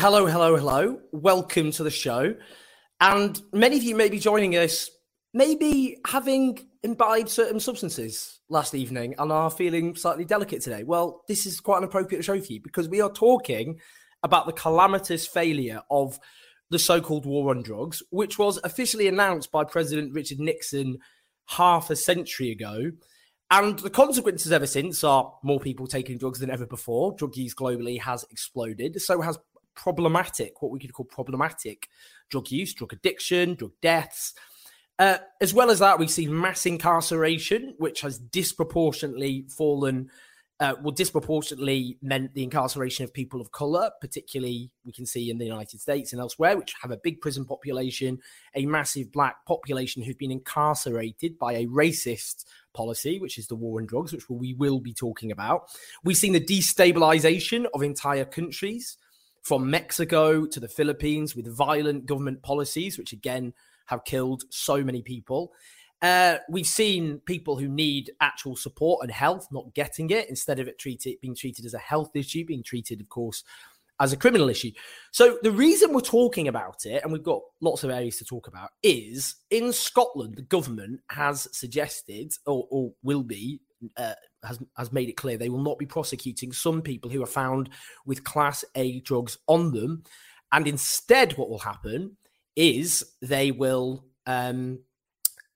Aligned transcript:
Hello, 0.00 0.24
hello, 0.24 0.56
hello. 0.56 0.98
Welcome 1.12 1.72
to 1.72 1.82
the 1.82 1.90
show. 1.90 2.34
And 3.00 3.38
many 3.52 3.76
of 3.76 3.82
you 3.82 3.94
may 3.94 4.08
be 4.08 4.18
joining 4.18 4.56
us, 4.56 4.88
maybe 5.34 5.98
having 6.06 6.58
imbibed 6.82 7.28
certain 7.28 7.60
substances 7.60 8.40
last 8.48 8.74
evening 8.74 9.14
and 9.18 9.30
are 9.30 9.50
feeling 9.50 9.94
slightly 9.94 10.24
delicate 10.24 10.62
today. 10.62 10.84
Well, 10.84 11.22
this 11.28 11.44
is 11.44 11.60
quite 11.60 11.76
an 11.76 11.84
appropriate 11.84 12.24
show 12.24 12.40
for 12.40 12.50
you 12.50 12.62
because 12.62 12.88
we 12.88 13.02
are 13.02 13.12
talking 13.12 13.78
about 14.22 14.46
the 14.46 14.54
calamitous 14.54 15.26
failure 15.26 15.82
of 15.90 16.18
the 16.70 16.78
so 16.78 17.02
called 17.02 17.26
war 17.26 17.50
on 17.50 17.62
drugs, 17.62 18.02
which 18.08 18.38
was 18.38 18.58
officially 18.64 19.06
announced 19.06 19.52
by 19.52 19.64
President 19.64 20.14
Richard 20.14 20.40
Nixon 20.40 20.96
half 21.44 21.90
a 21.90 21.96
century 21.96 22.50
ago. 22.50 22.92
And 23.50 23.78
the 23.80 23.90
consequences 23.90 24.50
ever 24.50 24.66
since 24.66 25.04
are 25.04 25.34
more 25.42 25.60
people 25.60 25.86
taking 25.86 26.16
drugs 26.16 26.38
than 26.38 26.50
ever 26.50 26.64
before. 26.64 27.14
Drug 27.16 27.36
use 27.36 27.54
globally 27.54 28.00
has 28.00 28.24
exploded. 28.30 29.02
So 29.02 29.20
has 29.20 29.38
problematic, 29.74 30.62
what 30.62 30.70
we 30.72 30.78
could 30.78 30.92
call 30.92 31.06
problematic 31.06 31.88
drug 32.30 32.50
use, 32.50 32.74
drug 32.74 32.92
addiction, 32.92 33.54
drug 33.54 33.72
deaths. 33.82 34.34
Uh, 34.98 35.18
as 35.40 35.54
well 35.54 35.70
as 35.70 35.78
that, 35.78 35.98
we 35.98 36.06
see 36.06 36.26
mass 36.26 36.66
incarceration, 36.66 37.74
which 37.78 38.02
has 38.02 38.18
disproportionately 38.18 39.46
fallen, 39.48 40.10
uh, 40.60 40.74
well, 40.82 40.90
disproportionately 40.90 41.96
meant 42.02 42.34
the 42.34 42.42
incarceration 42.42 43.02
of 43.02 43.14
people 43.14 43.40
of 43.40 43.50
color, 43.50 43.90
particularly 44.02 44.70
we 44.84 44.92
can 44.92 45.06
see 45.06 45.30
in 45.30 45.38
the 45.38 45.46
United 45.46 45.80
States 45.80 46.12
and 46.12 46.20
elsewhere, 46.20 46.54
which 46.58 46.74
have 46.82 46.90
a 46.90 46.98
big 46.98 47.18
prison 47.22 47.46
population, 47.46 48.18
a 48.54 48.66
massive 48.66 49.10
black 49.10 49.36
population 49.46 50.02
who've 50.02 50.18
been 50.18 50.30
incarcerated 50.30 51.38
by 51.38 51.54
a 51.54 51.66
racist 51.68 52.44
policy, 52.74 53.18
which 53.18 53.38
is 53.38 53.46
the 53.46 53.56
war 53.56 53.80
on 53.80 53.86
drugs, 53.86 54.12
which 54.12 54.28
we 54.28 54.52
will 54.52 54.80
be 54.80 54.92
talking 54.92 55.32
about. 55.32 55.70
We've 56.04 56.14
seen 56.14 56.34
the 56.34 56.44
destabilization 56.44 57.64
of 57.72 57.82
entire 57.82 58.26
countries 58.26 58.98
from 59.42 59.70
Mexico 59.70 60.46
to 60.46 60.60
the 60.60 60.68
Philippines 60.68 61.34
with 61.34 61.54
violent 61.54 62.06
government 62.06 62.42
policies, 62.42 62.98
which 62.98 63.12
again 63.12 63.52
have 63.86 64.04
killed 64.04 64.44
so 64.50 64.82
many 64.84 65.02
people. 65.02 65.52
Uh, 66.02 66.38
we've 66.48 66.66
seen 66.66 67.18
people 67.26 67.58
who 67.58 67.68
need 67.68 68.10
actual 68.20 68.56
support 68.56 69.02
and 69.02 69.12
health 69.12 69.46
not 69.50 69.74
getting 69.74 70.08
it 70.10 70.30
instead 70.30 70.58
of 70.58 70.66
it 70.66 70.78
treated 70.78 71.20
being 71.20 71.34
treated 71.34 71.66
as 71.66 71.74
a 71.74 71.78
health 71.78 72.10
issue, 72.14 72.44
being 72.44 72.62
treated, 72.62 73.00
of 73.00 73.08
course, 73.10 73.44
as 74.00 74.12
a 74.12 74.16
criminal 74.16 74.48
issue. 74.48 74.70
So 75.12 75.38
the 75.42 75.52
reason 75.52 75.92
we're 75.92 76.00
talking 76.00 76.48
about 76.48 76.86
it, 76.86 77.02
and 77.02 77.12
we've 77.12 77.22
got 77.22 77.42
lots 77.60 77.84
of 77.84 77.90
areas 77.90 78.16
to 78.18 78.24
talk 78.24 78.48
about, 78.48 78.70
is 78.82 79.36
in 79.50 79.72
Scotland, 79.74 80.36
the 80.36 80.42
government 80.42 81.00
has 81.10 81.46
suggested 81.52 82.32
or, 82.46 82.66
or 82.70 82.92
will 83.02 83.22
be 83.22 83.60
uh, 83.96 84.14
has 84.42 84.58
has 84.76 84.92
made 84.92 85.08
it 85.08 85.16
clear 85.16 85.36
they 85.36 85.48
will 85.48 85.62
not 85.62 85.78
be 85.78 85.86
prosecuting 85.86 86.52
some 86.52 86.82
people 86.82 87.10
who 87.10 87.22
are 87.22 87.26
found 87.26 87.70
with 88.06 88.24
class 88.24 88.64
A 88.74 89.00
drugs 89.00 89.38
on 89.46 89.72
them, 89.72 90.04
and 90.52 90.66
instead, 90.66 91.32
what 91.34 91.50
will 91.50 91.58
happen 91.58 92.16
is 92.56 93.04
they 93.22 93.50
will 93.50 94.04
um, 94.26 94.80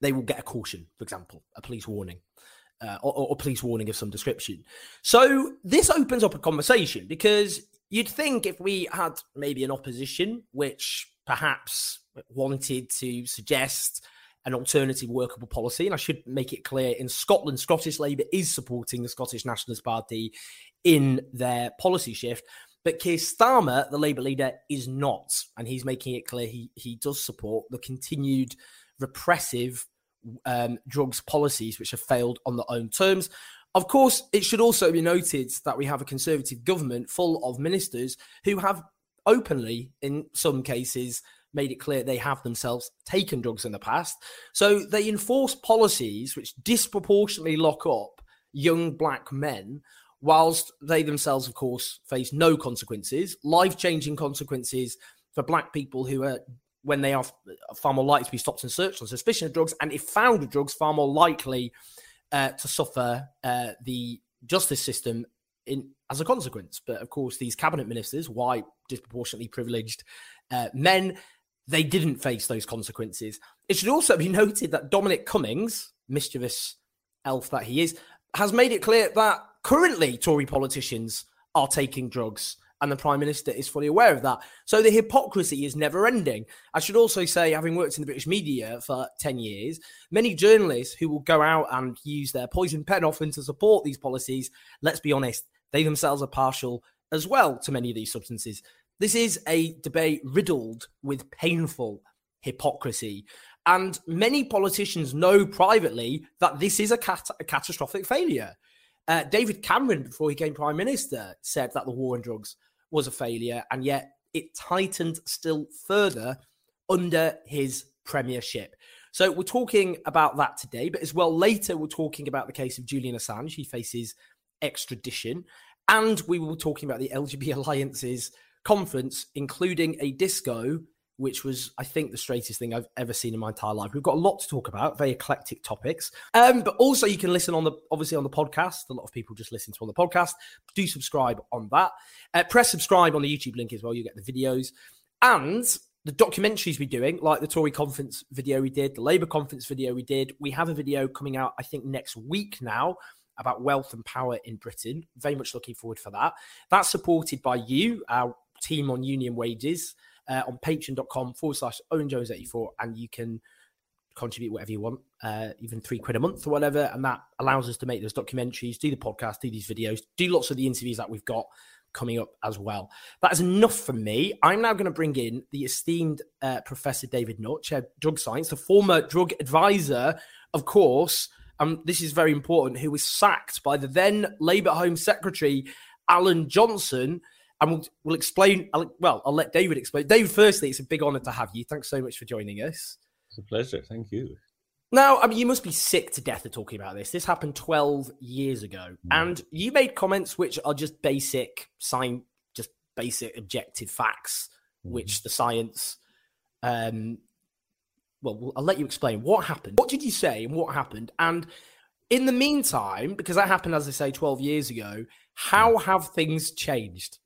they 0.01 0.11
will 0.11 0.21
get 0.21 0.39
a 0.39 0.43
caution, 0.43 0.87
for 0.97 1.03
example, 1.03 1.43
a 1.55 1.61
police 1.61 1.87
warning. 1.87 2.19
Uh, 2.81 2.97
or, 3.01 3.29
or 3.29 3.35
police 3.37 3.63
warning 3.63 3.89
of 3.89 3.95
some 3.95 4.09
description. 4.09 4.61
So 5.01 5.53
this 5.63 5.89
opens 5.89 6.25
up 6.25 6.35
a 6.35 6.39
conversation 6.39 7.07
because 7.07 7.61
you'd 7.89 8.09
think 8.09 8.45
if 8.45 8.59
we 8.59 8.89
had 8.91 9.13
maybe 9.33 9.63
an 9.63 9.71
opposition 9.71 10.43
which 10.51 11.09
perhaps 11.25 11.99
wanted 12.29 12.89
to 12.89 13.25
suggest 13.25 14.05
an 14.45 14.53
alternative 14.53 15.09
workable 15.09 15.47
policy. 15.47 15.85
And 15.85 15.93
I 15.93 15.97
should 15.97 16.21
make 16.25 16.53
it 16.53 16.63
clear 16.63 16.95
in 16.97 17.09
Scotland, 17.09 17.59
Scottish 17.59 17.99
Labour 17.99 18.23
is 18.31 18.53
supporting 18.53 19.01
the 19.01 19.09
Scottish 19.09 19.45
Nationalist 19.45 19.83
Party 19.83 20.33
in 20.83 21.21
their 21.33 21.71
policy 21.79 22.13
shift. 22.13 22.45
But 22.83 22.99
Keir 22.99 23.17
Starmer, 23.17 23.89
the 23.89 23.97
Labour 23.97 24.21
leader, 24.21 24.53
is 24.69 24.87
not. 24.87 25.31
And 25.57 25.67
he's 25.67 25.83
making 25.83 26.15
it 26.15 26.27
clear 26.27 26.47
he, 26.47 26.69
he 26.75 26.97
does 26.97 27.23
support 27.23 27.65
the 27.71 27.79
continued 27.79 28.55
repressive 28.99 29.85
um, 30.45 30.77
drugs 30.87 31.21
policies 31.21 31.79
which 31.79 31.91
have 31.91 31.99
failed 31.99 32.39
on 32.45 32.55
their 32.55 32.65
own 32.69 32.89
terms. 32.89 33.29
Of 33.73 33.87
course, 33.87 34.23
it 34.31 34.45
should 34.45 34.61
also 34.61 34.91
be 34.91 35.01
noted 35.01 35.51
that 35.65 35.77
we 35.77 35.85
have 35.85 36.01
a 36.01 36.05
Conservative 36.05 36.63
government 36.63 37.09
full 37.09 37.43
of 37.43 37.59
ministers 37.59 38.15
who 38.45 38.57
have 38.59 38.83
openly, 39.25 39.91
in 40.01 40.27
some 40.33 40.63
cases, 40.63 41.21
made 41.55 41.71
it 41.71 41.79
clear 41.79 42.03
they 42.03 42.17
have 42.17 42.43
themselves 42.43 42.91
taken 43.05 43.41
drugs 43.41 43.65
in 43.65 43.71
the 43.71 43.79
past. 43.79 44.17
So 44.53 44.85
they 44.85 45.09
enforce 45.09 45.55
policies 45.55 46.35
which 46.35 46.53
disproportionately 46.63 47.55
lock 47.55 47.85
up 47.85 48.21
young 48.53 48.97
black 48.97 49.31
men, 49.31 49.81
whilst 50.21 50.71
they 50.81 51.03
themselves, 51.03 51.47
of 51.47 51.53
course, 51.53 51.99
face 52.07 52.31
no 52.33 52.55
consequences, 52.57 53.37
life 53.43 53.77
changing 53.77 54.15
consequences 54.15 54.97
for 55.33 55.43
black 55.43 55.73
people 55.73 56.05
who 56.05 56.23
are. 56.23 56.39
When 56.83 57.01
they 57.01 57.13
are 57.13 57.25
far 57.77 57.95
more 57.95 58.05
likely 58.05 58.25
to 58.25 58.31
be 58.31 58.37
stopped 58.37 58.61
and 58.61 58.71
searched 58.71 59.01
on 59.01 59.07
suspicion 59.07 59.47
of 59.47 59.53
drugs, 59.53 59.73
and 59.81 59.91
if 59.91 60.03
found 60.03 60.41
with 60.41 60.51
drugs, 60.51 60.75
far 60.75 60.93
more 60.93 61.07
likely 61.07 61.73
uh, 62.31 62.49
to 62.49 62.67
suffer 62.67 63.27
uh, 63.43 63.69
the 63.83 64.21
justice 64.45 64.81
system 64.81 65.25
in 65.65 65.89
as 66.11 66.21
a 66.21 66.25
consequence. 66.25 66.79
But 66.85 67.01
of 67.01 67.09
course, 67.09 67.37
these 67.37 67.55
cabinet 67.55 67.87
ministers, 67.87 68.29
white, 68.29 68.65
disproportionately 68.87 69.47
privileged 69.47 70.03
uh, 70.51 70.67
men, 70.75 71.17
they 71.67 71.83
didn't 71.83 72.17
face 72.17 72.47
those 72.47 72.65
consequences. 72.65 73.39
It 73.67 73.77
should 73.77 73.89
also 73.89 74.17
be 74.17 74.29
noted 74.41 74.71
that 74.71 74.91
Dominic 74.91 75.25
Cummings, 75.25 75.91
mischievous 76.07 76.75
elf 77.25 77.49
that 77.49 77.63
he 77.63 77.81
is, 77.81 77.97
has 78.35 78.53
made 78.53 78.71
it 78.71 78.81
clear 78.81 79.09
that 79.15 79.39
currently 79.63 80.17
Tory 80.17 80.45
politicians 80.45 81.25
are 81.55 81.67
taking 81.67 82.09
drugs 82.09 82.57
and 82.81 82.91
the 82.91 82.95
Prime 82.95 83.19
Minister 83.19 83.51
is 83.51 83.67
fully 83.67 83.87
aware 83.87 84.13
of 84.13 84.21
that. 84.23 84.39
So 84.65 84.81
the 84.81 84.91
hypocrisy 84.91 85.65
is 85.65 85.75
never 85.75 86.05
ending. 86.05 86.45
I 86.73 86.79
should 86.79 86.97
also 86.97 87.25
say, 87.25 87.51
having 87.51 87.75
worked 87.75 87.97
in 87.97 88.01
the 88.01 88.05
British 88.05 88.27
media 88.27 88.79
for 88.81 89.07
10 89.19 89.39
years, 89.39 89.79
many 90.11 90.35
journalists 90.35 90.93
who 90.93 91.09
will 91.09 91.21
go 91.21 91.41
out 91.41 91.67
and 91.71 91.97
use 92.03 92.31
their 92.31 92.47
poison 92.47 92.83
pen 92.83 93.03
often 93.03 93.31
to 93.31 93.43
support 93.43 93.85
these 93.85 93.97
policies, 93.97 94.51
let's 94.81 94.99
be 94.99 95.13
honest, 95.13 95.45
they 95.71 95.83
themselves 95.83 96.21
are 96.21 96.27
partial 96.27 96.83
as 97.11 97.25
well 97.27 97.57
to 97.59 97.71
many 97.71 97.89
of 97.89 97.95
these 97.95 98.11
substances. 98.11 98.61
This 98.99 99.15
is 99.15 99.39
a 99.47 99.73
debate 99.81 100.21
riddled 100.23 100.87
with 101.03 101.29
painful 101.31 102.01
hypocrisy. 102.41 103.25
And 103.65 103.99
many 104.07 104.43
politicians 104.43 105.13
know 105.13 105.45
privately 105.45 106.25
that 106.39 106.59
this 106.59 106.79
is 106.79 106.91
a, 106.91 106.97
cat- 106.97 107.29
a 107.39 107.43
catastrophic 107.43 108.05
failure. 108.05 108.55
Uh, 109.07 109.23
David 109.23 109.61
Cameron, 109.63 110.03
before 110.03 110.29
he 110.29 110.35
became 110.35 110.53
prime 110.53 110.77
minister, 110.77 111.35
said 111.41 111.71
that 111.73 111.85
the 111.85 111.91
war 111.91 112.15
on 112.15 112.21
drugs 112.21 112.55
was 112.91 113.07
a 113.07 113.11
failure, 113.11 113.63
and 113.71 113.83
yet 113.83 114.11
it 114.33 114.55
tightened 114.55 115.19
still 115.25 115.67
further 115.87 116.37
under 116.89 117.37
his 117.45 117.85
premiership. 118.03 118.75
So 119.11 119.31
we're 119.31 119.43
talking 119.43 119.97
about 120.05 120.37
that 120.37 120.57
today, 120.57 120.89
but 120.89 121.01
as 121.01 121.13
well 121.13 121.35
later 121.35 121.77
we're 121.77 121.87
talking 121.87 122.27
about 122.27 122.47
the 122.47 122.53
case 122.53 122.77
of 122.77 122.85
Julian 122.85 123.15
Assange. 123.15 123.53
He 123.53 123.63
faces 123.63 124.15
extradition, 124.61 125.45
and 125.87 126.21
we 126.27 126.37
be 126.37 126.55
talking 126.55 126.89
about 126.89 126.99
the 126.99 127.11
LGB 127.13 127.53
Alliance's 127.53 128.31
conference, 128.65 129.27
including 129.35 129.95
a 130.01 130.11
disco, 130.11 130.81
which 131.17 131.45
was, 131.45 131.71
I 131.77 131.85
think, 131.85 132.11
the 132.11 132.17
straightest 132.17 132.59
thing 132.59 132.73
I've 132.73 132.89
ever 132.97 133.13
seen 133.13 133.33
in 133.33 133.39
my 133.39 133.49
entire 133.49 133.73
life. 133.73 133.91
We've 133.93 134.03
got 134.03 134.15
a 134.15 134.19
lot 134.19 134.39
to 134.41 134.47
talk 134.49 134.67
about, 134.67 134.97
very 134.97 135.11
eclectic 135.11 135.63
topics. 135.63 136.11
Um, 136.33 136.61
but 136.61 136.75
also, 136.75 137.07
you 137.07 137.17
can 137.17 137.31
listen 137.31 137.53
on 137.53 137.63
the 137.63 137.71
obviously 137.89 138.17
on 138.17 138.23
the 138.23 138.29
podcast. 138.29 138.89
A 138.89 138.93
lot 138.93 139.03
of 139.03 139.13
people 139.13 139.33
just 139.33 139.53
listen 139.53 139.73
to 139.73 139.79
on 139.81 139.87
the 139.87 139.93
podcast. 139.93 140.33
Do 140.75 140.85
subscribe 140.85 141.41
on 141.53 141.69
that. 141.71 141.91
Uh, 142.33 142.43
press 142.43 142.69
subscribe 142.69 143.15
on 143.15 143.21
the 143.21 143.37
YouTube 143.37 143.55
link 143.55 143.71
as 143.71 143.81
well. 143.81 143.93
You 143.93 144.03
get 144.03 144.17
the 144.17 144.33
videos 144.33 144.73
and 145.21 145.63
the 146.03 146.11
documentaries 146.11 146.79
we're 146.79 146.87
doing, 146.87 147.17
like 147.21 147.39
the 147.39 147.47
Tory 147.47 147.71
conference 147.71 148.23
video 148.31 148.61
we 148.61 148.69
did, 148.69 148.95
the 148.95 149.01
Labour 149.01 149.25
conference 149.25 149.65
video 149.65 149.93
we 149.93 150.03
did. 150.03 150.33
We 150.39 150.51
have 150.51 150.69
a 150.69 150.73
video 150.73 151.07
coming 151.07 151.35
out, 151.35 151.53
I 151.57 151.63
think, 151.63 151.83
next 151.85 152.15
week 152.15 152.59
now 152.61 152.97
about 153.37 153.61
wealth 153.61 153.93
and 153.93 154.05
power 154.05 154.37
in 154.45 154.57
Britain. 154.57 155.03
Very 155.17 155.35
much 155.35 155.53
looking 155.53 155.75
forward 155.75 155.99
for 155.99 156.11
that. 156.11 156.33
That's 156.69 156.89
supported 156.89 157.41
by 157.41 157.55
you, 157.55 158.03
our 158.07 158.35
team 158.65 158.89
on 158.89 159.03
union 159.03 159.35
wages 159.35 159.95
uh, 160.27 160.41
on 160.47 160.57
patreon.com 160.63 161.33
forward 161.33 161.55
slash 161.55 161.79
Owen 161.91 162.09
Jones 162.09 162.31
84. 162.31 162.71
And 162.79 162.97
you 162.97 163.09
can 163.09 163.41
contribute 164.15 164.51
whatever 164.51 164.71
you 164.71 164.79
want, 164.79 164.99
uh, 165.23 165.49
even 165.59 165.81
three 165.81 165.99
quid 165.99 166.15
a 166.15 166.19
month 166.19 166.47
or 166.47 166.51
whatever. 166.51 166.89
And 166.93 167.03
that 167.05 167.21
allows 167.39 167.69
us 167.69 167.77
to 167.77 167.85
make 167.85 168.01
those 168.01 168.13
documentaries, 168.13 168.77
do 168.77 168.89
the 168.89 168.97
podcast, 168.97 169.41
do 169.41 169.51
these 169.51 169.67
videos, 169.67 170.01
do 170.17 170.29
lots 170.29 170.51
of 170.51 170.57
the 170.57 170.67
interviews 170.67 170.97
that 170.97 171.09
we've 171.09 171.25
got 171.25 171.45
coming 171.93 172.19
up 172.19 172.29
as 172.43 172.59
well. 172.59 172.89
That 173.21 173.31
is 173.31 173.39
enough 173.39 173.75
from 173.75 174.03
me. 174.03 174.37
I'm 174.43 174.61
now 174.61 174.73
going 174.73 174.85
to 174.85 174.91
bring 174.91 175.15
in 175.15 175.43
the 175.51 175.63
esteemed 175.63 176.21
uh, 176.41 176.61
Professor 176.65 177.07
David 177.07 177.39
Nutt, 177.39 177.63
Chair 177.63 177.87
Drug 177.99 178.19
Science, 178.19 178.49
the 178.49 178.57
former 178.57 179.01
drug 179.01 179.33
advisor, 179.39 180.19
of 180.53 180.65
course. 180.65 181.29
Um, 181.59 181.81
this 181.85 182.01
is 182.01 182.11
very 182.11 182.33
important, 182.33 182.79
who 182.79 182.91
was 182.91 183.05
sacked 183.05 183.63
by 183.63 183.77
the 183.77 183.87
then 183.87 184.35
Labour 184.39 184.71
Home 184.71 184.97
Secretary, 184.97 185.65
Alan 186.09 186.49
Johnson. 186.49 187.21
And 187.65 187.71
we'll, 187.79 187.87
we'll 188.03 188.15
explain. 188.15 188.69
I'll, 188.73 188.93
well, 188.99 189.23
I'll 189.25 189.33
let 189.33 189.51
David 189.51 189.77
explain. 189.77 190.05
David, 190.05 190.29
firstly, 190.29 190.69
it's 190.69 190.79
a 190.79 190.83
big 190.83 191.01
honour 191.01 191.19
to 191.21 191.31
have 191.31 191.49
you. 191.53 191.63
Thanks 191.63 191.89
so 191.89 191.99
much 191.99 192.17
for 192.19 192.25
joining 192.25 192.57
us. 192.61 192.97
It's 193.29 193.39
a 193.39 193.41
pleasure. 193.41 193.81
Thank 193.81 194.11
you. 194.11 194.35
Now, 194.91 195.19
I 195.19 195.25
mean, 195.25 195.39
you 195.39 195.47
must 195.47 195.63
be 195.63 195.71
sick 195.71 196.11
to 196.11 196.21
death 196.21 196.45
of 196.45 196.51
talking 196.51 196.79
about 196.79 196.95
this. 196.95 197.09
This 197.09 197.25
happened 197.25 197.55
12 197.55 198.11
years 198.19 198.61
ago. 198.61 198.95
Mm. 199.07 199.09
And 199.11 199.41
you 199.49 199.71
made 199.71 199.95
comments 199.95 200.37
which 200.37 200.59
are 200.63 200.75
just 200.75 201.01
basic, 201.01 201.69
sign, 201.79 202.21
just 202.55 202.69
basic 202.95 203.35
objective 203.35 203.89
facts, 203.89 204.49
mm. 204.85 204.91
which 204.91 205.23
the 205.23 205.29
science. 205.29 205.97
Um, 206.61 207.17
well, 208.21 208.53
I'll 208.55 208.63
let 208.63 208.77
you 208.77 208.85
explain 208.85 209.23
what 209.23 209.45
happened. 209.45 209.79
What 209.79 209.89
did 209.89 210.03
you 210.03 210.11
say 210.11 210.45
and 210.45 210.53
what 210.53 210.73
happened? 210.73 211.11
And 211.17 211.47
in 212.11 212.27
the 212.27 212.31
meantime, 212.31 213.15
because 213.15 213.35
that 213.37 213.47
happened, 213.47 213.73
as 213.73 213.87
I 213.87 213.91
say, 213.91 214.11
12 214.11 214.39
years 214.39 214.69
ago, 214.69 215.05
how 215.33 215.77
have 215.77 216.09
things 216.09 216.51
changed? 216.51 217.17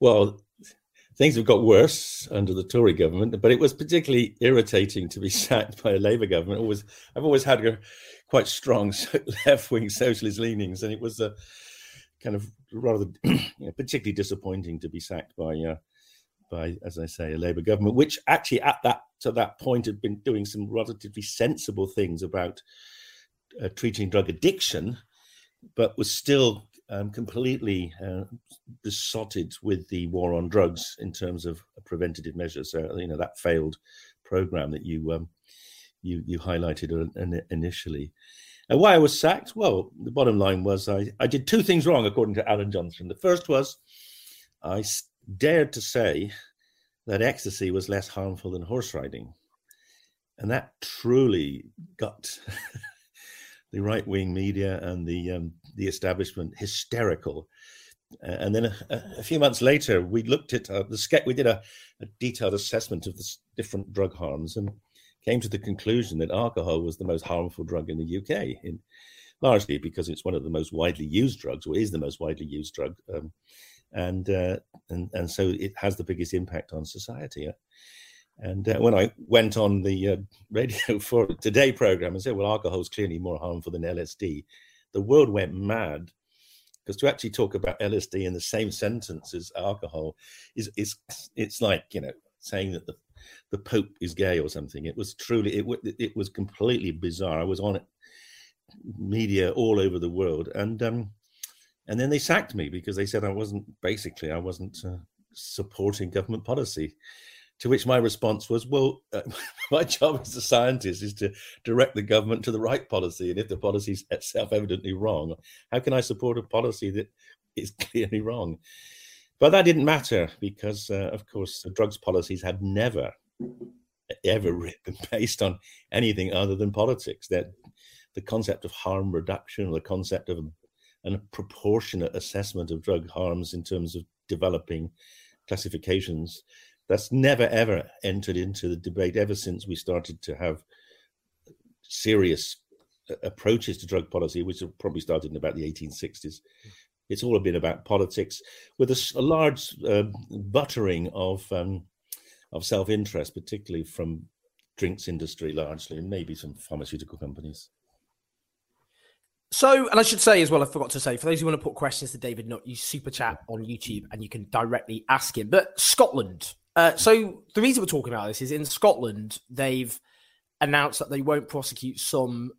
Well, 0.00 0.40
things 1.16 1.34
have 1.34 1.44
got 1.44 1.64
worse 1.64 2.28
under 2.30 2.54
the 2.54 2.62
Tory 2.62 2.92
government, 2.92 3.40
but 3.42 3.50
it 3.50 3.58
was 3.58 3.74
particularly 3.74 4.36
irritating 4.40 5.08
to 5.10 5.20
be 5.20 5.28
sacked 5.28 5.82
by 5.82 5.92
a 5.92 5.98
Labour 5.98 6.26
government. 6.26 6.60
Always, 6.60 6.84
I've 7.14 7.24
always 7.24 7.44
had 7.44 7.64
a 7.66 7.78
quite 8.28 8.46
strong 8.46 8.92
left-wing 9.46 9.90
socialist 9.90 10.38
leanings, 10.38 10.82
and 10.82 10.92
it 10.92 11.00
was 11.00 11.20
a 11.20 11.34
kind 12.22 12.36
of 12.36 12.46
rather 12.72 13.06
you 13.24 13.40
know, 13.60 13.72
particularly 13.72 14.12
disappointing 14.12 14.80
to 14.80 14.88
be 14.88 15.00
sacked 15.00 15.34
by, 15.36 15.54
uh, 15.54 15.76
by, 16.50 16.76
as 16.84 16.98
I 16.98 17.06
say, 17.06 17.32
a 17.32 17.38
Labour 17.38 17.60
government, 17.60 17.96
which 17.96 18.18
actually 18.26 18.62
at 18.62 18.78
that 18.84 19.02
to 19.20 19.32
that 19.32 19.58
point 19.58 19.86
had 19.86 20.00
been 20.00 20.20
doing 20.20 20.44
some 20.44 20.70
relatively 20.70 21.22
sensible 21.22 21.88
things 21.88 22.22
about 22.22 22.62
uh, 23.62 23.68
treating 23.74 24.08
drug 24.08 24.28
addiction, 24.28 24.98
but 25.74 25.98
was 25.98 26.14
still 26.14 26.68
um, 26.90 27.10
completely 27.10 27.92
uh, 28.04 28.24
besotted 28.82 29.54
with 29.62 29.88
the 29.88 30.06
war 30.08 30.34
on 30.34 30.48
drugs 30.48 30.96
in 31.00 31.12
terms 31.12 31.44
of 31.46 31.62
preventative 31.84 32.36
measures. 32.36 32.70
So, 32.70 32.96
you 32.96 33.08
know, 33.08 33.16
that 33.16 33.38
failed 33.38 33.76
program 34.24 34.70
that 34.70 34.84
you 34.84 35.12
um, 35.12 35.28
you, 36.02 36.22
you 36.26 36.38
highlighted 36.38 37.44
initially. 37.50 38.12
And 38.68 38.78
why 38.78 38.94
I 38.94 38.98
was 38.98 39.18
sacked? 39.18 39.56
Well, 39.56 39.90
the 40.02 40.10
bottom 40.10 40.38
line 40.38 40.62
was 40.62 40.88
I, 40.88 41.08
I 41.18 41.26
did 41.26 41.46
two 41.46 41.62
things 41.62 41.86
wrong, 41.86 42.06
according 42.06 42.34
to 42.36 42.48
Alan 42.48 42.70
Johnson. 42.70 43.08
The 43.08 43.14
first 43.14 43.48
was 43.48 43.78
I 44.62 44.84
dared 45.36 45.72
to 45.74 45.80
say 45.80 46.32
that 47.06 47.22
ecstasy 47.22 47.70
was 47.70 47.88
less 47.88 48.08
harmful 48.08 48.50
than 48.50 48.62
horse 48.62 48.94
riding. 48.94 49.32
And 50.38 50.50
that 50.50 50.72
truly 50.80 51.64
got 51.96 52.28
the 53.72 53.80
right 53.80 54.06
wing 54.06 54.32
media 54.32 54.78
and 54.82 55.06
the 55.06 55.32
um, 55.32 55.52
the 55.76 55.86
establishment 55.86 56.52
hysterical. 56.56 57.48
Uh, 58.26 58.36
and 58.40 58.54
then 58.54 58.64
a, 58.64 59.02
a, 59.18 59.22
few 59.22 59.38
months 59.38 59.60
later, 59.60 60.00
we 60.00 60.22
looked 60.22 60.54
at 60.54 60.70
uh, 60.70 60.82
the 60.88 61.22
we 61.26 61.34
did 61.34 61.46
a, 61.46 61.60
a, 62.00 62.06
detailed 62.18 62.54
assessment 62.54 63.06
of 63.06 63.14
the 63.16 63.24
different 63.54 63.92
drug 63.92 64.14
harms 64.14 64.56
and 64.56 64.70
came 65.24 65.40
to 65.40 65.48
the 65.48 65.58
conclusion 65.58 66.18
that 66.18 66.30
alcohol 66.30 66.80
was 66.80 66.96
the 66.96 67.04
most 67.04 67.26
harmful 67.26 67.64
drug 67.64 67.90
in 67.90 67.98
the 67.98 68.16
UK, 68.16 68.64
in, 68.64 68.78
largely 69.42 69.76
because 69.76 70.08
it's 70.08 70.24
one 70.24 70.34
of 70.34 70.42
the 70.42 70.50
most 70.50 70.72
widely 70.72 71.04
used 71.04 71.38
drugs, 71.38 71.66
or 71.66 71.76
is 71.76 71.90
the 71.90 71.98
most 71.98 72.18
widely 72.18 72.46
used 72.46 72.72
drug, 72.74 72.94
um, 73.14 73.30
and 73.92 74.30
uh, 74.30 74.56
and 74.88 75.10
and 75.12 75.30
so 75.30 75.48
it 75.60 75.72
has 75.76 75.96
the 75.96 76.04
biggest 76.04 76.32
impact 76.32 76.72
on 76.72 76.86
society. 76.86 77.50
And 78.40 78.68
uh, 78.68 78.78
when 78.78 78.94
I 78.94 79.12
went 79.26 79.56
on 79.56 79.82
the 79.82 80.08
uh, 80.08 80.16
radio 80.50 80.98
for 81.00 81.26
Today 81.26 81.72
program 81.72 82.14
and 82.14 82.22
said, 82.22 82.36
well, 82.36 82.50
alcohol 82.50 82.80
is 82.80 82.88
clearly 82.88 83.18
more 83.18 83.38
harmful 83.38 83.72
than 83.72 83.82
LSD, 83.82 84.44
the 84.92 85.00
world 85.00 85.28
went 85.28 85.54
mad. 85.54 86.10
Because 86.84 87.00
to 87.00 87.08
actually 87.08 87.30
talk 87.30 87.54
about 87.54 87.80
LSD 87.80 88.24
in 88.24 88.32
the 88.32 88.40
same 88.40 88.70
sentence 88.70 89.34
as 89.34 89.52
alcohol 89.56 90.16
is, 90.56 90.70
is 90.76 90.96
it's 91.36 91.60
like, 91.60 91.84
you 91.92 92.00
know, 92.00 92.12
saying 92.40 92.72
that 92.72 92.86
the, 92.86 92.94
the 93.50 93.58
Pope 93.58 93.90
is 94.00 94.14
gay 94.14 94.38
or 94.38 94.48
something. 94.48 94.86
It 94.86 94.96
was 94.96 95.12
truly, 95.14 95.56
it, 95.58 95.96
it 95.98 96.16
was 96.16 96.30
completely 96.30 96.92
bizarre. 96.92 97.40
I 97.40 97.44
was 97.44 97.60
on 97.60 97.78
media 98.98 99.50
all 99.50 99.80
over 99.80 99.98
the 99.98 100.08
world. 100.08 100.48
And, 100.54 100.82
um, 100.82 101.10
and 101.88 102.00
then 102.00 102.08
they 102.08 102.18
sacked 102.18 102.54
me 102.54 102.70
because 102.70 102.96
they 102.96 103.06
said 103.06 103.22
I 103.22 103.32
wasn't, 103.32 103.66
basically, 103.82 104.30
I 104.30 104.38
wasn't 104.38 104.78
uh, 104.82 104.96
supporting 105.34 106.08
government 106.08 106.44
policy. 106.44 106.94
To 107.60 107.68
which 107.68 107.86
my 107.86 107.96
response 107.96 108.48
was, 108.48 108.66
well, 108.66 109.02
uh, 109.12 109.22
my 109.70 109.84
job 109.84 110.20
as 110.22 110.36
a 110.36 110.40
scientist 110.40 111.02
is 111.02 111.14
to 111.14 111.32
direct 111.64 111.94
the 111.94 112.02
government 112.02 112.44
to 112.44 112.52
the 112.52 112.60
right 112.60 112.88
policy. 112.88 113.30
And 113.30 113.38
if 113.38 113.48
the 113.48 113.56
policy 113.56 113.92
is 113.92 114.04
self 114.20 114.52
evidently 114.52 114.92
wrong, 114.92 115.34
how 115.72 115.80
can 115.80 115.92
I 115.92 116.00
support 116.00 116.38
a 116.38 116.42
policy 116.42 116.90
that 116.90 117.10
is 117.56 117.70
clearly 117.80 118.20
wrong? 118.20 118.58
But 119.40 119.50
that 119.50 119.64
didn't 119.64 119.84
matter 119.84 120.28
because, 120.40 120.90
uh, 120.90 121.10
of 121.12 121.26
course, 121.26 121.62
the 121.62 121.70
drugs 121.70 121.96
policies 121.96 122.42
had 122.42 122.60
never, 122.60 123.12
ever 124.24 124.52
been 124.52 124.96
based 125.10 125.42
on 125.42 125.58
anything 125.92 126.32
other 126.32 126.56
than 126.56 126.72
politics. 126.72 127.28
That 127.28 127.52
the 128.14 128.20
concept 128.20 128.64
of 128.64 128.72
harm 128.72 129.12
reduction, 129.12 129.68
or 129.68 129.74
the 129.74 129.80
concept 129.80 130.28
of 130.28 130.38
a, 130.38 131.12
a 131.12 131.18
proportionate 131.32 132.14
assessment 132.16 132.70
of 132.70 132.82
drug 132.82 133.08
harms 133.08 133.54
in 133.54 133.62
terms 133.62 133.94
of 133.94 134.02
developing 134.28 134.90
classifications 135.46 136.42
that's 136.88 137.12
never 137.12 137.46
ever 137.48 137.88
entered 138.02 138.36
into 138.36 138.68
the 138.68 138.76
debate 138.76 139.16
ever 139.16 139.34
since 139.34 139.66
we 139.66 139.74
started 139.74 140.20
to 140.22 140.34
have 140.34 140.62
serious 141.82 142.56
approaches 143.22 143.78
to 143.78 143.86
drug 143.86 144.10
policy, 144.10 144.42
which 144.42 144.62
probably 144.78 145.00
started 145.00 145.30
in 145.30 145.36
about 145.36 145.54
the 145.54 145.70
1860s. 145.70 146.40
It's 147.08 147.22
all 147.22 147.38
been 147.38 147.56
about 147.56 147.84
politics 147.84 148.42
with 148.78 148.90
a, 148.90 149.12
a 149.16 149.22
large 149.22 149.74
uh, 149.86 150.04
buttering 150.30 151.08
of 151.14 151.50
um, 151.52 151.84
of 152.52 152.64
self 152.64 152.88
interest, 152.88 153.34
particularly 153.34 153.84
from 153.84 154.22
drinks 154.76 155.08
industry 155.08 155.52
largely, 155.52 155.98
and 155.98 156.08
maybe 156.08 156.34
some 156.34 156.54
pharmaceutical 156.54 157.18
companies. 157.18 157.70
So, 159.50 159.88
and 159.88 159.98
I 159.98 160.02
should 160.02 160.20
say 160.20 160.42
as 160.42 160.50
well, 160.50 160.62
I 160.62 160.66
forgot 160.66 160.90
to 160.90 161.00
say, 161.00 161.16
for 161.16 161.26
those 161.26 161.40
who 161.40 161.46
want 161.46 161.58
to 161.58 161.64
put 161.64 161.74
questions 161.74 162.12
to 162.12 162.18
David 162.18 162.46
Nutt, 162.46 162.66
you 162.66 162.76
super 162.76 163.10
chat 163.10 163.38
on 163.48 163.64
YouTube 163.64 164.04
and 164.12 164.22
you 164.22 164.28
can 164.28 164.46
directly 164.50 165.06
ask 165.08 165.38
him. 165.38 165.48
But 165.48 165.78
Scotland, 165.80 166.54
uh, 166.78 166.94
so 166.94 167.42
the 167.56 167.60
reason 167.60 167.82
we're 167.82 167.86
talking 167.86 168.12
about 168.12 168.28
this 168.28 168.40
is 168.40 168.52
in 168.52 168.64
Scotland 168.64 169.40
they've 169.50 169.98
announced 170.60 171.00
that 171.00 171.10
they 171.10 171.22
won't 171.22 171.48
prosecute 171.48 171.98
some 171.98 172.52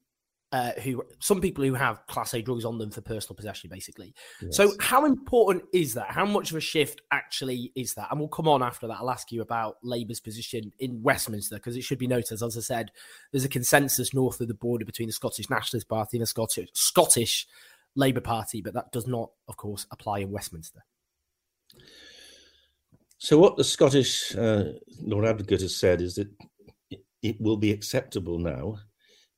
uh, 0.51 0.71
who 0.83 1.01
some 1.19 1.39
people 1.39 1.63
who 1.63 1.73
have 1.73 2.05
class 2.07 2.33
A 2.33 2.41
drugs 2.41 2.65
on 2.65 2.77
them 2.79 2.91
for 2.91 2.99
personal 2.99 3.35
possession, 3.35 3.69
basically. 3.69 4.13
Yes. 4.41 4.57
So 4.57 4.73
how 4.81 5.05
important 5.05 5.63
is 5.73 5.93
that? 5.93 6.11
How 6.11 6.25
much 6.25 6.51
of 6.51 6.57
a 6.57 6.59
shift 6.59 7.01
actually 7.11 7.71
is 7.75 7.93
that? 7.93 8.07
And 8.11 8.19
we'll 8.19 8.27
come 8.27 8.47
on 8.49 8.61
after 8.61 8.88
that. 8.88 8.97
I'll 8.99 9.09
ask 9.09 9.31
you 9.31 9.41
about 9.41 9.77
Labour's 9.83 10.19
position 10.19 10.73
in 10.79 11.01
Westminster 11.01 11.55
because 11.55 11.77
it 11.77 11.83
should 11.83 11.99
be 11.99 12.07
noted, 12.07 12.41
as 12.41 12.57
I 12.57 12.61
said, 12.61 12.91
there's 13.31 13.45
a 13.45 13.49
consensus 13.49 14.13
north 14.13 14.41
of 14.41 14.49
the 14.49 14.53
border 14.53 14.83
between 14.83 15.07
the 15.07 15.13
Scottish 15.13 15.49
Nationalist 15.49 15.88
Party 15.88 16.17
and 16.17 16.23
the 16.23 16.27
Scottish 16.27 16.67
Scottish 16.73 17.47
Labour 17.95 18.21
Party, 18.21 18.61
but 18.61 18.73
that 18.73 18.91
does 18.91 19.07
not, 19.07 19.29
of 19.47 19.55
course, 19.55 19.85
apply 19.91 20.19
in 20.19 20.31
Westminster. 20.31 20.83
So, 23.19 23.38
what 23.38 23.57
the 23.57 23.65
Scottish 23.65 24.33
uh, 24.35 24.71
Lord 25.01 25.25
Advocate 25.25 25.59
has 25.59 25.75
said 25.75 26.01
is 26.01 26.15
that 26.15 26.29
it 27.21 27.35
will 27.41 27.57
be 27.57 27.71
acceptable 27.71 28.39
now, 28.39 28.77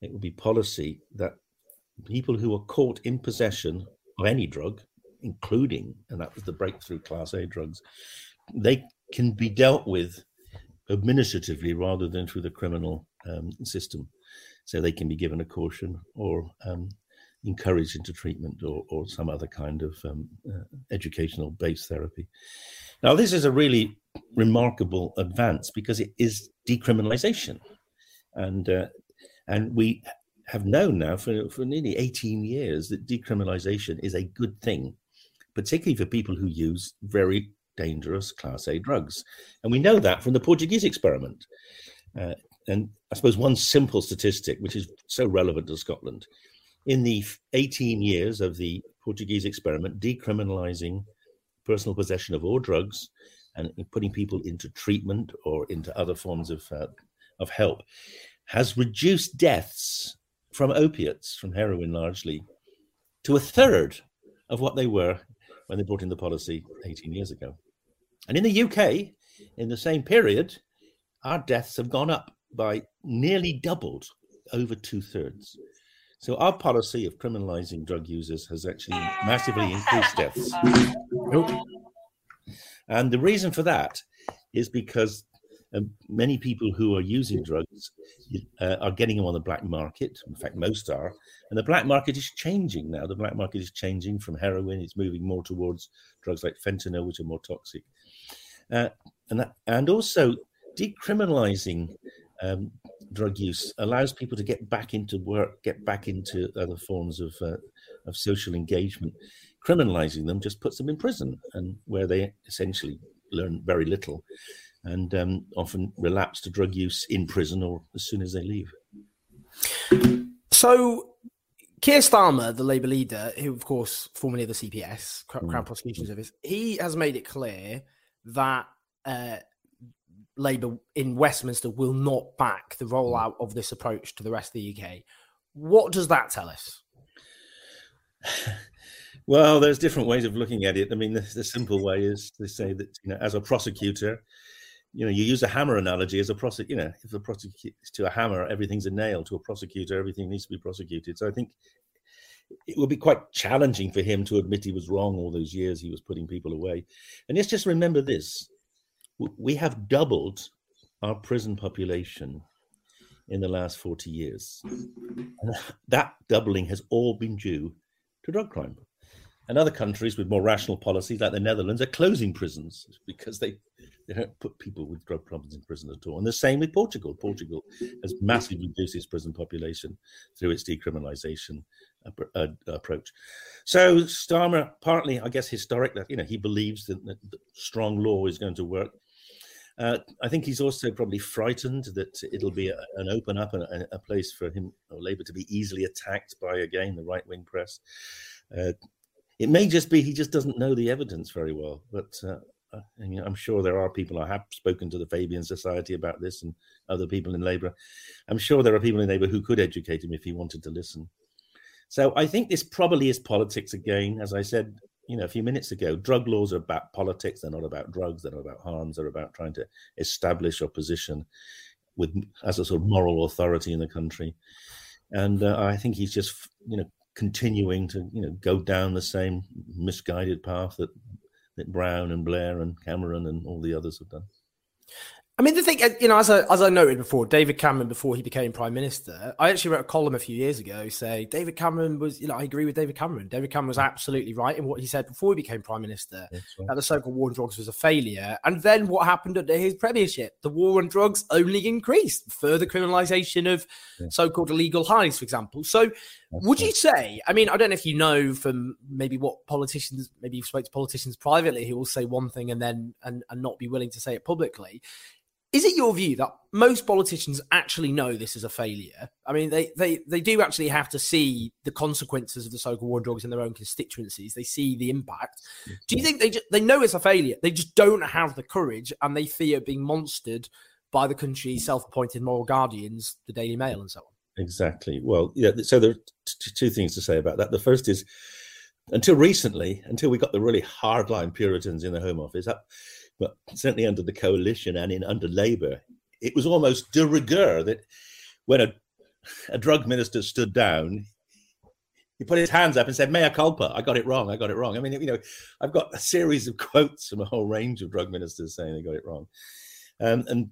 it 0.03 0.11
will 0.11 0.19
be 0.19 0.31
policy 0.31 1.01
that 1.15 1.33
people 2.05 2.37
who 2.37 2.53
are 2.53 2.65
caught 2.65 2.99
in 3.05 3.17
possession 3.17 3.85
of 4.19 4.25
any 4.27 4.45
drug, 4.45 4.81
including, 5.23 5.95
and 6.11 6.21
that 6.21 6.33
was 6.35 6.43
the 6.43 6.53
breakthrough 6.53 6.99
class 6.99 7.33
A 7.33 7.47
drugs, 7.47 7.81
they 8.53 8.83
can 9.13 9.31
be 9.31 9.49
dealt 9.49 9.87
with 9.87 10.23
administratively 10.91 11.73
rather 11.73 12.07
than 12.07 12.27
through 12.27 12.41
the 12.41 12.51
criminal 12.51 13.07
um, 13.27 13.51
system. 13.63 14.07
So 14.65 14.79
they 14.79 14.91
can 14.91 15.07
be 15.07 15.15
given 15.15 15.41
a 15.41 15.45
caution 15.45 15.99
or 16.13 16.45
um, 16.65 16.89
encouraged 17.45 17.95
into 17.95 18.13
treatment 18.13 18.61
or, 18.63 18.83
or 18.89 19.07
some 19.07 19.29
other 19.29 19.47
kind 19.47 19.81
of 19.81 19.97
um, 20.05 20.27
uh, 20.47 20.63
educational 20.91 21.51
based 21.51 21.89
therapy. 21.89 22.27
Now, 23.03 23.15
this 23.15 23.33
is 23.33 23.45
a 23.45 23.51
really 23.51 23.97
remarkable 24.35 25.13
advance 25.17 25.71
because 25.71 25.99
it 25.99 26.11
is 26.17 26.49
decriminalization. 26.67 27.59
And, 28.35 28.69
uh, 28.69 28.87
and 29.47 29.73
we 29.75 30.03
have 30.47 30.65
known 30.65 30.99
now 30.99 31.17
for, 31.17 31.49
for 31.49 31.65
nearly 31.65 31.97
18 31.97 32.43
years 32.43 32.89
that 32.89 33.07
decriminalization 33.07 33.99
is 34.03 34.13
a 34.13 34.23
good 34.23 34.59
thing, 34.61 34.93
particularly 35.55 35.95
for 35.95 36.05
people 36.05 36.35
who 36.35 36.47
use 36.47 36.93
very 37.03 37.49
dangerous 37.77 38.31
class 38.31 38.67
A 38.67 38.77
drugs. 38.77 39.23
And 39.63 39.71
we 39.71 39.79
know 39.79 39.99
that 39.99 40.21
from 40.21 40.33
the 40.33 40.39
Portuguese 40.39 40.83
experiment. 40.83 41.45
Uh, 42.19 42.33
and 42.67 42.89
I 43.11 43.15
suppose, 43.15 43.37
one 43.37 43.55
simple 43.55 44.01
statistic, 44.01 44.59
which 44.59 44.75
is 44.75 44.91
so 45.07 45.25
relevant 45.25 45.67
to 45.67 45.77
Scotland. 45.77 46.27
In 46.85 47.03
the 47.03 47.23
18 47.53 48.01
years 48.01 48.41
of 48.41 48.57
the 48.57 48.83
Portuguese 49.03 49.45
experiment, 49.45 49.99
decriminalizing 49.99 51.03
personal 51.65 51.95
possession 51.95 52.33
of 52.33 52.43
all 52.43 52.59
drugs 52.59 53.09
and 53.55 53.71
putting 53.91 54.11
people 54.11 54.41
into 54.45 54.69
treatment 54.69 55.31
or 55.45 55.65
into 55.69 55.95
other 55.97 56.15
forms 56.15 56.49
of, 56.49 56.63
uh, 56.71 56.87
of 57.39 57.49
help 57.49 57.81
has 58.45 58.77
reduced 58.77 59.37
deaths 59.37 60.17
from 60.53 60.71
opiates, 60.71 61.35
from 61.35 61.53
heroin 61.53 61.93
largely, 61.93 62.43
to 63.23 63.35
a 63.35 63.39
third 63.39 63.97
of 64.49 64.59
what 64.59 64.75
they 64.75 64.87
were 64.87 65.19
when 65.67 65.77
they 65.77 65.83
brought 65.83 66.01
in 66.01 66.09
the 66.09 66.15
policy 66.15 66.63
18 66.85 67.13
years 67.13 67.31
ago. 67.31 67.55
And 68.27 68.37
in 68.37 68.43
the 68.43 68.63
UK, 68.63 69.13
in 69.57 69.69
the 69.69 69.77
same 69.77 70.03
period, 70.03 70.57
our 71.23 71.39
deaths 71.39 71.77
have 71.77 71.89
gone 71.89 72.09
up 72.09 72.35
by 72.53 72.81
nearly 73.03 73.53
doubled, 73.53 74.05
over 74.53 74.75
two 74.75 75.01
thirds. 75.01 75.57
So 76.21 76.35
our 76.35 76.53
policy 76.53 77.07
of 77.07 77.17
criminalizing 77.17 77.83
drug 77.83 78.07
users 78.07 78.45
has 78.47 78.67
actually 78.67 78.99
massively 79.25 79.73
increased 79.73 80.15
deaths. 80.15 80.53
And 82.87 83.09
the 83.09 83.17
reason 83.17 83.51
for 83.51 83.63
that 83.63 84.01
is 84.53 84.69
because 84.69 85.23
um, 85.73 85.89
many 86.09 86.37
people 86.37 86.71
who 86.71 86.95
are 86.95 87.01
using 87.01 87.41
drugs 87.41 87.91
uh, 88.59 88.75
are 88.81 88.91
getting 88.91 89.17
them 89.17 89.25
on 89.25 89.33
the 89.33 89.39
black 89.39 89.63
market. 89.63 90.19
In 90.27 90.35
fact, 90.35 90.55
most 90.55 90.91
are. 90.91 91.11
And 91.49 91.57
the 91.57 91.63
black 91.63 91.87
market 91.87 92.17
is 92.17 92.29
changing 92.35 92.91
now. 92.91 93.07
The 93.07 93.15
black 93.15 93.35
market 93.35 93.61
is 93.61 93.71
changing 93.71 94.19
from 94.19 94.37
heroin, 94.37 94.79
it's 94.81 94.97
moving 94.97 95.23
more 95.23 95.43
towards 95.43 95.89
drugs 96.21 96.43
like 96.43 96.55
fentanyl, 96.63 97.07
which 97.07 97.19
are 97.19 97.23
more 97.23 97.41
toxic. 97.41 97.83
Uh, 98.71 98.89
and, 99.31 99.39
that, 99.39 99.53
and 99.65 99.89
also, 99.89 100.35
decriminalizing 100.77 101.95
um, 102.43 102.71
drug 103.13 103.37
use 103.37 103.73
allows 103.77 104.13
people 104.13 104.37
to 104.37 104.43
get 104.43 104.69
back 104.69 104.93
into 104.93 105.17
work, 105.19 105.61
get 105.63 105.83
back 105.85 106.07
into 106.07 106.49
other 106.55 106.77
forms 106.77 107.19
of, 107.19 107.33
uh, 107.41 107.57
of 108.07 108.15
social 108.15 108.53
engagement. 108.55 109.13
Criminalizing 109.65 110.25
them 110.25 110.39
just 110.39 110.59
puts 110.59 110.77
them 110.77 110.89
in 110.89 110.97
prison, 110.97 111.39
and 111.53 111.75
where 111.85 112.07
they 112.07 112.33
essentially 112.47 112.99
learn 113.31 113.61
very 113.63 113.85
little 113.85 114.23
and 114.83 115.13
um, 115.13 115.45
often 115.55 115.93
relapse 115.97 116.41
to 116.41 116.49
drug 116.49 116.73
use 116.73 117.05
in 117.09 117.27
prison 117.27 117.61
or 117.61 117.81
as 117.95 118.07
soon 118.07 118.21
as 118.21 118.33
they 118.33 118.41
leave. 118.41 118.71
So, 120.51 121.15
Keir 121.81 121.99
Starmer, 121.99 122.55
the 122.55 122.63
Labour 122.63 122.87
leader, 122.87 123.31
who 123.37 123.53
of 123.53 123.65
course 123.65 124.09
formerly 124.15 124.43
of 124.43 124.49
the 124.49 124.55
CPS, 124.55 125.25
Crown 125.27 125.43
mm. 125.43 125.65
Prosecution 125.65 126.07
Service, 126.07 126.31
he 126.41 126.77
has 126.77 126.95
made 126.95 127.15
it 127.15 127.27
clear 127.27 127.83
that 128.25 128.67
uh, 129.05 129.37
Labour 130.41 130.77
in 130.95 131.15
Westminster 131.15 131.69
will 131.69 131.93
not 131.93 132.37
back 132.37 132.75
the 132.77 132.85
rollout 132.85 133.35
of 133.39 133.53
this 133.53 133.71
approach 133.71 134.15
to 134.15 134.23
the 134.23 134.31
rest 134.31 134.49
of 134.49 134.53
the 134.53 134.77
UK. 134.77 135.03
What 135.53 135.91
does 135.91 136.07
that 136.09 136.29
tell 136.29 136.49
us? 136.49 136.81
Well, 139.27 139.59
there's 139.59 139.77
different 139.79 140.07
ways 140.07 140.25
of 140.25 140.35
looking 140.35 140.65
at 140.65 140.77
it. 140.77 140.89
I 140.91 140.95
mean, 140.95 141.13
the, 141.13 141.21
the, 141.21 141.43
simple 141.43 141.83
way 141.83 142.03
is 142.03 142.31
to 142.31 142.47
say 142.47 142.73
that 142.73 142.97
you 143.03 143.11
know, 143.11 143.17
as 143.21 143.35
a 143.35 143.39
prosecutor, 143.39 144.23
you 144.93 145.05
know, 145.05 145.11
you 145.11 145.23
use 145.23 145.43
a 145.43 145.47
hammer 145.47 145.77
analogy 145.77 146.19
as 146.19 146.29
a 146.29 146.35
prosecutor. 146.35 146.81
You 146.81 146.87
know, 146.87 146.93
if 147.03 147.13
a 147.13 147.19
prosecutor 147.19 147.75
to 147.93 148.07
a 148.07 148.09
hammer, 148.09 148.47
everything's 148.47 148.87
a 148.87 148.91
nail. 148.91 149.23
To 149.25 149.35
a 149.35 149.39
prosecutor, 149.39 149.97
everything 149.97 150.29
needs 150.29 150.45
to 150.47 150.49
be 150.49 150.57
prosecuted. 150.57 151.17
So 151.17 151.27
I 151.27 151.31
think 151.31 151.51
it 152.67 152.77
would 152.77 152.89
be 152.89 152.97
quite 152.97 153.31
challenging 153.31 153.91
for 153.91 154.01
him 154.01 154.25
to 154.25 154.37
admit 154.37 154.65
he 154.65 154.73
was 154.73 154.89
wrong 154.89 155.15
all 155.15 155.31
those 155.31 155.53
years 155.53 155.79
he 155.79 155.91
was 155.91 156.01
putting 156.01 156.27
people 156.27 156.53
away. 156.53 156.85
And 157.29 157.37
let's 157.37 157.49
just 157.49 157.65
remember 157.65 158.01
this: 158.01 158.49
we 159.37 159.55
have 159.55 159.87
doubled 159.87 160.49
our 161.01 161.15
prison 161.15 161.55
population 161.55 162.41
in 163.29 163.39
the 163.39 163.47
last 163.47 163.77
40 163.77 164.09
years. 164.09 164.61
And 164.65 165.55
that 165.87 166.15
doubling 166.27 166.65
has 166.65 166.81
all 166.89 167.15
been 167.15 167.35
due 167.37 167.73
to 168.23 168.31
drug 168.31 168.49
crime. 168.49 168.75
And 169.47 169.57
other 169.57 169.71
countries 169.71 170.17
with 170.17 170.29
more 170.29 170.41
rational 170.41 170.77
policies, 170.77 171.19
like 171.19 171.31
the 171.31 171.39
Netherlands, 171.39 171.81
are 171.81 171.87
closing 171.87 172.33
prisons 172.33 172.87
because 173.05 173.39
they, 173.39 173.57
they 174.07 174.13
don't 174.13 174.39
put 174.39 174.57
people 174.59 174.85
with 174.87 175.03
drug 175.05 175.25
problems 175.25 175.55
in 175.55 175.61
prison 175.61 175.89
at 175.89 176.07
all. 176.07 176.19
And 176.19 176.27
the 176.27 176.31
same 176.31 176.59
with 176.59 176.73
Portugal. 176.73 177.13
Portugal 177.13 177.63
has 178.03 178.13
massively 178.21 178.67
reduced 178.67 178.95
its 178.95 179.07
prison 179.07 179.33
population 179.33 179.97
through 180.37 180.51
its 180.51 180.63
decriminalization 180.63 181.63
uh, 182.35 182.47
approach. 182.67 183.11
So 183.65 183.97
Starmer, 183.97 184.71
partly, 184.81 185.19
I 185.19 185.29
guess, 185.29 185.47
historic, 185.47 185.97
you 186.07 186.15
know, 186.15 186.23
he 186.23 186.37
believes 186.37 186.85
that, 186.85 187.03
that 187.05 187.17
strong 187.53 187.97
law 187.97 188.27
is 188.27 188.37
going 188.37 188.55
to 188.55 188.63
work. 188.63 188.91
Uh, 189.81 189.97
I 190.21 190.27
think 190.27 190.45
he's 190.45 190.61
also 190.61 190.91
probably 190.91 191.17
frightened 191.17 191.85
that 191.95 192.21
it'll 192.31 192.51
be 192.51 192.69
a, 192.69 192.77
an 192.97 193.09
open 193.09 193.39
up 193.39 193.55
and 193.55 193.63
a, 193.63 193.95
a, 193.95 193.97
place 193.97 194.31
for 194.31 194.51
him 194.51 194.71
or 194.91 195.01
Labour 195.01 195.23
to 195.23 195.33
be 195.33 195.47
easily 195.49 195.85
attacked 195.85 196.35
by 196.39 196.59
again 196.59 196.95
the 196.95 197.01
right 197.01 197.25
wing 197.27 197.43
press. 197.43 197.79
Uh, 198.55 198.73
it 199.39 199.49
may 199.49 199.67
just 199.67 199.89
be 199.89 200.03
he 200.03 200.13
just 200.13 200.29
doesn't 200.29 200.59
know 200.59 200.75
the 200.75 200.91
evidence 200.91 201.31
very 201.31 201.51
well, 201.51 201.81
but 201.91 202.13
uh, 202.23 202.37
uh 202.73 202.81
I'm 203.25 203.33
sure 203.33 203.63
there 203.63 203.79
are 203.79 203.89
people. 203.89 204.19
I 204.19 204.27
have 204.27 204.45
spoken 204.51 204.87
to 204.91 204.99
the 204.99 205.07
Fabian 205.07 205.43
Society 205.43 205.95
about 205.95 206.21
this 206.21 206.43
and 206.43 206.53
other 206.87 207.07
people 207.07 207.33
in 207.33 207.41
Labour. 207.41 207.73
I'm 208.27 208.37
sure 208.37 208.61
there 208.61 208.75
are 208.75 208.79
people 208.79 209.01
in 209.01 209.09
Labour 209.09 209.27
who 209.27 209.41
could 209.41 209.59
educate 209.59 210.03
him 210.03 210.13
if 210.13 210.23
he 210.23 210.31
wanted 210.31 210.61
to 210.61 210.69
listen. 210.69 211.09
So 211.89 212.13
I 212.15 212.27
think 212.27 212.49
this 212.49 212.63
probably 212.63 213.09
is 213.09 213.17
politics 213.17 213.73
again. 213.73 214.19
As 214.21 214.31
I 214.31 214.43
said, 214.43 214.75
you 215.11 215.17
know, 215.17 215.25
a 215.25 215.27
few 215.27 215.43
minutes 215.43 215.73
ago, 215.73 215.97
drug 215.97 216.25
laws 216.25 216.53
are 216.53 216.57
about 216.57 216.93
politics. 216.93 217.41
They're 217.41 217.51
not 217.51 217.65
about 217.65 217.91
drugs. 217.91 218.23
They're 218.23 218.31
not 218.31 218.45
about 218.45 218.61
harms. 218.61 218.95
They're 218.95 219.07
about 219.07 219.33
trying 219.33 219.51
to 219.53 219.65
establish 219.97 220.61
a 220.61 220.69
position 220.69 221.25
with 221.97 222.15
as 222.45 222.59
a 222.59 222.63
sort 222.63 222.81
of 222.81 222.87
moral 222.87 223.25
authority 223.25 223.73
in 223.73 223.79
the 223.79 223.89
country. 223.89 224.35
And 225.11 225.43
uh, 225.43 225.57
I 225.59 225.75
think 225.75 225.95
he's 225.95 226.13
just, 226.13 226.33
you 226.65 226.77
know, 226.77 226.89
continuing 227.13 227.89
to 227.89 228.09
you 228.13 228.21
know 228.21 228.31
go 228.39 228.61
down 228.61 228.93
the 228.93 229.01
same 229.01 229.43
misguided 229.75 230.43
path 230.43 230.77
that 230.77 230.91
that 231.57 231.73
Brown 231.73 232.13
and 232.13 232.23
Blair 232.23 232.61
and 232.61 232.81
Cameron 232.85 233.27
and 233.27 233.45
all 233.45 233.61
the 233.61 233.73
others 233.73 233.99
have 233.99 234.07
done. 234.07 234.23
I 235.41 235.43
mean, 235.43 235.55
the 235.55 235.63
thing, 235.63 235.81
uh, 235.81 235.89
you 235.99 236.07
know, 236.07 236.19
as 236.19 236.29
I, 236.29 236.41
as 236.53 236.61
I 236.61 236.69
noted 236.69 236.99
before, 236.99 237.25
David 237.25 237.57
Cameron, 237.57 237.87
before 237.87 238.15
he 238.15 238.21
became 238.21 238.51
prime 238.51 238.75
minister, 238.75 239.33
I 239.39 239.49
actually 239.49 239.71
wrote 239.71 239.79
a 239.79 239.85
column 239.85 240.13
a 240.13 240.19
few 240.19 240.35
years 240.35 240.59
ago 240.59 240.87
saying 240.87 241.29
David 241.31 241.55
Cameron 241.55 241.97
was, 241.97 242.21
you 242.21 242.27
know, 242.27 242.35
I 242.35 242.43
agree 242.43 242.63
with 242.63 242.75
David 242.75 242.95
Cameron. 242.95 243.27
David 243.27 243.49
Cameron 243.49 243.69
was 243.69 243.79
absolutely 243.79 244.35
right 244.35 244.55
in 244.55 244.65
what 244.65 244.79
he 244.79 244.85
said 244.85 245.07
before 245.07 245.33
he 245.33 245.35
became 245.35 245.63
prime 245.63 245.81
minister 245.81 246.27
right. 246.31 246.67
that 246.67 246.75
the 246.75 246.81
so-called 246.83 247.15
war 247.15 247.29
on 247.29 247.33
drugs 247.33 247.57
was 247.57 247.67
a 247.67 247.73
failure. 247.73 248.37
And 248.45 248.61
then 248.61 248.87
what 248.87 249.07
happened 249.07 249.35
under 249.35 249.57
his 249.57 249.73
premiership? 249.73 250.39
The 250.43 250.49
war 250.49 250.79
on 250.79 250.89
drugs 250.89 251.25
only 251.31 251.67
increased, 251.67 252.31
further 252.31 252.67
criminalisation 252.67 253.51
of 253.51 253.65
yeah. 253.99 254.09
so-called 254.11 254.51
illegal 254.51 254.83
highs, 254.83 255.17
for 255.17 255.23
example. 255.23 255.63
So, 255.63 255.85
That's 255.85 256.45
would 256.45 256.59
right. 256.59 256.67
you 256.67 256.73
say? 256.75 257.21
I 257.25 257.33
mean, 257.33 257.49
I 257.49 257.57
don't 257.57 257.71
know 257.71 257.73
if 257.73 257.87
you 257.87 257.97
know 257.97 258.35
from 258.35 258.77
maybe 258.87 259.17
what 259.17 259.47
politicians, 259.47 260.11
maybe 260.21 260.37
you've 260.37 260.45
spoke 260.45 260.65
to 260.65 260.71
politicians 260.71 261.15
privately 261.15 261.65
who 261.65 261.75
will 261.75 261.85
say 261.85 262.05
one 262.05 262.29
thing 262.29 262.51
and 262.51 262.61
then 262.61 262.93
and, 263.03 263.23
and 263.31 263.41
not 263.41 263.57
be 263.57 263.67
willing 263.67 263.89
to 263.89 263.99
say 263.99 264.13
it 264.13 264.23
publicly 264.23 264.83
is 265.53 265.65
it 265.65 265.75
your 265.75 265.93
view 265.93 266.15
that 266.15 266.29
most 266.53 266.87
politicians 266.87 267.41
actually 267.51 267.91
know 267.91 268.15
this 268.15 268.35
is 268.35 268.43
a 268.43 268.49
failure? 268.49 269.09
I 269.25 269.33
mean, 269.33 269.49
they 269.49 269.71
they 269.75 269.99
they 270.07 270.21
do 270.21 270.41
actually 270.41 270.69
have 270.69 270.89
to 270.89 270.99
see 270.99 271.51
the 271.65 271.71
consequences 271.71 272.45
of 272.45 272.51
the 272.51 272.57
so-called 272.57 272.89
war 272.89 272.99
on 272.99 273.03
drugs 273.03 273.23
in 273.23 273.29
their 273.29 273.41
own 273.41 273.53
constituencies. 273.53 274.33
They 274.33 274.43
see 274.43 274.77
the 274.77 274.89
impact. 274.89 275.41
Do 275.87 275.97
you 275.97 276.03
think 276.03 276.19
they 276.19 276.29
just, 276.29 276.45
they 276.51 276.61
know 276.61 276.81
it's 276.81 276.93
a 276.93 276.99
failure? 276.99 277.35
They 277.41 277.51
just 277.51 277.75
don't 277.75 278.03
have 278.03 278.35
the 278.35 278.43
courage, 278.43 278.93
and 279.01 279.15
they 279.15 279.25
fear 279.25 279.59
being 279.59 279.81
monstered 279.81 280.47
by 280.91 281.07
the 281.07 281.15
country's 281.15 281.65
self-appointed 281.65 282.21
moral 282.21 282.43
guardians, 282.43 283.17
the 283.27 283.33
Daily 283.33 283.55
Mail, 283.55 283.81
and 283.81 283.89
so 283.89 284.01
on. 284.01 284.43
Exactly. 284.43 285.01
Well, 285.03 285.31
yeah. 285.35 285.51
So 285.63 285.79
there 285.79 285.91
are 285.91 286.01
t- 286.25 286.51
two 286.53 286.69
things 286.69 286.95
to 286.95 287.01
say 287.01 287.17
about 287.17 287.37
that. 287.37 287.51
The 287.51 287.59
first 287.59 287.89
is, 287.89 288.05
until 288.91 289.15
recently, 289.15 289.81
until 289.85 290.09
we 290.09 290.17
got 290.17 290.31
the 290.31 290.41
really 290.41 290.61
hardline 290.61 291.33
Puritans 291.33 291.83
in 291.83 291.93
the 291.93 291.99
Home 291.99 292.19
Office, 292.19 292.45
that 292.45 292.59
but 293.21 293.37
certainly 293.53 293.85
under 293.85 294.01
the 294.01 294.11
coalition 294.11 294.75
and 294.75 294.91
in 294.91 295.03
under 295.03 295.27
Labour, 295.27 295.81
it 296.21 296.35
was 296.35 296.47
almost 296.47 296.91
de 296.91 297.05
rigueur 297.05 297.61
that 297.63 297.85
when 298.47 298.61
a, 298.61 298.73
a 299.49 299.59
drug 299.59 299.87
minister 299.87 300.23
stood 300.23 300.51
down, 300.53 301.05
he 302.17 302.25
put 302.25 302.39
his 302.39 302.49
hands 302.49 302.77
up 302.77 302.87
and 302.87 302.95
said, 302.95 303.11
"Mea 303.11 303.29
culpa, 303.29 303.71
I 303.75 303.83
got 303.83 303.97
it 303.97 304.07
wrong. 304.07 304.31
I 304.31 304.37
got 304.37 304.49
it 304.49 304.57
wrong." 304.57 304.75
I 304.75 304.79
mean, 304.79 304.93
you 304.93 305.05
know, 305.05 305.19
I've 305.61 305.71
got 305.71 305.93
a 305.93 305.99
series 305.99 306.47
of 306.47 306.57
quotes 306.71 307.07
from 307.07 307.21
a 307.21 307.25
whole 307.25 307.45
range 307.45 307.83
of 307.83 307.91
drug 307.91 308.09
ministers 308.09 308.55
saying 308.55 308.73
they 308.73 308.81
got 308.81 308.95
it 308.95 309.05
wrong. 309.05 309.27
Um, 309.99 310.25
and 310.27 310.49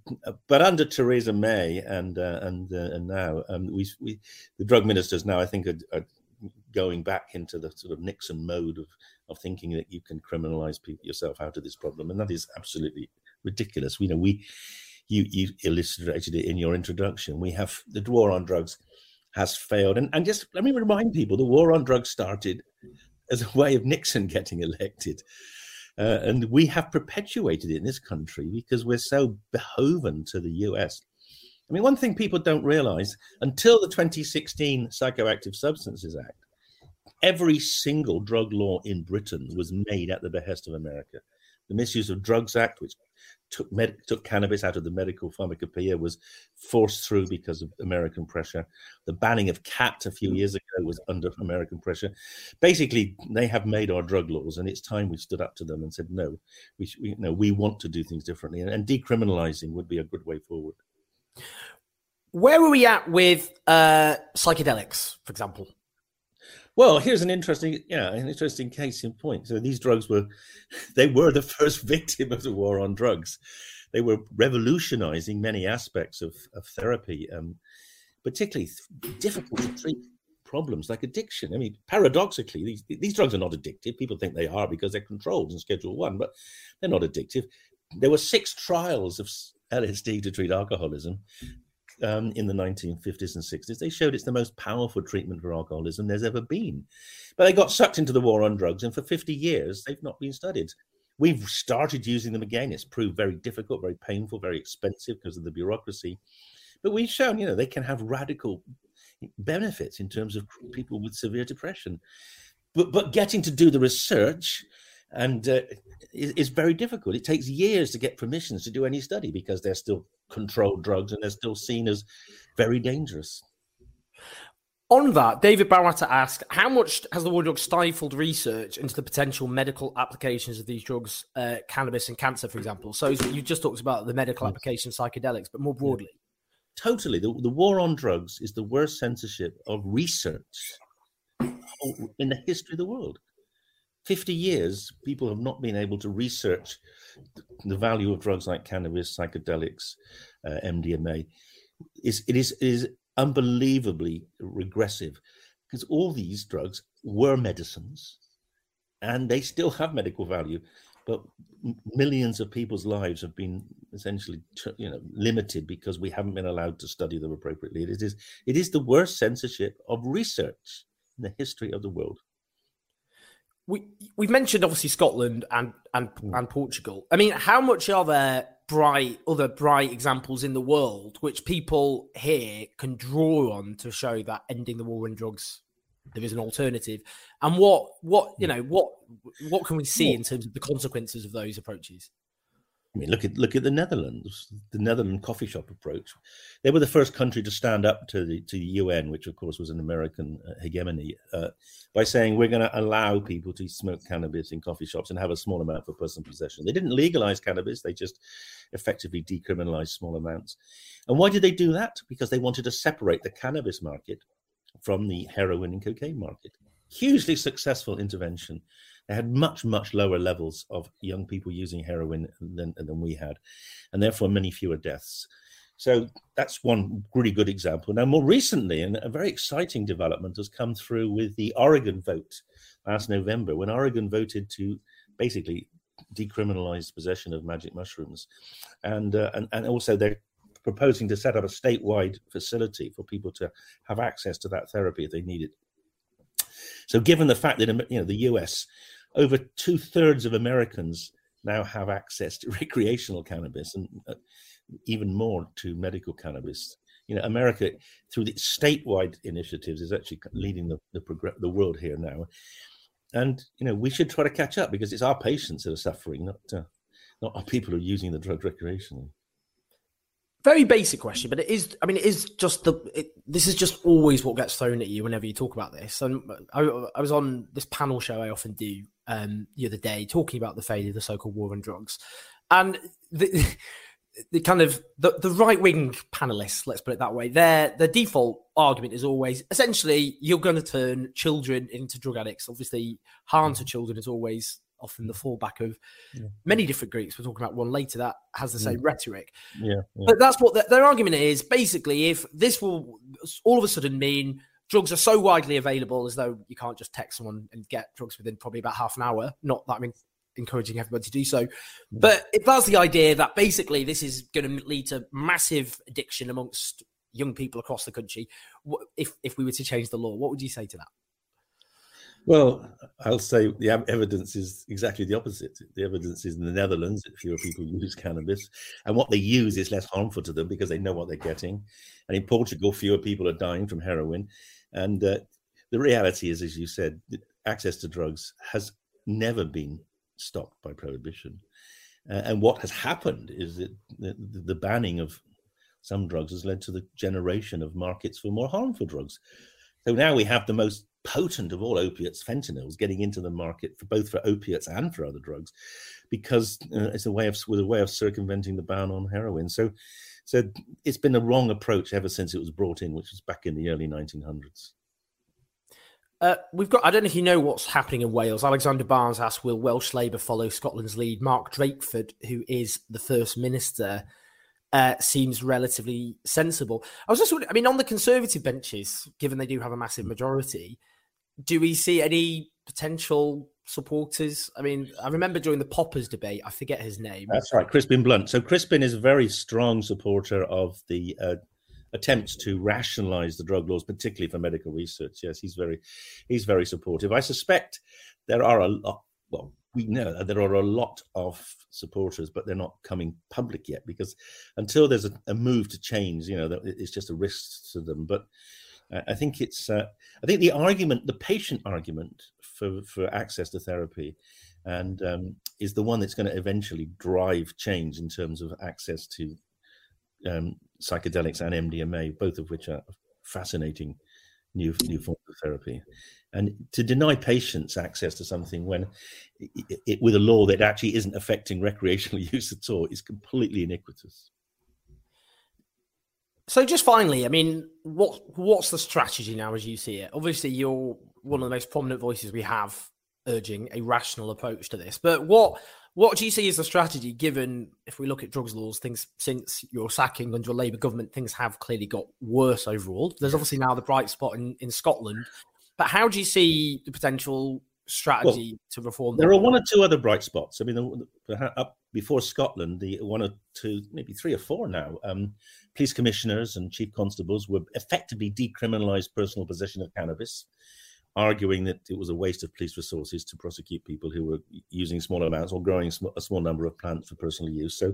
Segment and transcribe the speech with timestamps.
[0.48, 4.20] but under Theresa May and uh, and uh, and now um, we, we
[4.60, 6.06] the drug ministers now I think are, are,
[6.74, 8.86] going back into the sort of Nixon mode of
[9.30, 12.48] of thinking that you can criminalize people yourself out of this problem, and that is
[12.58, 13.10] absolutely
[13.44, 14.00] ridiculous.
[14.00, 14.46] We know we
[15.08, 17.40] you you illustrated it in your introduction.
[17.40, 18.78] We have the war on drugs
[19.36, 22.62] has failed, and and just let me remind people: the war on drugs started
[23.32, 25.22] as a way of Nixon getting elected.
[25.98, 30.50] Uh, and we have perpetuated it in this country because we're so beholden to the
[30.50, 31.02] US
[31.70, 36.39] I mean, one thing people don't realize until the 2016 Psychoactive Substances Act,
[37.22, 41.20] every single drug law in Britain was made at the behest of America.
[41.68, 42.94] The Misuse of Drugs Act, which
[43.52, 46.18] took, med- took cannabis out of the medical pharmacopoeia, was
[46.56, 48.66] forced through because of American pressure.
[49.06, 52.12] The banning of khat a few years ago was under American pressure.
[52.60, 55.84] Basically, they have made our drug laws, and it's time we stood up to them
[55.84, 56.40] and said, no,
[56.80, 58.62] we, we, no, we want to do things differently.
[58.62, 60.76] And, and decriminalizing would be a good way forward.
[62.32, 65.68] Where are we at with uh, psychedelics, for example?
[66.80, 69.48] Well, here's an interesting, yeah, an interesting case in point.
[69.48, 70.28] So these drugs were,
[70.96, 73.38] they were the first victim of the war on drugs.
[73.92, 77.56] They were revolutionizing many aspects of, of therapy, um,
[78.24, 78.72] particularly
[79.20, 79.98] difficult to treat
[80.46, 81.54] problems like addiction.
[81.54, 83.98] I mean, paradoxically, these these drugs are not addictive.
[83.98, 86.30] People think they are because they're controlled in Schedule One, but
[86.80, 87.44] they're not addictive.
[87.98, 89.28] There were six trials of
[89.74, 91.20] LSD to treat alcoholism,
[92.04, 96.08] um, in the 1950s and 60s, they showed it's the most powerful treatment for alcoholism
[96.08, 96.84] there's ever been.
[97.38, 100.20] But they got sucked into the war on drugs, and for 50 years, they've not
[100.20, 100.70] been studied.
[101.18, 102.72] We've started using them again.
[102.72, 106.18] It's proved very difficult, very painful, very expensive because of the bureaucracy.
[106.82, 108.64] But we've shown, you know, they can have radical
[109.38, 112.00] benefits in terms of people with severe depression.
[112.74, 114.64] But, but getting to do the research
[115.12, 115.62] and uh,
[116.14, 117.16] is, very difficult.
[117.16, 121.12] It takes years to get permissions to do any study because they're still controlled drugs
[121.12, 122.04] and they're still seen as
[122.58, 123.42] very dangerous.
[124.92, 129.04] On that, David Barata asked, how much has the war drug stifled research into the
[129.04, 132.92] potential medical applications of these drugs, uh, cannabis and cancer, for example?
[132.92, 136.10] So you just talked about the medical application of psychedelics, but more broadly.
[136.76, 137.20] Totally.
[137.20, 140.44] The, the war on drugs is the worst censorship of research
[142.18, 143.20] in the history of the world.
[144.10, 146.80] 50 years, people have not been able to research
[147.66, 149.94] the value of drugs like cannabis, psychedelics,
[150.48, 151.28] uh, MDMA.
[152.04, 152.88] It's, it is, it is
[153.18, 155.22] unbelievably regressive
[155.68, 158.18] because all these drugs were medicines
[159.04, 160.60] and they still have medical value
[161.06, 161.22] but
[161.94, 164.42] millions of people's lives have been essentially
[164.78, 168.16] you know limited because we haven't been allowed to study them appropriately it is
[168.48, 170.86] it is the worst censorship of research
[171.18, 172.20] in the history of the world
[173.70, 173.84] we
[174.18, 176.38] we've mentioned obviously Scotland and and mm.
[176.38, 177.06] and Portugal.
[177.12, 182.10] I mean, how much are there bright other bright examples in the world which people
[182.16, 185.62] here can draw on to show that ending the war on drugs
[186.16, 187.02] there is an alternative?
[187.42, 188.56] And what what you hmm.
[188.56, 188.88] know what
[189.50, 192.10] what can we see in terms of the consequences of those approaches?
[193.00, 196.12] Mean, look at look at the Netherlands, the Netherlands coffee shop approach.
[196.64, 199.38] They were the first country to stand up to the to the UN, which of
[199.38, 201.50] course was an American uh, hegemony, uh,
[201.94, 205.32] by saying we're going to allow people to smoke cannabis in coffee shops and have
[205.32, 206.66] a small amount for personal possession.
[206.66, 208.20] They didn't legalize cannabis; they just
[208.74, 210.58] effectively decriminalized small amounts.
[211.08, 212.02] And why did they do that?
[212.10, 214.20] Because they wanted to separate the cannabis market
[214.82, 216.52] from the heroin and cocaine market.
[216.90, 218.62] Hugely successful intervention
[219.10, 223.40] they had much, much lower levels of young people using heroin than, than we had,
[223.92, 225.28] and therefore many fewer deaths.
[225.78, 227.92] So that's one really good example.
[227.92, 232.40] Now, more recently, and a very exciting development has come through with the Oregon vote
[232.86, 234.80] last November, when Oregon voted to
[235.18, 235.68] basically
[236.14, 238.28] decriminalize possession of magic mushrooms,
[238.84, 240.20] and uh, and, and also they're
[240.62, 243.52] proposing to set up a statewide facility for people to
[243.88, 245.52] have access to that therapy if they need it.
[246.86, 248.68] So, given the fact that you know the U.S
[249.16, 251.12] over two thirds of Americans
[251.44, 254.16] now have access to recreational cannabis and uh,
[254.86, 256.78] even more to medical cannabis.
[257.08, 257.72] You know, America,
[258.14, 262.28] through the statewide initiatives, is actually leading the, the, progr- the world here now.
[263.14, 265.78] And, you know, we should try to catch up because it's our patients that are
[265.78, 266.62] suffering, not, uh,
[267.24, 269.10] not our people who are using the drug recreationally
[270.44, 271.76] very basic question, but it is.
[271.82, 272.74] I mean, it is just the.
[272.96, 276.02] It, this is just always what gets thrown at you whenever you talk about this.
[276.02, 276.24] And
[276.54, 276.62] I,
[276.96, 280.56] I was on this panel show I often do um, the other day talking about
[280.56, 282.00] the failure of the so-called war on drugs,
[282.50, 282.80] and
[283.12, 283.58] the,
[284.32, 287.88] the kind of the, the right wing panelists, let's put it that way, their the
[287.88, 292.48] default argument is always essentially you're going to turn children into drug addicts.
[292.48, 293.68] Obviously, harm to mm-hmm.
[293.68, 295.78] children is always often the fallback of
[296.14, 296.28] yeah.
[296.46, 297.18] many different groups.
[297.18, 298.84] We're talking about one later that has the same yeah.
[298.84, 299.34] rhetoric.
[299.60, 301.42] Yeah, yeah, But that's what the, their argument is.
[301.44, 303.00] Basically, if this will
[303.44, 306.94] all of a sudden mean drugs are so widely available as though you can't just
[306.94, 309.34] text someone and get drugs within probably about half an hour.
[309.42, 309.94] Not that I mean
[310.40, 311.48] encouraging everybody to do so.
[311.92, 316.30] But if that's the idea that basically this is going to lead to massive addiction
[316.30, 318.28] amongst young people across the country,
[318.98, 320.88] if if we were to change the law, what would you say to that?
[322.30, 322.64] Well,
[323.06, 325.58] I'll say the evidence is exactly the opposite.
[325.74, 328.52] The evidence is in the Netherlands that fewer people use cannabis,
[328.86, 331.64] and what they use is less harmful to them because they know what they're getting.
[332.08, 334.28] And in Portugal, fewer people are dying from heroin.
[334.74, 335.18] And uh,
[335.72, 337.02] the reality is, as you said,
[337.48, 338.74] access to drugs has
[339.08, 339.80] never been
[340.18, 341.40] stopped by prohibition.
[342.12, 344.16] Uh, and what has happened is that the,
[344.46, 345.20] the banning of
[345.82, 349.20] some drugs has led to the generation of markets for more harmful drugs.
[349.88, 353.30] So now we have the most potent of all opiates, fentanyl, is getting into the
[353.30, 355.54] market for both for opiates and for other drugs,
[356.10, 359.50] because uh, it's a way of with a way of circumventing the ban on heroin.
[359.50, 359.72] So,
[360.26, 360.44] so
[360.86, 363.56] it's been a wrong approach ever since it was brought in, which was back in
[363.56, 364.72] the early 1900s.
[366.22, 366.86] Uh, we've got.
[366.86, 368.44] I don't know if you know what's happening in Wales.
[368.44, 373.38] Alexander Barnes asked, "Will Welsh Labour follow Scotland's lead?" Mark Drakeford, who is the first
[373.38, 374.04] minister,
[374.74, 376.84] uh, seems relatively sensible.
[377.08, 379.78] I was just wondering, I mean, on the Conservative benches, given they do have a
[379.78, 380.10] massive mm.
[380.10, 380.78] majority,
[381.44, 384.50] do we see any potential supporters?
[384.58, 387.28] I mean, I remember during the Poppers debate, I forget his name.
[387.32, 388.30] That's right, Crispin Blunt.
[388.30, 391.36] So Crispin is a very strong supporter of the uh,
[391.94, 395.20] attempts to rationalise the drug laws, particularly for medical research.
[395.24, 395.80] Yes, he's very,
[396.28, 397.12] he's very supportive.
[397.12, 397.80] I suspect
[398.28, 399.04] there are a lot.
[399.32, 403.70] Well, we know that there are a lot of supporters, but they're not coming public
[403.70, 404.16] yet because
[404.58, 408.06] until there's a, a move to change, you know, it's just a risk to them.
[408.06, 408.26] But
[409.08, 409.86] I think it's, uh,
[410.24, 414.16] I think the argument, the patient argument for for access to therapy,
[414.66, 419.08] and um, is the one that's going to eventually drive change in terms of access
[419.08, 419.36] to
[420.28, 422.82] um, psychedelics and MDMA, both of which are
[423.24, 423.96] fascinating
[424.56, 425.82] new new forms of therapy.
[426.34, 428.86] And to deny patients access to something when
[429.40, 433.64] it, it, with a law that actually isn't affecting recreational use at all is completely
[433.64, 434.32] iniquitous.
[436.50, 440.10] So just finally, I mean, what what's the strategy now as you see it?
[440.14, 442.90] Obviously, you're one of the most prominent voices we have
[443.28, 444.98] urging a rational approach to this.
[444.98, 445.62] But what
[445.94, 449.06] what do you see as the strategy given if we look at drugs laws, things
[449.20, 453.16] since your sacking under a Labour government, things have clearly got worse overall.
[453.20, 455.24] There's obviously now the bright spot in, in Scotland.
[455.78, 459.18] But how do you see the potential strategy well, to reform?
[459.18, 460.62] There are one or two other bright spots.
[460.62, 461.08] I mean,
[461.58, 465.34] up before Scotland, the one or two, maybe three or four now, um,
[465.76, 470.46] police commissioners and chief constables were effectively decriminalised personal possession of cannabis,
[471.16, 475.02] arguing that it was a waste of police resources to prosecute people who were using
[475.02, 477.78] small amounts or growing a small number of plants for personal use.
[477.78, 477.94] So,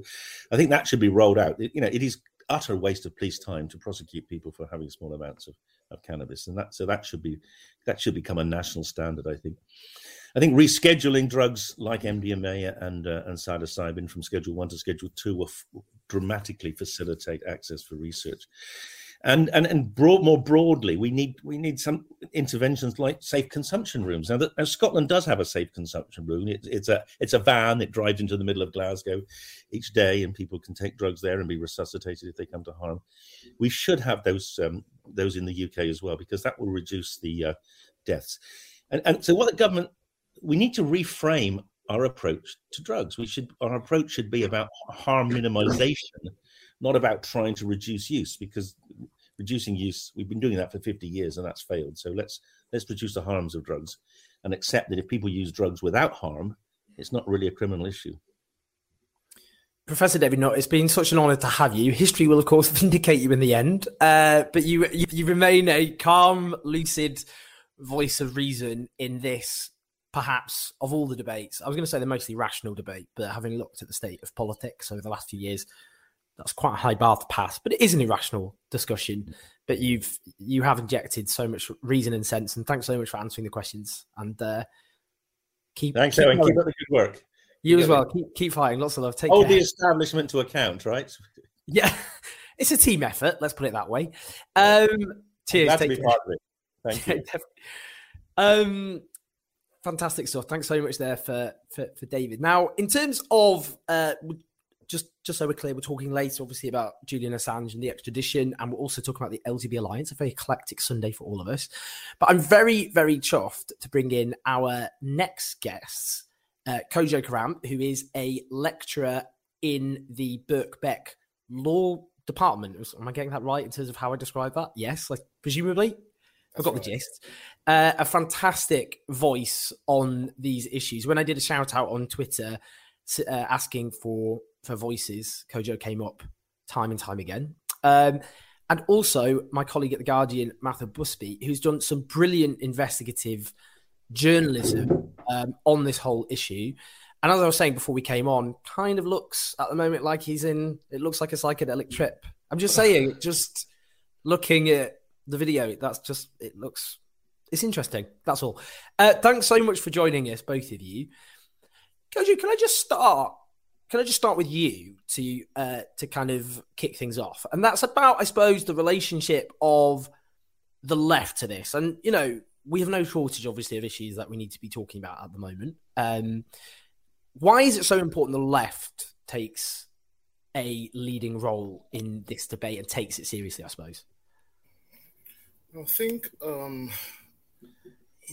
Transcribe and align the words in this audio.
I 0.52 0.58
think 0.58 0.70
that 0.70 0.88
should 0.88 1.00
be 1.00 1.10
rolled 1.10 1.40
out. 1.40 1.60
It, 1.60 1.72
you 1.74 1.82
know, 1.82 1.90
it 1.92 2.04
is 2.04 2.20
utter 2.50 2.76
waste 2.76 3.06
of 3.06 3.18
police 3.18 3.40
time 3.40 3.68
to 3.70 3.78
prosecute 3.78 4.28
people 4.28 4.52
for 4.52 4.68
having 4.72 4.90
small 4.90 5.14
amounts 5.14 5.48
of, 5.48 5.56
of 5.92 6.02
cannabis, 6.04 6.48
and 6.48 6.58
that 6.58 6.74
so 6.74 6.86
that 6.86 7.06
should 7.06 7.22
be 7.22 7.38
that 7.86 8.00
should 8.00 8.16
become 8.16 8.38
a 8.38 8.44
national 8.44 8.84
standard. 8.84 9.28
I 9.28 9.36
think. 9.36 9.58
I 10.38 10.42
think 10.42 10.54
rescheduling 10.54 11.30
drugs 11.30 11.76
like 11.78 12.02
MDMA 12.02 12.84
and 12.84 13.08
uh, 13.08 13.24
and 13.26 13.38
psilocybin 13.38 14.10
from 14.10 14.22
Schedule 14.22 14.54
One 14.54 14.68
to 14.68 14.78
Schedule 14.78 15.10
Two 15.16 15.36
will 15.38 15.48
f- 15.48 15.66
dramatically 16.10 16.74
facilitate 16.74 17.42
access 17.48 17.84
for 17.84 17.96
research 17.96 18.46
and 19.26 19.50
and 19.54 19.66
and 19.66 19.94
broad, 19.94 20.24
more 20.24 20.42
broadly, 20.42 20.98
we 20.98 21.10
need 21.10 21.36
we 21.44 21.58
need 21.58 21.80
some 21.80 22.06
interventions 22.34 23.00
like 23.00 23.24
safe 23.24 23.50
consumption 23.50 24.06
rooms. 24.06 24.30
Now, 24.30 24.38
now 24.56 24.64
Scotland 24.66 25.10
does 25.10 25.26
have 25.26 25.40
a 25.40 25.46
safe 25.46 25.74
consumption 25.74 26.28
room. 26.28 26.48
It, 26.48 26.68
it's 26.70 26.90
a 26.90 27.04
it's 27.20 27.34
a 27.34 27.40
van 27.40 27.80
that 27.80 27.92
drives 27.92 28.22
into 28.22 28.38
the 28.38 28.44
middle 28.44 28.62
of 28.62 28.72
Glasgow 28.72 29.24
each 29.72 29.94
day, 29.94 30.22
and 30.22 30.34
people 30.34 30.60
can 30.60 30.76
take 30.76 30.98
drugs 30.98 31.22
there 31.22 31.40
and 31.40 31.50
be 31.50 31.58
resuscitated 31.58 32.30
if 32.30 32.36
they 32.36 32.46
come 32.46 32.64
to 32.66 32.72
harm. 32.74 33.02
We 33.60 33.68
should 33.68 34.00
have 34.00 34.24
those 34.24 34.60
um, 34.64 34.86
those 35.08 35.38
in 35.38 35.46
the 35.46 35.64
UK 35.64 35.80
as 35.80 36.04
well 36.04 36.18
because 36.18 36.44
that 36.44 36.60
will 36.60 36.70
reduce 36.70 37.18
the 37.18 37.46
uh, 37.46 37.54
deaths. 38.06 38.38
And 38.92 39.02
and 39.06 39.26
so, 39.26 39.34
what 39.34 39.50
the 39.50 39.58
government 39.58 39.90
we 40.44 40.56
need 40.56 40.76
to 40.76 40.84
reframe 40.84 41.64
our 41.90 42.06
approach 42.06 42.58
to 42.74 42.84
drugs. 42.84 43.18
We 43.18 43.26
should 43.26 43.50
our 43.60 43.76
approach 43.76 44.12
should 44.12 44.30
be 44.30 44.44
about 44.44 44.70
harm 44.90 45.32
minimization 45.32 45.96
not 46.82 46.96
about 46.96 47.24
trying 47.24 47.56
to 47.56 47.66
reduce 47.66 48.10
use 48.10 48.38
because 48.38 48.76
reducing 49.38 49.76
use 49.76 50.12
we've 50.16 50.30
been 50.30 50.40
doing 50.40 50.58
that 50.58 50.72
for 50.72 50.80
50 50.80 51.08
years 51.08 51.38
and 51.38 51.46
that's 51.46 51.62
failed 51.62 51.98
so 51.98 52.12
let's 52.12 52.40
let's 52.72 52.90
reduce 52.90 53.14
the 53.14 53.22
harms 53.22 53.56
of 53.56 53.64
drugs 53.64 53.98
and 54.44 54.54
accept 54.54 54.90
that 54.90 55.00
if 55.00 55.08
people 55.08 55.30
use 55.30 55.52
drugs 55.52 55.82
without 55.82 56.14
harm 56.14 56.56
it's 56.98 57.12
not 57.12 57.28
really 57.28 57.48
a 57.48 57.52
criminal 57.52 57.86
issue 57.86 58.16
Professor 59.86 60.18
David 60.18 60.40
Nutt, 60.40 60.58
it's 60.58 60.66
been 60.66 60.90
such 60.90 61.12
an 61.12 61.20
honour 61.20 61.36
to 61.36 61.48
have 61.48 61.76
you. 61.76 61.92
History 61.92 62.26
will, 62.26 62.40
of 62.40 62.46
course, 62.46 62.70
vindicate 62.80 63.20
you 63.20 63.32
in 63.32 63.40
the 63.40 63.54
end, 63.54 63.88
uh, 64.02 64.46
but 64.52 64.64
you, 64.64 64.88
you, 64.88 65.06
you 65.12 65.26
remain 65.28 65.70
a 65.70 65.92
calm, 65.92 66.56
lucid 66.64 67.24
voice 67.78 68.20
of 68.20 68.36
reason 68.36 68.90
in 68.98 69.20
this, 69.20 69.70
perhaps 70.12 70.74
of 70.82 70.92
all 70.92 71.06
the 71.06 71.16
debates. 71.16 71.62
I 71.62 71.68
was 71.68 71.76
going 71.76 71.84
to 71.86 71.90
say 71.90 72.00
the 72.00 72.08
mostly 72.08 72.34
rational 72.34 72.74
debate, 72.74 73.08
but 73.16 73.32
having 73.32 73.60
looked 73.60 73.84
at 73.84 73.88
the 73.88 73.94
state 73.94 74.22
of 74.24 74.34
politics 74.34 74.92
over 74.92 75.02
the 75.02 75.10
last 75.10 75.30
few 75.30 75.40
years, 75.40 75.68
that's 76.38 76.54
quite 76.54 76.74
a 76.74 76.78
high 76.78 76.96
bar 76.96 77.18
to 77.18 77.26
pass, 77.28 77.60
but 77.60 77.74
it 77.74 77.82
is 77.82 77.94
an 77.94 78.02
irrational 78.02 78.56
discussion. 78.70 79.34
But 79.68 79.80
you've 79.80 80.20
you 80.38 80.62
have 80.64 80.80
injected 80.80 81.30
so 81.30 81.48
much 81.48 81.72
reason 81.82 82.14
and 82.14 82.26
sense, 82.26 82.58
and 82.58 82.68
thanks 82.68 82.86
so 82.86 82.98
much 82.98 83.10
for 83.10 83.18
answering 83.18 83.46
the 83.46 83.50
questions. 83.50 84.06
And 84.18 84.40
uh, 84.42 84.64
keep 85.76 85.96
thanks, 85.96 86.18
keep, 86.18 86.26
Owen. 86.26 86.38
Keep 86.38 86.58
up 86.58 86.66
the 86.66 86.74
good 86.74 86.92
work. 86.94 87.24
You, 87.64 87.80
as 87.80 87.88
well. 87.88 88.06
Keep 88.06 88.36
keep 88.36 88.54
fighting. 88.54 88.80
Lots 88.80 88.98
of 88.98 89.04
love. 89.04 89.16
Take 89.16 89.32
hold 89.32 89.48
care. 89.48 89.56
the 89.56 89.62
establishment 89.62 90.30
to 90.32 90.40
account, 90.40 90.86
right? 90.86 91.12
Yeah, 91.68 91.92
it's 92.60 92.70
a 92.70 92.78
team 92.78 93.02
effort. 93.02 93.38
Let's 93.42 93.56
put 93.56 93.66
it 93.66 93.74
that 93.74 93.90
way. 93.90 94.12
Um, 94.56 94.88
cheers. 95.50 95.76
Take 95.78 95.90
be 95.90 95.96
care. 95.96 96.06
part 96.06 96.20
of 96.24 96.34
it. 96.34 97.04
Thank 97.04 97.26
you. 97.34 97.40
um, 98.38 99.02
fantastic 99.84 100.28
stuff. 100.28 100.46
Thanks 100.46 100.68
so 100.68 100.80
much 100.80 101.00
there 101.00 101.18
for 101.18 101.56
for, 101.72 101.88
for 101.98 102.06
David. 102.06 102.40
Now, 102.40 102.70
in 102.78 102.86
terms 102.86 103.24
of 103.32 103.76
uh, 103.90 104.14
just 104.88 105.08
just 105.24 105.40
so 105.40 105.48
we're 105.48 105.54
clear, 105.54 105.74
we're 105.74 105.82
talking 105.82 106.12
later, 106.12 106.44
obviously, 106.44 106.70
about 106.70 106.94
Julian 107.06 107.34
Assange 107.34 107.74
and 107.74 107.82
the 107.82 107.90
extradition, 107.90 108.56
and 108.60 108.72
we're 108.72 108.78
also 108.78 109.02
talking 109.02 109.26
about 109.26 109.32
the 109.32 109.42
LGB 109.48 109.80
Alliance, 109.80 110.12
a 110.12 110.16
very 110.16 110.32
eclectic 110.32 110.82
Sunday 110.82 111.12
for 111.12 111.26
all 111.26 111.42
of 111.42 111.48
us. 111.48 111.70
But 112.20 112.30
I'm 112.30 112.40
very, 112.40 112.90
very 112.90 113.18
chuffed 113.20 113.72
to 113.80 113.90
bring 113.90 114.12
in 114.12 114.36
our 114.46 114.90
next 115.02 115.62
guest, 115.62 116.24
uh, 116.68 116.80
Kojo 116.92 117.24
Koram, 117.24 117.66
who 117.66 117.80
is 117.80 118.10
a 118.16 118.42
lecturer 118.52 119.24
in 119.62 120.06
the 120.10 120.42
Birkbeck 120.48 121.16
Law 121.50 122.04
Department. 122.28 122.76
Am 123.00 123.08
I 123.08 123.12
getting 123.12 123.32
that 123.32 123.44
right 123.44 123.64
in 123.64 123.72
terms 123.72 123.90
of 123.90 123.96
how 123.96 124.14
I 124.14 124.16
describe 124.16 124.54
that? 124.56 124.70
Yes, 124.76 125.10
like 125.10 125.22
presumably. 125.42 125.96
I've 126.58 126.64
got 126.64 126.74
right. 126.74 126.84
the 126.84 126.92
gist. 126.92 127.26
Uh, 127.68 127.92
a 127.98 128.06
fantastic 128.06 129.00
voice 129.10 129.74
on 129.88 130.32
these 130.40 130.68
issues. 130.72 131.06
When 131.06 131.18
I 131.18 131.24
did 131.24 131.38
a 131.38 131.42
shout 131.42 131.76
out 131.76 131.90
on 131.90 132.08
Twitter 132.08 132.60
uh, 133.20 133.32
asking 133.32 133.92
for 133.92 134.40
for 134.66 134.76
voices, 134.76 135.46
Kojo 135.52 135.80
came 135.80 136.02
up 136.02 136.24
time 136.68 136.92
and 136.92 137.00
time 137.00 137.20
again. 137.20 137.56
Um, 137.84 138.22
and 138.70 138.84
also 138.88 139.42
my 139.52 139.64
colleague 139.64 139.94
at 139.94 140.00
the 140.00 140.06
Guardian, 140.06 140.52
Mattha 140.64 140.92
Busby, 140.92 141.40
who's 141.46 141.60
done 141.60 141.82
some 141.82 142.02
brilliant 142.02 142.62
investigative 142.62 143.54
journalism 144.12 145.14
um, 145.30 145.56
on 145.66 145.84
this 145.84 145.98
whole 145.98 146.26
issue. 146.30 146.74
And 147.22 147.32
as 147.32 147.42
I 147.42 147.46
was 147.46 147.58
saying 147.58 147.76
before 147.76 147.94
we 147.94 148.02
came 148.02 148.28
on, 148.28 148.56
kind 148.66 149.00
of 149.00 149.06
looks 149.06 149.56
at 149.60 149.70
the 149.70 149.76
moment 149.76 150.04
like 150.04 150.22
he's 150.22 150.44
in. 150.44 150.80
It 150.92 151.02
looks 151.02 151.22
like 151.22 151.34
a 151.34 151.38
psychedelic 151.38 151.92
trip. 151.92 152.26
I'm 152.52 152.60
just 152.60 152.76
saying, 152.76 153.18
just 153.22 153.68
looking 154.24 154.70
at 154.70 154.94
the 155.28 155.38
video, 155.38 155.76
that's 155.76 156.00
just 156.00 156.30
it 156.40 156.58
looks. 156.58 156.98
It's 157.52 157.64
interesting. 157.64 158.06
That's 158.26 158.44
all. 158.44 158.60
Uh, 158.98 159.14
thanks 159.14 159.46
so 159.48 159.60
much 159.60 159.80
for 159.80 159.90
joining 159.90 160.30
us, 160.32 160.42
both 160.42 160.72
of 160.72 160.82
you. 160.82 161.08
Kojo, 162.16 162.38
can 162.38 162.50
I 162.50 162.56
just 162.60 162.80
start? 162.80 163.34
Can 163.90 164.00
I 164.00 164.04
just 164.04 164.18
start 164.18 164.38
with 164.38 164.50
you 164.50 164.96
to 165.10 165.44
uh, 165.56 165.82
to 165.98 166.08
kind 166.08 166.32
of 166.32 166.64
kick 166.76 166.98
things 166.98 167.20
off? 167.20 167.46
And 167.52 167.64
that's 167.64 167.84
about, 167.84 168.20
I 168.20 168.24
suppose, 168.24 168.66
the 168.66 168.76
relationship 168.76 169.52
of 169.62 170.10
the 170.84 170.96
left 170.96 171.40
to 171.40 171.48
this. 171.48 171.74
And 171.74 171.98
you 172.04 172.12
know, 172.12 172.42
we 172.66 172.80
have 172.80 172.90
no 172.90 173.04
shortage, 173.04 173.46
obviously, 173.46 173.78
of 173.78 173.84
issues 173.84 174.16
that 174.16 174.30
we 174.30 174.38
need 174.38 174.52
to 174.52 174.62
be 174.62 174.70
talking 174.70 175.00
about 175.00 175.24
at 175.24 175.34
the 175.34 175.40
moment. 175.40 175.76
Um, 175.98 176.46
why 177.34 177.62
is 177.62 177.78
it 177.78 177.86
so 177.86 177.98
important 178.00 178.38
the 178.38 178.44
left 178.44 179.14
takes 179.28 179.88
a 180.56 180.90
leading 180.94 181.40
role 181.40 181.88
in 181.92 182.24
this 182.28 182.48
debate 182.48 182.80
and 182.80 182.88
takes 182.88 183.20
it 183.20 183.28
seriously? 183.28 183.64
I 183.64 183.68
suppose. 183.68 184.04
I 185.78 185.84
think 185.84 186.30
um, 186.42 186.90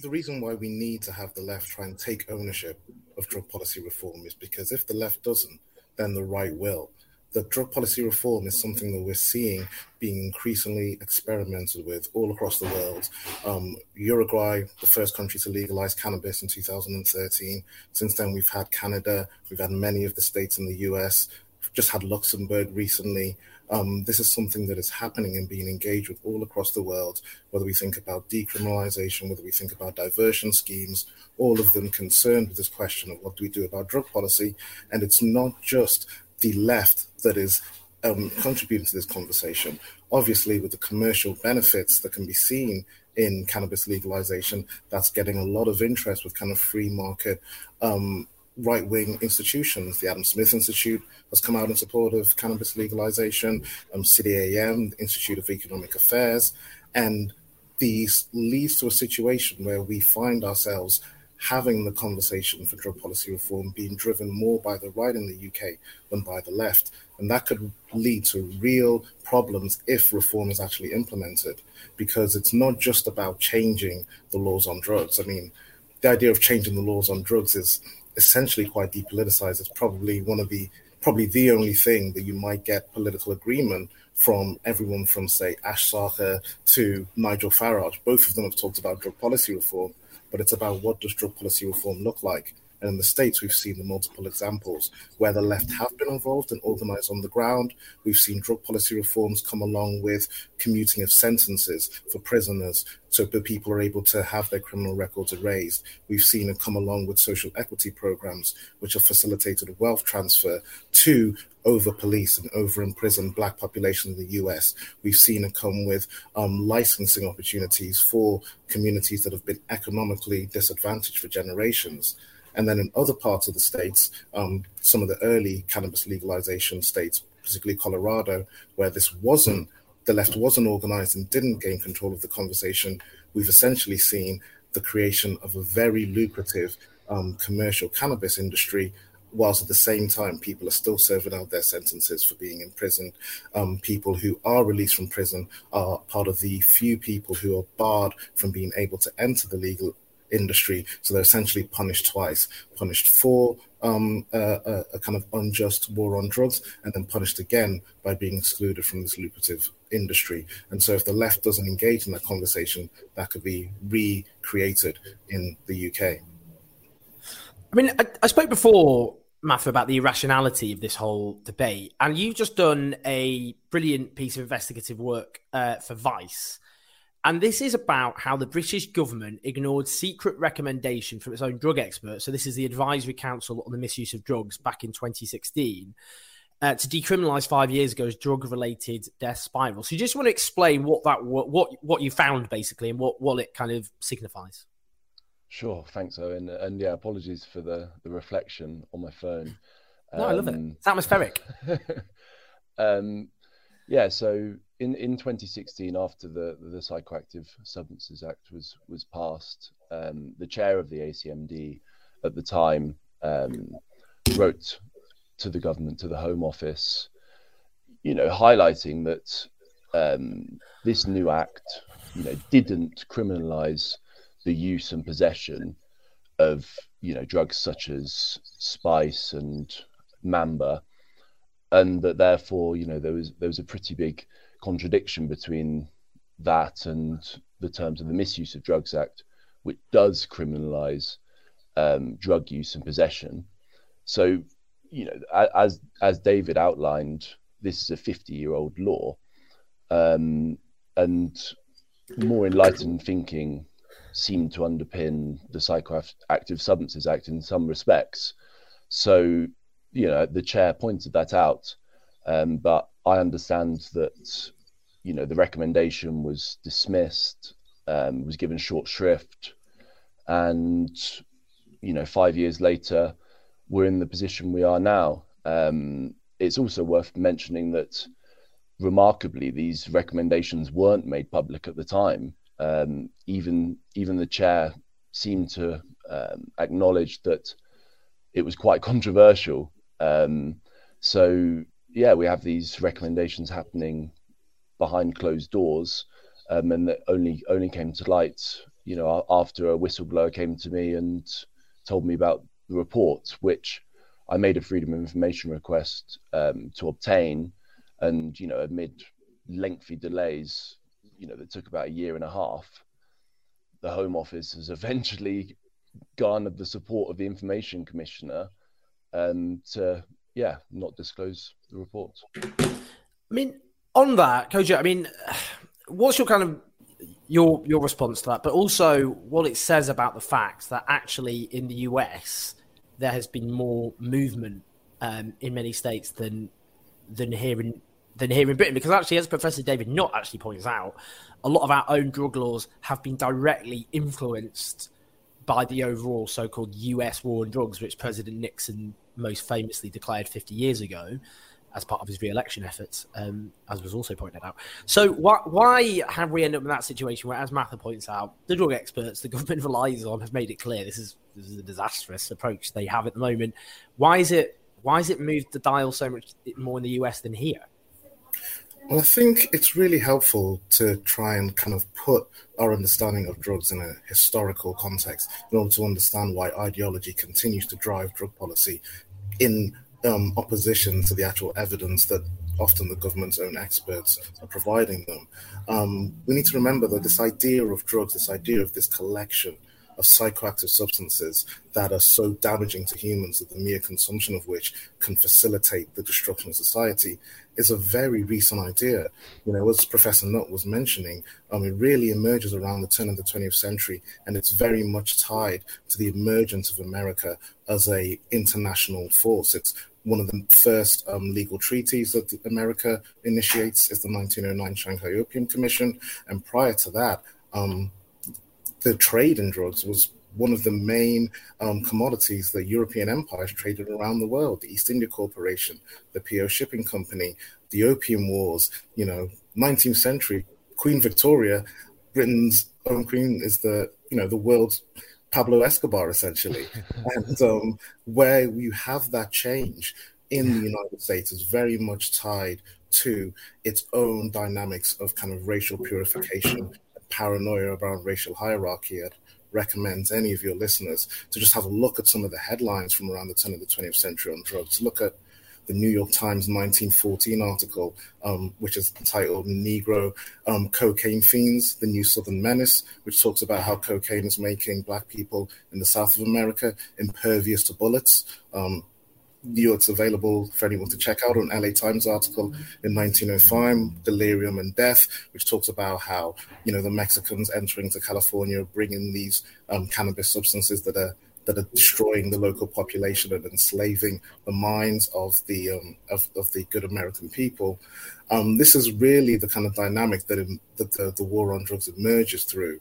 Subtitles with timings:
[0.01, 2.81] the reason why we need to have the left try and take ownership
[3.19, 5.61] of drug policy reform is because if the left doesn't,
[5.97, 6.91] then the right will
[7.33, 12.59] The drug policy reform is something that we're seeing being increasingly experimented with all across
[12.59, 13.09] the world.
[13.45, 17.63] Um, Uruguay, the first country to legalize cannabis in 2013.
[17.93, 21.29] Since then, we've had Canada, we've had many of the states in the US,
[21.72, 23.37] just had Luxembourg recently.
[23.70, 27.20] Um, this is something that is happening and being engaged with all across the world,
[27.51, 31.07] whether we think about decriminalization, whether we think about diversion schemes,
[31.38, 34.55] all of them concerned with this question of what do we do about drug policy.
[34.90, 36.07] And it's not just
[36.40, 37.62] the left that is
[38.05, 39.79] um, contributing to this conversation.
[40.11, 42.85] Obviously, with the commercial benefits that can be seen
[43.16, 47.40] in cannabis legalization, that's getting a lot of interest with kind of free market
[47.81, 50.01] um, right wing institutions.
[50.01, 54.91] The Adam Smith Institute has come out in support of cannabis legalization, um, City AM,
[54.91, 56.53] the Institute of Economic Affairs,
[56.95, 57.33] and
[57.79, 61.01] these leads to a situation where we find ourselves
[61.49, 65.49] having the conversation for drug policy reform being driven more by the right in the
[65.49, 65.77] UK
[66.11, 66.93] than by the left.
[67.19, 71.61] And that could lead to real problems if reform is actually implemented,
[71.97, 75.19] because it's not just about changing the laws on drugs.
[75.19, 75.51] I mean,
[76.01, 77.81] the idea of changing the laws on drugs is
[78.16, 79.61] essentially quite depoliticized.
[79.61, 80.68] It's probably one of the
[81.01, 85.90] probably the only thing that you might get political agreement from everyone from say Ash
[85.90, 87.98] Sarkar to Nigel Farage.
[88.05, 89.94] Both of them have talked about drug policy reform,
[90.31, 92.55] but it's about what does drug policy reform look like.
[92.83, 96.51] And in the States, we've seen the multiple examples where the left have been involved
[96.51, 97.73] and organized on the ground.
[98.05, 103.45] We've seen drug policy reforms come along with commuting of sentences for prisoners so that
[103.45, 105.85] people are able to have their criminal records erased.
[106.09, 110.61] We've seen it come along with social equity programs, which have facilitated wealth transfer
[110.92, 114.75] to over police and over imprison black populations in the US.
[115.03, 121.18] We've seen it come with um, licensing opportunities for communities that have been economically disadvantaged
[121.18, 122.16] for generations.
[122.55, 126.83] And then in other parts of the states, um, some of the early cannabis legalization
[126.83, 129.69] states, particularly Colorado, where this wasn't,
[130.05, 133.01] the left wasn't organized and didn't gain control of the conversation,
[133.35, 134.41] we've essentially seen
[134.73, 136.77] the creation of a very lucrative
[137.09, 138.93] um, commercial cannabis industry
[139.33, 143.12] whilst at the same time people are still serving out their sentences for being imprisoned.
[143.55, 147.65] Um, people who are released from prison are part of the few people who are
[147.77, 149.95] barred from being able to enter the legal
[150.33, 150.87] industry.
[151.03, 156.29] So they're essentially punished twice punished for um, a, a, kind of unjust war on
[156.29, 160.47] drugs, and then punished again by being excluded from this lucrative industry.
[160.71, 165.57] And so, if the left doesn't engage in that conversation, that could be recreated in
[165.66, 166.21] the UK.
[167.73, 171.95] I mean, I, I spoke before Mattha, about the irrationality of this whole debate.
[171.99, 176.61] And you've just done a brilliant piece of investigative work uh, for Vice.
[177.25, 181.79] And this is about how the British government ignored secret recommendation from its own drug
[181.79, 182.25] experts.
[182.25, 185.95] So, this is the Advisory Council on the Misuse of Drugs back in 2016
[186.61, 189.85] uh, to decriminalise five years ago's drug related death spiral.
[189.85, 192.99] So, you just want to explain what that what, what, what you found basically and
[192.99, 194.67] what, what it kind of signifies.
[195.49, 196.49] Sure, thanks, Owen.
[196.49, 199.59] And yeah, apologies for the the reflection on my phone.
[200.13, 200.55] No, um, I love it.
[200.55, 201.41] Um, it's atmospheric.
[202.79, 203.29] um,
[203.87, 210.33] yeah, so in, in 2016, after the, the Psychoactive Substances Act was was passed, um,
[210.38, 211.81] the chair of the ACMD
[212.25, 213.68] at the time um,
[214.37, 214.81] wrote
[215.38, 217.09] to the government, to the Home Office,
[218.03, 219.47] you know, highlighting that
[219.95, 221.83] um, this new act,
[222.16, 223.95] you know, didn't criminalise
[224.45, 225.77] the use and possession
[226.40, 226.68] of
[227.01, 229.77] you know drugs such as spice and
[230.25, 230.83] mamba
[231.71, 234.27] and that therefore you know there was there was a pretty big
[234.62, 235.88] contradiction between
[236.38, 239.25] that and the terms of the misuse of drugs act
[239.62, 241.16] which does criminalize
[241.77, 243.44] um, drug use and possession
[244.05, 244.42] so
[244.90, 247.29] you know as as david outlined
[247.61, 249.16] this is a 50 year old law
[249.90, 250.59] um,
[250.96, 251.55] and
[252.18, 253.64] more enlightened thinking
[254.12, 258.35] seemed to underpin the Psychoactive Substances Act in some respects.
[258.88, 259.46] So,
[259.92, 261.75] you know, the chair pointed that out,
[262.27, 264.51] um, but I understand that,
[265.03, 267.55] you know, the recommendation was dismissed,
[267.87, 269.55] um, was given short shrift,
[270.29, 270.97] and,
[271.81, 273.15] you know, five years later,
[273.69, 275.25] we're in the position we are now.
[275.45, 278.07] Um, it's also worth mentioning that
[278.79, 282.35] remarkably, these recommendations weren't made public at the time.
[282.59, 284.75] Um, even even the chair
[285.13, 287.55] seemed to um, acknowledge that
[288.35, 289.73] it was quite controversial.
[290.01, 290.57] Um,
[291.01, 294.11] so yeah, we have these recommendations happening
[294.79, 296.07] behind closed doors,
[296.51, 298.41] um, and that only only came to light,
[298.85, 301.27] you know, after a whistleblower came to me and
[301.87, 303.83] told me about the report, which
[304.29, 307.53] I made a freedom of information request um, to obtain,
[308.01, 309.03] and you know, amid
[309.49, 310.77] lengthy delays,
[311.19, 312.67] you know, that took about a year and a half,
[313.83, 315.57] the Home Office has eventually
[316.17, 318.49] garnered the support of the Information Commissioner
[319.13, 320.03] um, to,
[320.35, 322.18] yeah, not disclose the report.
[322.37, 322.71] I
[323.31, 323.61] mean,
[323.95, 325.09] on that, Kojo, I mean,
[325.88, 326.61] what's your kind of
[327.29, 331.40] your your response to that, but also what it says about the fact that actually
[331.51, 332.55] in the US
[332.99, 334.62] there has been more movement
[335.01, 336.51] um, in many states than
[337.09, 337.81] than here in
[338.16, 338.75] than here in Britain.
[338.75, 340.95] Because actually, as Professor David Nutt actually points out,
[341.45, 344.90] a lot of our own drug laws have been directly influenced
[345.47, 350.55] by the overall so-called US war on drugs, which President Nixon most famously declared 50
[350.55, 351.19] years ago
[351.75, 354.57] as part of his re-election efforts, um, as was also pointed out.
[354.87, 358.35] So why, why have we ended up in that situation where, as Mattha points out,
[358.47, 361.57] the drug experts the government relies on have made it clear this is this is
[361.57, 363.55] a disastrous approach they have at the moment.
[363.97, 367.21] Why is it why is it moved the dial so much more in the US
[367.21, 367.61] than here?
[368.93, 372.29] Well, I think it's really helpful to try and kind of put
[372.59, 377.67] our understanding of drugs in a historical context in order to understand why ideology continues
[377.69, 378.83] to drive drug policy
[379.41, 379.75] in
[380.05, 382.23] um, opposition to the actual evidence that
[382.61, 385.27] often the government's own experts are providing them.
[385.69, 389.57] Um, we need to remember that this idea of drugs, this idea of this collection
[389.99, 394.75] of psychoactive substances that are so damaging to humans that the mere consumption of which
[394.99, 397.19] can facilitate the destruction of society
[397.57, 399.09] is a very recent idea.
[399.45, 403.17] You know, as Professor Nutt was mentioning, um, it really emerges around the turn of
[403.17, 407.37] the 20th century, and it's very much tied to the emergence of America
[407.69, 409.55] as a international force.
[409.55, 409.75] It's
[410.05, 415.47] one of the first um, legal treaties that America initiates is the 1909 Shanghai Opium
[415.47, 417.93] Commission, and prior to that, um,
[418.83, 423.88] the trade in drugs was one of the main um, commodities that European empires traded
[423.88, 424.61] around the world.
[424.61, 425.81] The East India Corporation,
[426.12, 427.37] the PO Shipping Company,
[427.71, 428.71] the Opium Wars.
[428.95, 431.64] You know, 19th century Queen Victoria,
[432.14, 434.83] Britain's own queen, is the you know the world's
[435.31, 436.66] Pablo Escobar essentially,
[437.16, 439.95] and um, where you have that change
[440.31, 443.33] in the United States is very much tied to
[443.64, 446.71] its own dynamics of kind of racial purification
[447.12, 449.14] paranoia around racial hierarchy, I'd
[449.53, 452.94] recommend any of your listeners to just have a look at some of the headlines
[452.94, 454.81] from around the turn of the 20th century on drugs.
[454.81, 455.14] Look at
[455.66, 457.94] the New York Times 1914 article,
[458.25, 460.12] um, which is titled Negro
[460.46, 465.07] um, Cocaine Fiends, the New Southern Menace, which talks about how cocaine is making black
[465.09, 468.25] people in the South of America impervious to bullets.
[468.53, 468.83] Um,
[469.45, 474.59] New York's available for anyone to check out an LA Times article in 1905, Delirium
[474.59, 479.43] and Death, which talks about how, you know, the Mexicans entering to California bringing these
[479.69, 485.11] um, cannabis substances that are that are destroying the local population and enslaving the minds
[485.15, 487.79] of the um, of, of the good American people.
[488.31, 491.65] Um, this is really the kind of dynamic that, in, that the, the war on
[491.65, 492.81] drugs emerges through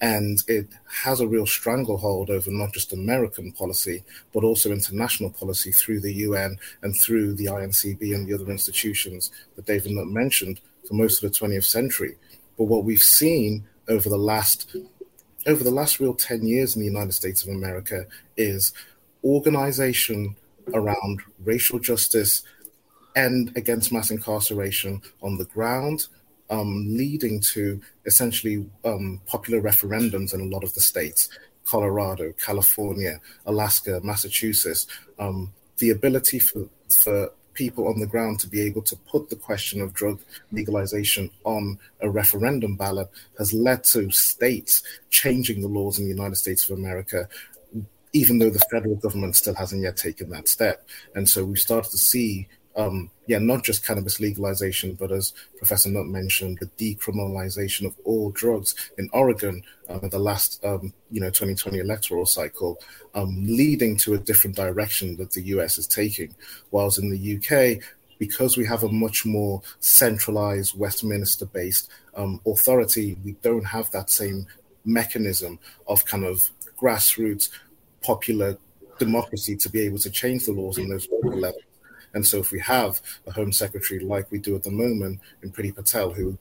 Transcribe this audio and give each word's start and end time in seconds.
and 0.00 0.44
it 0.46 0.68
has 1.02 1.20
a 1.20 1.26
real 1.26 1.46
stranglehold 1.46 2.30
over 2.30 2.50
not 2.50 2.72
just 2.72 2.92
American 2.92 3.50
policy, 3.52 4.04
but 4.32 4.44
also 4.44 4.70
international 4.70 5.30
policy 5.30 5.72
through 5.72 6.00
the 6.00 6.12
UN 6.14 6.56
and 6.82 6.96
through 6.96 7.34
the 7.34 7.46
INCB 7.46 8.14
and 8.14 8.26
the 8.26 8.34
other 8.34 8.50
institutions 8.50 9.32
that 9.56 9.66
David 9.66 9.92
Nutt 9.92 10.06
mentioned 10.06 10.60
for 10.86 10.94
most 10.94 11.22
of 11.22 11.32
the 11.32 11.38
20th 11.38 11.64
century. 11.64 12.16
But 12.56 12.64
what 12.64 12.84
we've 12.84 13.02
seen 13.02 13.66
over 13.88 14.08
the 14.08 14.18
last 14.18 14.76
over 15.46 15.64
the 15.64 15.70
last 15.70 15.98
real 15.98 16.14
10 16.14 16.46
years 16.46 16.76
in 16.76 16.80
the 16.80 16.86
United 16.86 17.12
States 17.12 17.42
of 17.42 17.48
America 17.48 18.04
is 18.36 18.72
organization 19.24 20.36
around 20.74 21.22
racial 21.44 21.78
justice 21.78 22.42
and 23.16 23.56
against 23.56 23.92
mass 23.92 24.10
incarceration 24.10 25.00
on 25.22 25.38
the 25.38 25.46
ground 25.46 26.08
um, 26.50 26.86
leading 26.88 27.40
to 27.40 27.80
essentially 28.06 28.66
um, 28.84 29.20
popular 29.26 29.60
referendums 29.60 30.34
in 30.34 30.40
a 30.40 30.44
lot 30.44 30.64
of 30.64 30.74
the 30.74 30.80
states 30.80 31.28
Colorado, 31.64 32.32
California, 32.44 33.20
Alaska, 33.44 34.00
Massachusetts. 34.02 34.86
Um, 35.18 35.52
the 35.78 35.90
ability 35.90 36.38
for, 36.38 36.68
for 36.88 37.30
people 37.58 37.88
on 37.88 37.98
the 37.98 38.06
ground 38.06 38.38
to 38.38 38.48
be 38.48 38.60
able 38.60 38.82
to 38.82 38.96
put 39.10 39.28
the 39.28 39.36
question 39.36 39.80
of 39.80 39.92
drug 39.92 40.20
legalization 40.52 41.28
on 41.44 41.78
a 42.00 42.08
referendum 42.08 42.76
ballot 42.76 43.10
has 43.36 43.52
led 43.52 43.82
to 43.82 44.10
states 44.10 44.82
changing 45.10 45.60
the 45.60 45.68
laws 45.68 45.98
in 45.98 46.04
the 46.04 46.14
United 46.14 46.36
States 46.36 46.70
of 46.70 46.78
America, 46.78 47.28
even 48.12 48.38
though 48.38 48.48
the 48.48 48.64
federal 48.70 48.94
government 48.94 49.34
still 49.34 49.54
hasn't 49.54 49.82
yet 49.82 49.96
taken 49.96 50.30
that 50.30 50.46
step. 50.48 50.86
And 51.16 51.28
so 51.28 51.44
we 51.44 51.56
started 51.56 51.90
to 51.90 51.98
see 51.98 52.48
um, 52.78 53.10
yeah, 53.26 53.38
not 53.38 53.64
just 53.64 53.84
cannabis 53.84 54.20
legalization, 54.20 54.94
but 54.94 55.10
as 55.10 55.34
Professor 55.56 55.90
Nutt 55.90 56.06
mentioned, 56.06 56.58
the 56.60 56.94
decriminalization 56.94 57.86
of 57.86 57.94
all 58.04 58.30
drugs 58.30 58.76
in 58.98 59.10
Oregon 59.12 59.62
uh, 59.88 59.98
the 59.98 60.18
last, 60.18 60.64
um, 60.64 60.94
you 61.10 61.20
know, 61.20 61.26
2020 61.26 61.80
electoral 61.80 62.24
cycle, 62.24 62.80
um, 63.14 63.44
leading 63.44 63.96
to 63.96 64.14
a 64.14 64.18
different 64.18 64.54
direction 64.54 65.16
that 65.16 65.32
the 65.32 65.42
US 65.54 65.76
is 65.76 65.88
taking. 65.88 66.34
Whilst 66.70 67.00
in 67.00 67.10
the 67.10 67.36
UK, 67.36 67.82
because 68.18 68.56
we 68.56 68.64
have 68.66 68.84
a 68.84 68.88
much 68.88 69.26
more 69.26 69.60
centralized 69.80 70.78
Westminster-based 70.78 71.90
um, 72.14 72.40
authority, 72.46 73.18
we 73.24 73.32
don't 73.42 73.66
have 73.66 73.90
that 73.90 74.08
same 74.08 74.46
mechanism 74.84 75.58
of 75.88 76.04
kind 76.04 76.24
of 76.24 76.48
grassroots 76.80 77.50
popular 78.02 78.56
democracy 79.00 79.56
to 79.56 79.68
be 79.68 79.80
able 79.80 79.98
to 79.98 80.10
change 80.10 80.46
the 80.46 80.52
laws 80.52 80.78
in 80.78 80.88
those 80.88 81.08
local 81.10 81.40
levels. 81.40 81.62
And 82.14 82.26
so, 82.26 82.38
if 82.38 82.50
we 82.50 82.60
have 82.60 83.00
a 83.26 83.32
Home 83.32 83.52
Secretary 83.52 84.00
like 84.00 84.30
we 84.30 84.38
do 84.38 84.56
at 84.56 84.62
the 84.62 84.70
moment 84.70 85.20
in 85.42 85.52
Priti 85.52 85.74
Patel, 85.74 86.10
who 86.10 86.38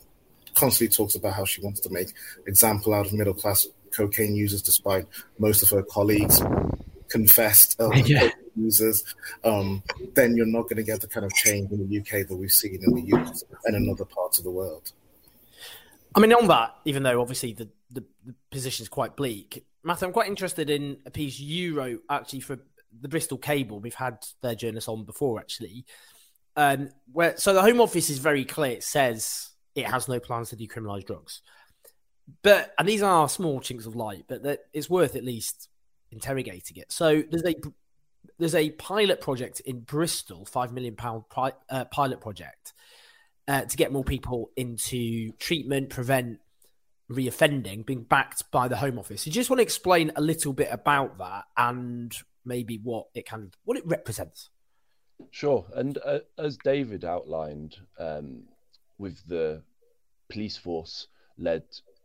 constantly 0.56 0.94
talks 0.94 1.16
about 1.16 1.34
how 1.34 1.46
she 1.46 1.62
wants 1.62 1.80
to 1.82 1.90
make 1.90 2.10
example 2.48 2.94
out 2.94 3.06
of 3.06 3.14
middle 3.14 3.34
class 3.34 3.68
cocaine 3.92 4.36
users, 4.36 4.62
despite 4.62 5.06
most 5.40 5.64
of 5.64 5.70
her 5.70 5.84
colleagues 5.84 6.42
confessed 7.10 7.80
um, 7.80 7.92
yeah. 8.06 8.30
users, 8.56 9.04
um, 9.44 9.84
then 10.14 10.36
you're 10.36 10.46
not 10.46 10.64
going 10.64 10.78
to 10.78 10.84
get 10.84 11.02
the 11.02 11.08
kind 11.08 11.26
of 11.26 11.34
change 11.34 11.72
in 11.72 11.88
the 11.88 12.00
UK 12.00 12.28
that 12.28 12.36
we've 12.36 12.52
seen 12.52 12.80
in 12.84 12.94
the 12.94 13.18
US 13.18 13.44
and 13.66 13.76
in 13.76 13.90
other 13.90 14.06
parts 14.06 14.38
of 14.38 14.44
the 14.44 14.52
world. 14.52 14.92
I 16.16 16.20
mean, 16.20 16.34
on 16.34 16.48
that, 16.48 16.76
even 16.86 17.04
though 17.04 17.22
obviously 17.22 17.54
the, 17.54 17.70
the, 17.92 18.04
the 18.26 18.34
position 18.50 18.84
is 18.84 18.90
quite 18.90 19.16
bleak, 19.16 19.64
Mattha, 19.86 20.04
I'm 20.04 20.12
quite 20.12 20.28
interested 20.28 20.70
in 20.70 20.98
a 21.06 21.12
piece 21.12 21.40
you 21.40 21.76
wrote 21.78 22.02
actually 22.10 22.42
for 22.42 22.58
the 23.02 23.10
Bristol 23.10 23.38
Cable. 23.38 23.80
We've 23.80 23.94
had 23.94 24.18
their 24.42 24.56
journalists 24.56 24.88
on 24.88 25.06
before, 25.06 25.40
actually. 25.40 25.86
Um, 26.56 26.90
where 27.12 27.38
so 27.38 27.54
the 27.54 27.62
Home 27.62 27.80
Office 27.80 28.10
is 28.10 28.18
very 28.18 28.44
clear. 28.44 28.72
It 28.72 28.84
says 28.84 29.50
it 29.76 29.86
has 29.86 30.08
no 30.08 30.20
plans 30.20 30.50
to 30.50 30.56
decriminalise 30.56 31.06
drugs, 31.06 31.42
but 32.42 32.74
and 32.80 32.88
these 32.88 33.04
are 33.04 33.30
small 33.30 33.60
chinks 33.60 33.86
of 33.86 33.96
light, 33.96 34.26
but 34.28 34.42
it's 34.74 34.90
worth 34.90 35.16
at 35.16 35.24
least 35.24 35.70
interrogating 36.12 36.78
it. 36.78 36.92
So 36.92 37.22
there's 37.30 37.46
a 37.46 37.56
there's 38.40 38.56
a 38.56 38.72
pilot 38.72 39.22
project 39.22 39.60
in 39.62 39.82
Bristol, 39.82 40.46
five 40.46 40.72
million 40.72 40.96
pound 40.96 41.24
uh, 41.70 41.86
pilot 41.86 42.22
project 42.22 42.74
uh, 43.48 43.62
to 43.62 43.78
get 43.78 43.92
more 43.92 44.04
people 44.04 44.52
into 44.56 45.32
treatment, 45.34 45.90
prevent 45.90 46.40
reoffending, 47.10 47.86
being 47.86 48.04
backed 48.04 48.50
by 48.52 48.68
the 48.68 48.78
Home 48.78 49.00
Office. 49.00 49.26
You 49.26 49.32
just 49.32 49.50
want 49.50 49.60
to 49.60 49.64
explain 49.64 50.12
a 50.16 50.22
little 50.22 50.54
bit 50.54 50.70
about 50.72 51.18
that 51.20 51.46
and 51.56 52.14
maybe 52.48 52.80
what 52.82 53.08
it 53.14 53.26
can, 53.28 53.52
what 53.66 53.78
it 53.78 53.86
represents. 53.86 54.50
Sure, 55.32 55.66
and 55.76 55.98
uh, 56.06 56.20
as 56.38 56.58
David 56.64 57.04
outlined, 57.04 57.78
um, 58.00 58.44
with 58.98 59.26
the 59.28 59.62
police 60.30 60.58
force 60.58 61.08
led 61.38 61.64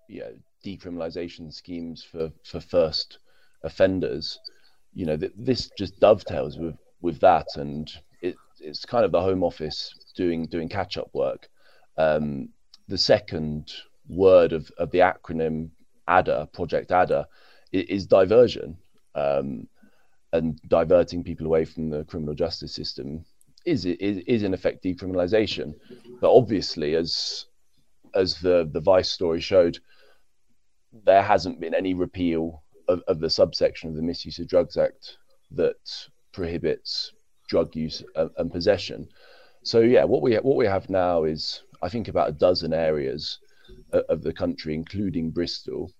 you 0.09 0.21
know, 0.21 0.35
decriminalisation 0.65 1.53
schemes 1.53 2.05
for 2.05 2.31
for 2.45 2.61
first 2.61 3.19
offenders, 3.63 4.39
you 4.95 5.07
know, 5.07 5.17
th- 5.17 5.33
this 5.37 5.71
just 5.79 5.99
dovetails 6.01 6.59
with 6.59 6.77
with 7.01 7.21
that, 7.21 7.47
and 7.57 7.91
it, 8.21 8.37
it's 8.61 8.85
kind 8.85 9.05
of 9.05 9.13
the 9.13 9.21
Home 9.21 9.43
Office 9.43 9.95
doing 10.15 10.47
doing 10.47 10.69
catch 10.69 10.97
up 10.97 11.11
work. 11.15 11.49
Um, 11.97 12.49
the 12.89 12.99
second 12.99 13.73
word 14.09 14.53
of, 14.53 14.71
of 14.79 14.91
the 14.91 14.99
acronym 14.99 15.71
ADDER, 16.09 16.49
Project 16.53 16.91
ADDER, 16.91 17.27
is, 17.73 17.85
is 17.89 18.07
diversion. 18.07 18.77
Um, 19.15 19.69
and 20.33 20.61
diverting 20.69 21.23
people 21.23 21.47
away 21.47 21.65
from 21.65 21.91
the 21.91 22.05
criminal 22.05 22.35
justice 22.35 22.75
system 22.75 23.25
is 23.65 23.85
is, 23.85 24.19
is 24.27 24.43
in 24.43 24.55
effect 24.55 24.83
decriminalization. 24.85 25.75
But 26.21 26.35
obviously, 26.35 26.95
as 26.95 27.47
as 28.15 28.41
the 28.41 28.69
the 28.73 28.81
Vice 28.81 29.11
story 29.11 29.41
showed, 29.41 29.79
there 31.05 31.23
hasn't 31.23 31.61
been 31.61 31.75
any 31.75 31.95
repeal 31.95 32.63
of, 32.89 33.03
of 33.09 33.21
the 33.21 33.31
subsection 33.31 33.91
of 33.91 33.97
the 33.97 34.03
Misuse 34.03 34.39
of 34.39 34.49
Drugs 34.49 34.77
Act 34.77 35.17
that 35.53 36.09
prohibits 36.33 37.13
drug 37.49 37.75
use 37.77 38.03
and, 38.17 38.31
and 38.39 38.53
possession. 38.53 39.09
So 39.63 39.81
yeah, 39.81 40.05
what 40.05 40.23
we 40.23 40.35
what 40.37 40.57
we 40.57 40.67
have 40.67 40.91
now 40.91 41.25
is 41.25 41.63
I 41.83 41.89
think 41.89 42.09
about 42.09 42.29
a 42.29 42.33
dozen 42.33 42.73
areas 42.73 43.39
of, 43.93 44.05
of 44.09 44.23
the 44.23 44.33
country, 44.33 44.75
including 44.75 45.31
Bristol, 45.31 45.93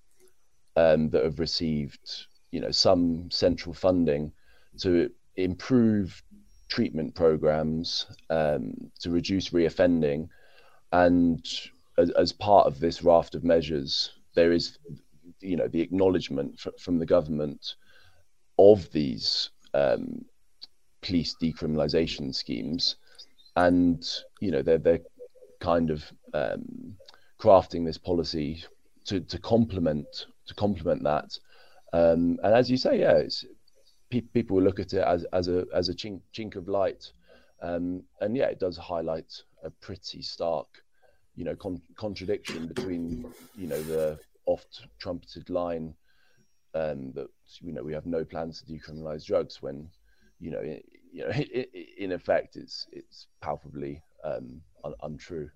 um, 0.77 1.11
that 1.11 1.25
have 1.25 1.39
received 1.39 2.27
you 2.53 2.61
know 2.61 2.71
some 2.71 3.31
central 3.31 3.75
funding 3.75 4.33
to 4.79 5.11
improve 5.37 6.23
treatment 6.69 7.15
programs 7.15 8.07
um, 8.31 8.73
to 9.01 9.11
reduce 9.11 9.51
reoffending, 9.51 10.29
and 10.93 11.45
as, 11.99 12.11
as, 12.11 12.33
part 12.33 12.67
of 12.67 12.79
this 12.81 13.03
raft 13.03 13.35
of 13.35 13.45
measures, 13.45 14.13
there 14.35 14.53
is 14.53 14.79
you 15.41 15.57
know 15.57 15.69
the 15.69 15.81
acknowledgement 15.81 16.61
from 16.79 16.99
the 16.99 17.07
government 17.07 17.75
of 18.59 18.91
these 18.93 19.51
um, 19.75 20.25
police 21.01 21.35
decriminalisation 21.43 22.35
schemes 22.35 22.97
and 23.57 24.09
you 24.41 24.51
know 24.51 24.63
they're 24.63 24.79
they're 24.79 25.01
kind 25.61 25.91
of 25.91 26.05
um, 26.35 26.97
crafting 27.39 27.85
this 27.85 27.99
policy 27.99 28.65
to 29.05 29.21
to 29.21 29.39
complement 29.39 30.27
to 30.47 30.55
complement 30.55 31.03
that. 31.05 31.39
Um, 31.93 32.39
and 32.43 32.55
as 32.55 32.71
you 32.71 32.77
say, 32.77 33.01
yeah, 33.01 33.17
it's, 33.17 33.45
pe- 34.11 34.21
people 34.21 34.61
look 34.61 34.81
at 34.81 34.93
it 34.93 35.03
as 35.03 35.25
as 35.33 35.49
a 35.49 35.67
as 35.75 35.89
a 35.89 35.95
chink 35.95 36.21
chink 36.35 36.57
of 36.57 36.69
light, 36.69 37.13
um, 37.61 38.03
and 38.21 38.37
yeah, 38.37 38.47
it 38.47 38.59
does 38.59 38.77
highlight 38.77 39.33
a 39.63 39.71
pretty 39.71 40.23
stark, 40.23 40.69
you 41.37 41.45
know, 41.45 41.55
con- 41.57 41.83
contradiction 41.97 42.67
between 42.67 43.27
you 43.57 43.67
know 43.67 43.83
the 43.83 44.19
oft 44.47 44.87
trumpeted 44.99 45.51
line 45.51 45.95
um, 46.75 47.13
that 47.13 47.29
you 47.61 47.73
know 47.73 47.83
we 47.83 47.93
have 47.93 48.07
no 48.07 48.25
plans 48.25 48.63
to 48.63 48.73
decriminalize 48.73 49.25
drugs 49.25 49.61
when 49.61 49.89
you 50.41 50.51
know 50.51 50.79
you 51.13 51.25
know, 51.25 51.31
in 51.99 52.13
effect, 52.13 52.57
it's 52.57 52.87
it's 52.93 53.27
palpably 53.41 54.03
um, 54.25 54.63
un- 54.85 54.95
untrue. 55.03 55.51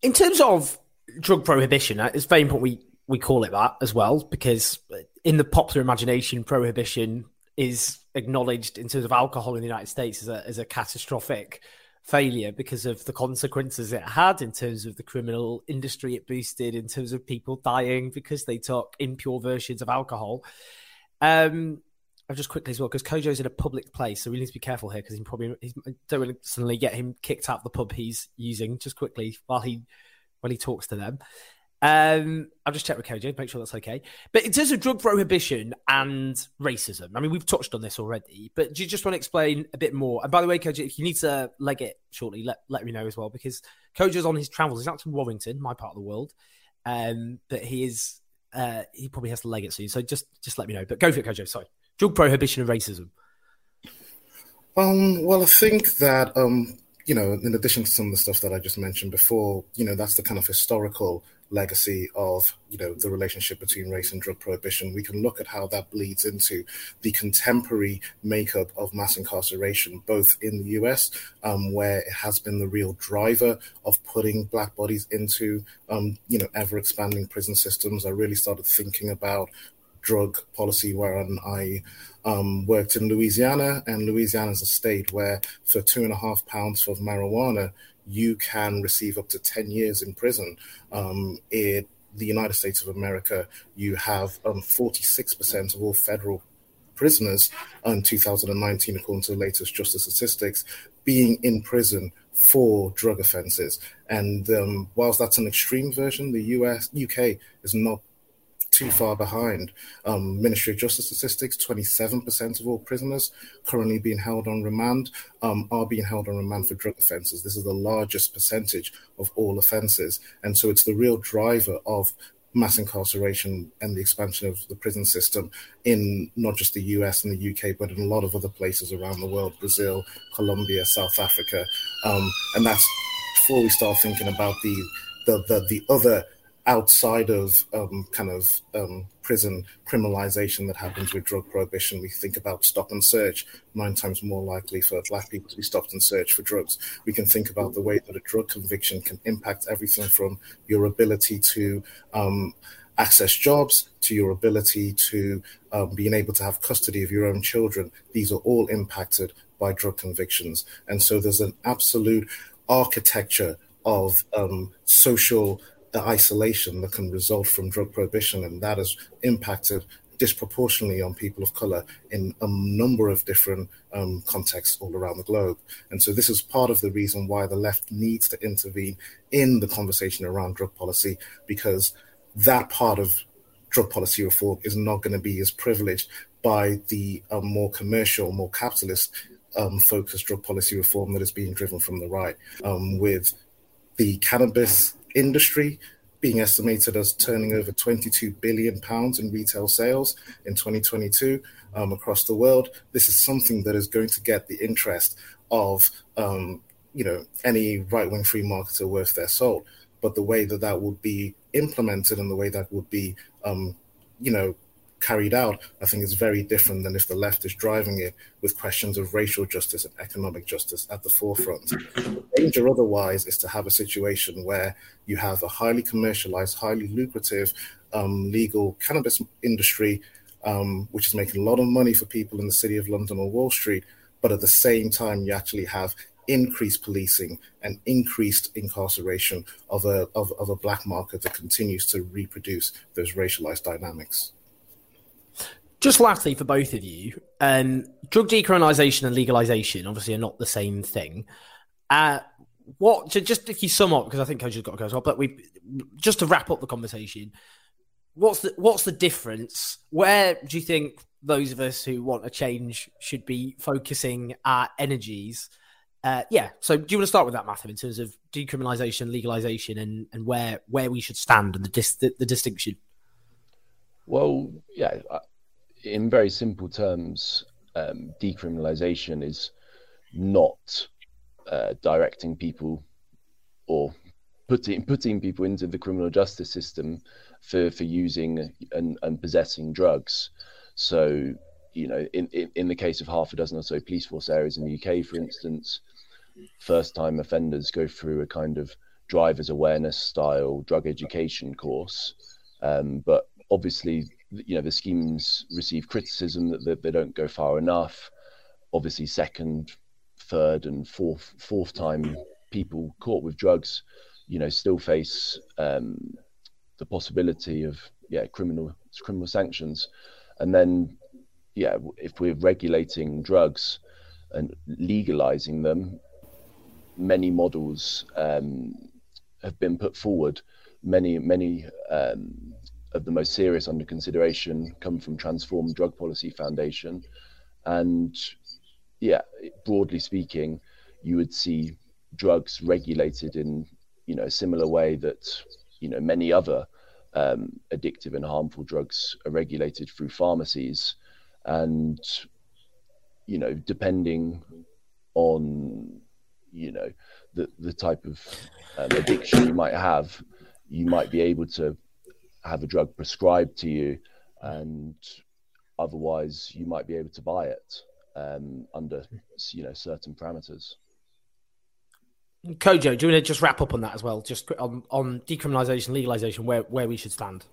In 0.00 0.12
terms 0.12 0.40
of 0.40 0.78
drug 1.20 1.44
prohibition, 1.44 2.00
uh, 2.00 2.10
it's 2.14 2.24
very 2.24 2.42
important 2.42 2.62
we 2.62 2.78
we 3.12 3.18
call 3.18 3.44
it 3.44 3.52
that 3.52 3.76
as 3.82 3.92
well 3.92 4.20
because 4.20 4.78
in 5.22 5.36
the 5.36 5.44
popular 5.44 5.82
imagination, 5.82 6.44
prohibition 6.44 7.26
is 7.58 7.98
acknowledged 8.14 8.78
in 8.78 8.88
terms 8.88 9.04
of 9.04 9.12
alcohol 9.12 9.54
in 9.54 9.60
the 9.60 9.66
United 9.66 9.88
States 9.88 10.22
as 10.22 10.28
a 10.28 10.42
as 10.46 10.56
a 10.56 10.64
catastrophic 10.64 11.60
failure 12.02 12.52
because 12.52 12.86
of 12.86 13.04
the 13.04 13.12
consequences 13.12 13.92
it 13.92 14.02
had 14.02 14.40
in 14.40 14.50
terms 14.50 14.86
of 14.86 14.96
the 14.96 15.02
criminal 15.02 15.62
industry 15.68 16.14
it 16.14 16.26
boosted, 16.26 16.74
in 16.74 16.88
terms 16.88 17.12
of 17.12 17.26
people 17.26 17.56
dying 17.56 18.08
because 18.08 18.46
they 18.46 18.56
took 18.56 18.96
impure 18.98 19.40
versions 19.40 19.82
of 19.82 19.90
alcohol. 19.90 20.42
Um, 21.20 21.82
I'll 22.30 22.36
just 22.36 22.48
quickly 22.48 22.70
as 22.70 22.80
well 22.80 22.88
because 22.88 23.02
Kojo's 23.02 23.40
in 23.40 23.46
a 23.46 23.50
public 23.50 23.92
place, 23.92 24.22
so 24.22 24.30
we 24.30 24.40
need 24.40 24.46
to 24.46 24.54
be 24.54 24.58
careful 24.58 24.88
here 24.88 25.02
because 25.02 25.18
he 25.18 25.22
probably 25.22 25.54
he's, 25.60 25.74
don't 26.08 26.20
really 26.20 26.36
suddenly 26.40 26.78
get 26.78 26.94
him 26.94 27.14
kicked 27.20 27.50
out 27.50 27.58
of 27.58 27.62
the 27.62 27.68
pub 27.68 27.92
he's 27.92 28.30
using 28.38 28.78
just 28.78 28.96
quickly 28.96 29.36
while 29.44 29.60
he 29.60 29.82
while 30.40 30.50
he 30.50 30.56
talks 30.56 30.86
to 30.86 30.96
them. 30.96 31.18
Um, 31.84 32.48
I'll 32.64 32.72
just 32.72 32.86
check 32.86 32.96
with 32.96 33.06
Kojo, 33.06 33.36
make 33.36 33.50
sure 33.50 33.60
that's 33.60 33.74
okay. 33.74 34.02
But 34.32 34.44
in 34.44 34.52
terms 34.52 34.70
of 34.70 34.80
drug 34.80 35.00
prohibition 35.00 35.74
and 35.88 36.36
racism, 36.60 37.08
I 37.14 37.20
mean, 37.20 37.32
we've 37.32 37.44
touched 37.44 37.74
on 37.74 37.82
this 37.82 37.98
already, 37.98 38.52
but 38.54 38.72
do 38.72 38.82
you 38.82 38.88
just 38.88 39.04
want 39.04 39.14
to 39.14 39.16
explain 39.16 39.66
a 39.74 39.78
bit 39.78 39.92
more? 39.92 40.20
And 40.22 40.30
by 40.30 40.40
the 40.40 40.46
way, 40.46 40.60
Kojo, 40.60 40.78
if 40.78 40.96
you 40.96 41.04
need 41.04 41.16
to 41.16 41.50
leg 41.58 41.82
it 41.82 41.98
shortly, 42.12 42.44
let, 42.44 42.58
let 42.68 42.84
me 42.84 42.92
know 42.92 43.06
as 43.06 43.16
well, 43.16 43.30
because 43.30 43.62
Kojo's 43.98 44.24
on 44.24 44.36
his 44.36 44.48
travels. 44.48 44.80
He's 44.80 44.88
out 44.88 45.00
to 45.00 45.10
Warrington, 45.10 45.60
my 45.60 45.74
part 45.74 45.90
of 45.90 45.96
the 45.96 46.08
world, 46.08 46.32
um, 46.86 47.40
but 47.48 47.64
he 47.64 47.82
is, 47.82 48.20
uh, 48.54 48.84
he 48.94 49.08
probably 49.08 49.30
has 49.30 49.40
to 49.40 49.48
leg 49.48 49.64
it 49.64 49.72
soon. 49.72 49.88
So 49.88 50.00
just, 50.02 50.26
just 50.40 50.58
let 50.58 50.68
me 50.68 50.74
know. 50.74 50.84
But 50.84 51.00
go 51.00 51.10
for 51.10 51.18
it, 51.18 51.26
Kojo. 51.26 51.48
Sorry 51.48 51.66
drug 51.98 52.14
prohibition 52.16 52.62
and 52.62 52.70
racism? 52.70 53.10
Um, 54.76 55.24
well, 55.24 55.42
I 55.42 55.46
think 55.46 55.96
that 55.98 56.36
um, 56.36 56.78
you 57.06 57.14
know, 57.14 57.34
in 57.34 57.54
addition 57.54 57.84
to 57.84 57.90
some 57.90 58.06
of 58.06 58.12
the 58.12 58.16
stuff 58.16 58.40
that 58.40 58.52
I 58.52 58.58
just 58.58 58.78
mentioned 58.78 59.12
before, 59.12 59.64
you 59.74 59.84
know, 59.84 59.94
that's 59.94 60.16
the 60.16 60.22
kind 60.22 60.38
of 60.38 60.46
historical 60.46 61.24
legacy 61.52 62.08
of 62.14 62.56
you 62.70 62.78
know 62.78 62.94
the 62.94 63.10
relationship 63.10 63.60
between 63.60 63.90
race 63.90 64.12
and 64.12 64.20
drug 64.20 64.40
prohibition. 64.40 64.94
We 64.94 65.02
can 65.02 65.22
look 65.22 65.40
at 65.40 65.46
how 65.46 65.66
that 65.68 65.90
bleeds 65.90 66.24
into 66.24 66.64
the 67.02 67.12
contemporary 67.12 68.00
makeup 68.22 68.68
of 68.76 68.94
mass 68.94 69.16
incarceration, 69.16 70.02
both 70.06 70.36
in 70.40 70.62
the 70.62 70.70
U.S., 70.70 71.10
um, 71.44 71.72
where 71.72 72.00
it 72.00 72.12
has 72.12 72.38
been 72.38 72.58
the 72.58 72.68
real 72.68 72.94
driver 72.94 73.58
of 73.84 74.02
putting 74.04 74.44
black 74.44 74.74
bodies 74.74 75.06
into 75.10 75.64
um, 75.88 76.18
you 76.28 76.38
know 76.38 76.48
ever 76.54 76.78
expanding 76.78 77.26
prison 77.26 77.54
systems. 77.54 78.06
I 78.06 78.10
really 78.10 78.34
started 78.34 78.66
thinking 78.66 79.10
about 79.10 79.50
drug 80.00 80.38
policy 80.54 80.94
wherein 80.94 81.38
I 81.46 81.82
um, 82.24 82.66
worked 82.66 82.96
in 82.96 83.08
Louisiana, 83.08 83.82
and 83.86 84.04
Louisiana 84.04 84.50
is 84.50 84.62
a 84.62 84.66
state 84.66 85.12
where 85.12 85.40
for 85.64 85.80
two 85.80 86.02
and 86.02 86.12
a 86.12 86.16
half 86.16 86.44
pounds 86.46 86.86
of 86.86 86.98
marijuana, 86.98 87.72
you 88.06 88.36
can 88.36 88.82
receive 88.82 89.18
up 89.18 89.28
to 89.30 89.38
10 89.38 89.70
years 89.70 90.02
in 90.02 90.14
prison. 90.14 90.56
Um, 90.90 91.38
it, 91.50 91.88
the 92.14 92.26
United 92.26 92.54
States 92.54 92.82
of 92.82 92.88
America, 92.88 93.48
you 93.76 93.96
have 93.96 94.38
um, 94.44 94.60
46% 94.60 95.74
of 95.74 95.82
all 95.82 95.94
federal 95.94 96.42
prisoners 96.94 97.50
in 97.84 98.02
2019, 98.02 98.96
according 98.96 99.22
to 99.22 99.32
the 99.32 99.38
latest 99.38 99.74
justice 99.74 100.02
statistics, 100.04 100.64
being 101.04 101.38
in 101.42 101.62
prison 101.62 102.12
for 102.32 102.90
drug 102.90 103.18
offences. 103.18 103.80
And 104.08 104.48
um, 104.50 104.90
whilst 104.94 105.18
that's 105.18 105.38
an 105.38 105.46
extreme 105.46 105.92
version, 105.92 106.32
the 106.32 106.42
US 106.44 106.90
UK 106.94 107.38
is 107.62 107.74
not 107.74 108.00
too 108.72 108.90
far 108.90 109.14
behind. 109.14 109.70
Um, 110.04 110.42
Ministry 110.42 110.72
of 110.72 110.80
Justice 110.80 111.06
statistics: 111.06 111.56
twenty-seven 111.56 112.22
percent 112.22 112.58
of 112.58 112.66
all 112.66 112.78
prisoners 112.78 113.30
currently 113.66 113.98
being 113.98 114.18
held 114.18 114.48
on 114.48 114.62
remand 114.64 115.10
um, 115.42 115.68
are 115.70 115.86
being 115.86 116.04
held 116.04 116.28
on 116.28 116.36
remand 116.36 116.66
for 116.66 116.74
drug 116.74 116.98
offences. 116.98 117.42
This 117.42 117.56
is 117.56 117.64
the 117.64 117.72
largest 117.72 118.34
percentage 118.34 118.92
of 119.18 119.30
all 119.36 119.58
offences, 119.58 120.18
and 120.42 120.58
so 120.58 120.70
it's 120.70 120.84
the 120.84 120.94
real 120.94 121.18
driver 121.18 121.78
of 121.86 122.12
mass 122.54 122.78
incarceration 122.78 123.70
and 123.80 123.96
the 123.96 124.00
expansion 124.00 124.48
of 124.48 124.66
the 124.68 124.74
prison 124.74 125.04
system 125.04 125.50
in 125.84 126.30
not 126.36 126.56
just 126.56 126.74
the 126.74 126.82
US 126.82 127.24
and 127.24 127.32
the 127.32 127.50
UK, 127.50 127.76
but 127.78 127.90
in 127.90 128.00
a 128.00 128.06
lot 128.06 128.24
of 128.24 128.34
other 128.34 128.48
places 128.48 128.92
around 128.92 129.20
the 129.20 129.26
world 129.26 129.54
Brazil, 129.58 130.04
Colombia, 130.34 130.84
South 130.84 131.18
Africa. 131.18 131.64
Um, 132.04 132.30
and 132.54 132.66
that's 132.66 132.86
before 133.42 133.62
we 133.62 133.68
start 133.68 133.98
thinking 133.98 134.28
about 134.28 134.54
the, 134.62 134.74
the, 135.26 135.44
the, 135.48 135.66
the 135.68 135.84
other 135.88 136.24
outside 136.66 137.28
of 137.28 137.64
um, 137.74 138.06
kind 138.12 138.30
of 138.30 138.60
um, 138.74 139.06
prison 139.22 139.64
criminalization 139.86 140.66
that 140.68 140.76
happens 140.76 141.12
with 141.12 141.24
drug 141.24 141.50
prohibition. 141.50 142.00
We 142.00 142.08
think 142.08 142.36
about 142.36 142.64
stop 142.64 142.92
and 142.92 143.02
search, 143.02 143.46
nine 143.74 143.94
times 143.94 144.22
more 144.22 144.42
likely 144.42 144.80
for 144.80 145.02
black 145.08 145.30
people 145.30 145.50
to 145.50 145.56
be 145.56 145.62
stopped 145.62 145.92
and 145.92 146.02
searched 146.02 146.34
for 146.34 146.42
drugs. 146.42 146.78
We 147.04 147.12
can 147.12 147.26
think 147.26 147.50
about 147.50 147.74
the 147.74 147.82
way 147.82 147.98
that 147.98 148.16
a 148.16 148.20
drug 148.20 148.48
conviction 148.48 149.00
can 149.02 149.18
impact 149.24 149.66
everything 149.68 150.04
from 150.04 150.38
your 150.68 150.84
ability 150.84 151.40
to 151.40 151.82
um, 152.14 152.54
access 152.98 153.32
jobs 153.32 153.88
to 154.02 154.14
your 154.14 154.30
ability 154.30 154.92
to 154.92 155.42
um, 155.72 155.94
being 155.94 156.14
able 156.14 156.34
to 156.34 156.44
have 156.44 156.62
custody 156.62 157.02
of 157.02 157.10
your 157.10 157.26
own 157.26 157.42
children. 157.42 157.90
These 158.12 158.30
are 158.30 158.40
all 158.40 158.66
impacted 158.68 159.32
by 159.58 159.72
drug 159.72 159.96
convictions. 159.96 160.64
And 160.88 161.02
so 161.02 161.20
there's 161.20 161.40
an 161.40 161.54
absolute 161.64 162.28
architecture 162.68 163.56
of 163.84 164.24
um, 164.36 164.72
social 164.84 165.60
the 165.92 166.00
isolation 166.00 166.80
that 166.80 166.92
can 166.92 167.10
result 167.10 167.46
from 167.46 167.70
drug 167.70 167.92
prohibition, 167.92 168.44
and 168.44 168.62
that 168.62 168.78
has 168.78 168.96
impacted 169.22 169.84
disproportionately 170.18 171.02
on 171.02 171.14
people 171.14 171.42
of 171.42 171.52
color 171.54 171.84
in 172.12 172.34
a 172.40 172.46
number 172.48 173.08
of 173.08 173.24
different 173.24 173.68
um, 173.92 174.22
contexts 174.26 174.78
all 174.80 174.94
around 174.94 175.16
the 175.16 175.24
globe. 175.24 175.58
And 175.90 176.02
so, 176.02 176.12
this 176.12 176.30
is 176.30 176.40
part 176.40 176.70
of 176.70 176.80
the 176.80 176.90
reason 176.90 177.26
why 177.26 177.46
the 177.46 177.56
left 177.56 177.90
needs 177.90 178.28
to 178.28 178.42
intervene 178.42 178.96
in 179.30 179.60
the 179.60 179.68
conversation 179.68 180.24
around 180.24 180.56
drug 180.56 180.74
policy, 180.74 181.18
because 181.46 181.92
that 182.34 182.70
part 182.70 182.98
of 182.98 183.22
drug 183.70 183.90
policy 183.90 184.22
reform 184.24 184.58
is 184.62 184.76
not 184.76 185.02
going 185.02 185.12
to 185.12 185.18
be 185.18 185.40
as 185.40 185.50
privileged 185.50 186.08
by 186.42 186.80
the 186.88 187.22
um, 187.30 187.46
more 187.46 187.70
commercial, 187.70 188.32
more 188.32 188.50
capitalist 188.50 189.12
um, 189.56 189.78
focused 189.78 190.26
drug 190.26 190.42
policy 190.42 190.76
reform 190.76 191.12
that 191.12 191.22
is 191.22 191.32
being 191.32 191.52
driven 191.52 191.78
from 191.78 192.00
the 192.00 192.08
right, 192.08 192.36
um, 192.64 192.98
with 192.98 193.34
the 193.96 194.16
cannabis 194.18 194.94
industry 195.14 195.78
being 196.20 196.40
estimated 196.40 196.96
as 196.96 197.12
turning 197.12 197.52
over 197.52 197.72
22 197.72 198.30
billion 198.40 198.80
pounds 198.80 199.18
in 199.18 199.32
retail 199.32 199.66
sales 199.66 200.14
in 200.46 200.54
2022 200.54 201.42
um, 201.74 201.92
across 201.92 202.24
the 202.24 202.34
world. 202.34 202.68
This 202.92 203.08
is 203.08 203.20
something 203.20 203.64
that 203.64 203.74
is 203.74 203.88
going 203.88 204.08
to 204.08 204.20
get 204.22 204.46
the 204.46 204.56
interest 204.56 205.18
of 205.50 205.90
um, 206.16 206.62
you 206.94 207.04
know 207.04 207.26
any 207.44 207.78
right-wing 207.78 208.24
free 208.24 208.42
marketer 208.42 208.88
worth 208.88 209.14
their 209.14 209.28
salt. 209.28 209.64
But 210.00 210.14
the 210.14 210.22
way 210.22 210.44
that 210.44 210.60
that 210.60 210.80
would 210.80 211.02
be 211.02 211.34
implemented 211.52 212.18
and 212.18 212.30
the 212.30 212.36
way 212.36 212.48
that 212.48 212.72
would 212.72 212.88
be 212.88 213.16
um, 213.44 213.76
you 214.20 214.30
know 214.30 214.54
carried 215.02 215.34
out, 215.34 215.60
I 215.82 215.86
think 215.86 216.02
is 216.02 216.14
very 216.14 216.42
different 216.42 216.84
than 216.84 216.96
if 216.96 217.08
the 217.08 217.14
left 217.14 217.44
is 217.44 217.54
driving 217.54 218.00
it 218.00 218.14
with 218.40 218.58
questions 218.58 218.96
of 218.96 219.12
racial 219.12 219.44
justice 219.44 219.84
and 219.84 219.94
economic 220.00 220.46
justice 220.46 220.86
at 220.90 221.02
the 221.02 221.10
forefront. 221.10 221.68
The 221.68 222.24
danger 222.36 222.68
otherwise 222.68 223.26
is 223.26 223.36
to 223.38 223.48
have 223.48 223.66
a 223.66 223.70
situation 223.70 224.44
where 224.44 224.76
you 225.06 225.16
have 225.16 225.42
a 225.42 225.48
highly 225.48 225.82
commercialized, 225.82 226.56
highly 226.56 226.88
lucrative 226.88 227.52
um, 227.92 228.30
legal 228.30 228.76
cannabis 228.86 229.20
industry, 229.42 230.00
um, 230.44 230.88
which 230.92 231.08
is 231.08 231.14
making 231.14 231.42
a 231.42 231.50
lot 231.50 231.58
of 231.58 231.66
money 231.66 231.94
for 231.94 232.06
people 232.06 232.40
in 232.40 232.46
the 232.46 232.52
city 232.52 232.76
of 232.76 232.88
London 232.88 233.18
or 233.18 233.30
Wall 233.30 233.50
Street, 233.50 233.84
but 234.20 234.32
at 234.32 234.40
the 234.40 234.46
same 234.46 234.88
time, 234.88 235.22
you 235.22 235.32
actually 235.32 235.64
have 235.64 235.94
increased 236.28 236.82
policing 236.84 237.38
and 237.62 237.80
increased 237.86 238.56
incarceration 238.56 239.44
of 239.68 239.84
a 239.84 240.08
of, 240.14 240.32
of 240.38 240.48
a 240.48 240.56
black 240.56 240.86
market 240.86 241.22
that 241.22 241.34
continues 241.34 241.84
to 241.86 242.02
reproduce 242.04 242.72
those 242.94 243.14
racialized 243.14 243.64
dynamics. 243.64 244.32
Just 245.82 245.98
lastly, 245.98 246.36
for 246.36 246.44
both 246.44 246.74
of 246.74 246.84
you, 246.84 247.20
um, 247.40 247.84
drug 248.08 248.28
decriminalisation 248.28 249.02
and 249.02 249.16
legalisation 249.16 249.84
obviously 249.88 250.14
are 250.14 250.18
not 250.18 250.38
the 250.38 250.46
same 250.46 250.84
thing. 250.84 251.24
Uh, 251.90 252.20
what 252.78 253.10
just 253.10 253.50
if 253.50 253.64
you 253.64 253.68
sum 253.68 253.92
up 253.92 254.04
because 254.04 254.20
I 254.20 254.24
think 254.24 254.40
Kojo 254.40 254.54
has 254.54 254.62
got 254.62 254.70
to 254.72 254.76
go 254.76 254.84
as 254.84 254.92
well, 254.92 255.02
but 255.02 255.18
we 255.18 255.44
just 255.96 256.20
to 256.20 256.26
wrap 256.26 256.52
up 256.52 256.60
the 256.60 256.68
conversation. 256.68 257.32
What's 258.14 258.42
the 258.42 258.54
what's 258.56 258.84
the 258.84 258.92
difference? 258.92 259.78
Where 259.90 260.38
do 260.46 260.56
you 260.56 260.62
think 260.62 261.04
those 261.20 261.50
of 261.50 261.58
us 261.58 261.84
who 261.84 262.00
want 262.00 262.24
a 262.24 262.30
change 262.30 262.88
should 263.00 263.26
be 263.26 263.56
focusing 263.58 264.36
our 264.44 264.68
energies? 264.78 265.50
Uh, 266.04 266.22
yeah. 266.30 266.50
So 266.60 266.76
do 266.76 266.84
you 266.90 266.98
want 266.98 267.04
to 267.04 267.08
start 267.08 267.26
with 267.26 267.34
that, 267.34 267.46
Mattha, 267.46 267.68
in 267.68 267.74
terms 267.74 267.98
of 267.98 268.16
decriminalisation, 268.32 269.10
legalisation, 269.10 269.80
and 269.80 270.06
and 270.12 270.26
where 270.26 270.60
where 270.68 270.92
we 270.92 271.00
should 271.00 271.16
stand 271.16 271.56
and 271.56 271.64
the 271.64 271.70
dis- 271.70 271.96
the, 271.96 272.14
the 272.20 272.26
distinction? 272.26 272.76
Well, 274.06 274.52
yeah, 274.76 274.98
in 275.84 276.10
very 276.10 276.30
simple 276.30 276.68
terms, 276.68 277.44
um, 277.74 278.14
decriminalisation 278.20 279.22
is 279.22 279.52
not 280.12 280.88
uh, 281.50 281.74
directing 281.82 282.36
people 282.36 282.82
or 283.66 283.94
putting 284.48 284.84
putting 284.84 285.20
people 285.20 285.44
into 285.44 285.66
the 285.66 285.78
criminal 285.78 286.10
justice 286.10 286.50
system 286.50 287.00
for 287.40 287.70
for 287.70 287.84
using 287.84 288.52
and, 288.72 288.98
and 289.02 289.20
possessing 289.20 289.72
drugs. 289.72 290.30
So, 290.74 291.34
you 291.74 291.88
know, 291.88 292.06
in, 292.12 292.28
in, 292.32 292.50
in 292.54 292.68
the 292.68 292.74
case 292.74 293.00
of 293.00 293.06
half 293.06 293.32
a 293.32 293.36
dozen 293.36 293.58
or 293.58 293.62
so 293.62 293.80
police 293.80 294.06
force 294.06 294.28
areas 294.28 294.56
in 294.56 294.64
the 294.64 294.74
UK, 294.74 295.04
for 295.04 295.16
instance, 295.16 295.80
first 296.58 296.94
time 296.94 297.20
offenders 297.20 297.70
go 297.70 297.86
through 297.86 298.20
a 298.20 298.26
kind 298.26 298.58
of 298.58 298.74
driver's 299.08 299.50
awareness 299.50 299.96
style 299.96 300.62
drug 300.66 300.86
education 300.86 301.54
course. 301.54 302.14
Um, 302.62 303.00
but 303.00 303.28
obviously 303.50 304.06
you 304.32 304.54
know 304.54 304.62
the 304.62 304.72
schemes 304.72 305.46
receive 305.54 305.88
criticism 305.88 306.48
that 306.48 306.82
they, 306.82 306.90
don't 306.90 307.14
go 307.14 307.28
far 307.28 307.58
enough. 307.58 308.10
Obviously, 308.72 309.06
second, 309.06 309.72
third, 310.18 310.66
and 310.66 310.88
fourth 310.88 311.34
fourth 311.38 311.72
time 311.72 312.16
people 312.50 312.94
caught 313.00 313.22
with 313.22 313.36
drugs, 313.36 313.82
you 314.28 314.38
know, 314.38 314.48
still 314.48 314.78
face 314.78 315.38
um, 315.58 315.96
the 316.78 316.86
possibility 316.86 317.64
of 317.64 317.78
yeah 318.08 318.26
criminal 318.26 318.74
criminal 319.02 319.26
sanctions, 319.26 319.88
and 320.40 320.54
then 320.54 320.96
yeah 321.54 321.76
if 321.98 322.18
we're 322.20 322.34
regulating 322.34 323.22
drugs 323.22 323.80
and 324.32 324.54
legalizing 324.66 325.62
them, 325.62 326.00
many 326.96 327.30
models 327.30 328.06
um, 328.16 328.74
have 329.42 329.58
been 329.58 329.76
put 329.76 329.96
forward. 329.96 330.40
Many 330.82 331.18
many 331.18 331.66
um, 331.90 332.54
of 332.94 333.04
the 333.04 333.10
most 333.10 333.32
serious 333.32 333.68
under 333.68 333.84
consideration 333.84 334.74
come 334.80 334.98
from 334.98 335.16
Transform 335.16 335.72
Drug 335.72 335.96
Policy 335.96 336.30
Foundation. 336.30 337.02
And 337.64 338.16
yeah, 339.00 339.22
broadly 339.64 339.98
speaking, 339.98 340.60
you 341.02 341.16
would 341.16 341.32
see 341.32 341.76
drugs 342.16 342.60
regulated 342.62 343.36
in 343.36 343.66
you 344.06 344.14
know 344.14 344.24
a 344.24 344.30
similar 344.30 344.66
way 344.66 344.96
that 344.96 345.42
you 345.80 345.88
know 345.88 346.00
many 346.00 346.32
other 346.32 346.66
um, 347.14 347.48
addictive 347.72 348.14
and 348.14 348.24
harmful 348.24 348.64
drugs 348.64 349.16
are 349.26 349.32
regulated 349.32 349.90
through 349.90 350.08
pharmacies, 350.08 350.96
and 351.46 352.00
you 353.26 353.38
know 353.38 353.54
depending 353.54 354.42
on 355.14 356.00
you 356.52 356.72
know 356.72 356.90
the 357.34 357.48
the 357.58 357.72
type 357.72 358.04
of 358.04 358.20
um, 358.78 358.90
addiction 358.92 359.46
you 359.46 359.54
might 359.54 359.74
have, 359.74 360.22
you 360.68 360.86
might 360.86 361.10
be 361.10 361.20
able 361.20 361.46
to 361.46 361.76
have 362.44 362.62
a 362.62 362.66
drug 362.66 362.94
prescribed 362.96 363.56
to 363.58 363.68
you, 363.68 363.98
and 364.40 364.94
otherwise 365.78 366.50
you 366.54 366.66
might 366.66 366.86
be 366.86 366.96
able 366.96 367.10
to 367.10 367.22
buy 367.22 367.46
it 367.46 367.74
um, 368.16 368.66
under 368.74 369.04
you 369.50 369.62
know 369.62 369.72
certain 369.72 370.14
parameters. 370.14 370.74
Kojo, 372.44 372.98
do 372.98 373.06
you 373.06 373.12
want 373.12 373.22
to 373.24 373.28
just 373.28 373.40
wrap 373.40 373.60
up 373.60 373.72
on 373.72 373.82
that 373.82 373.94
as 373.94 374.02
well, 374.02 374.20
just 374.20 374.50
on, 374.52 374.82
on 374.90 375.20
decriminalisation, 375.20 375.90
legalisation, 375.90 376.40
where, 376.40 376.62
where 376.62 376.88
we 376.88 376.96
should 376.96 377.12
stand? 377.12 377.44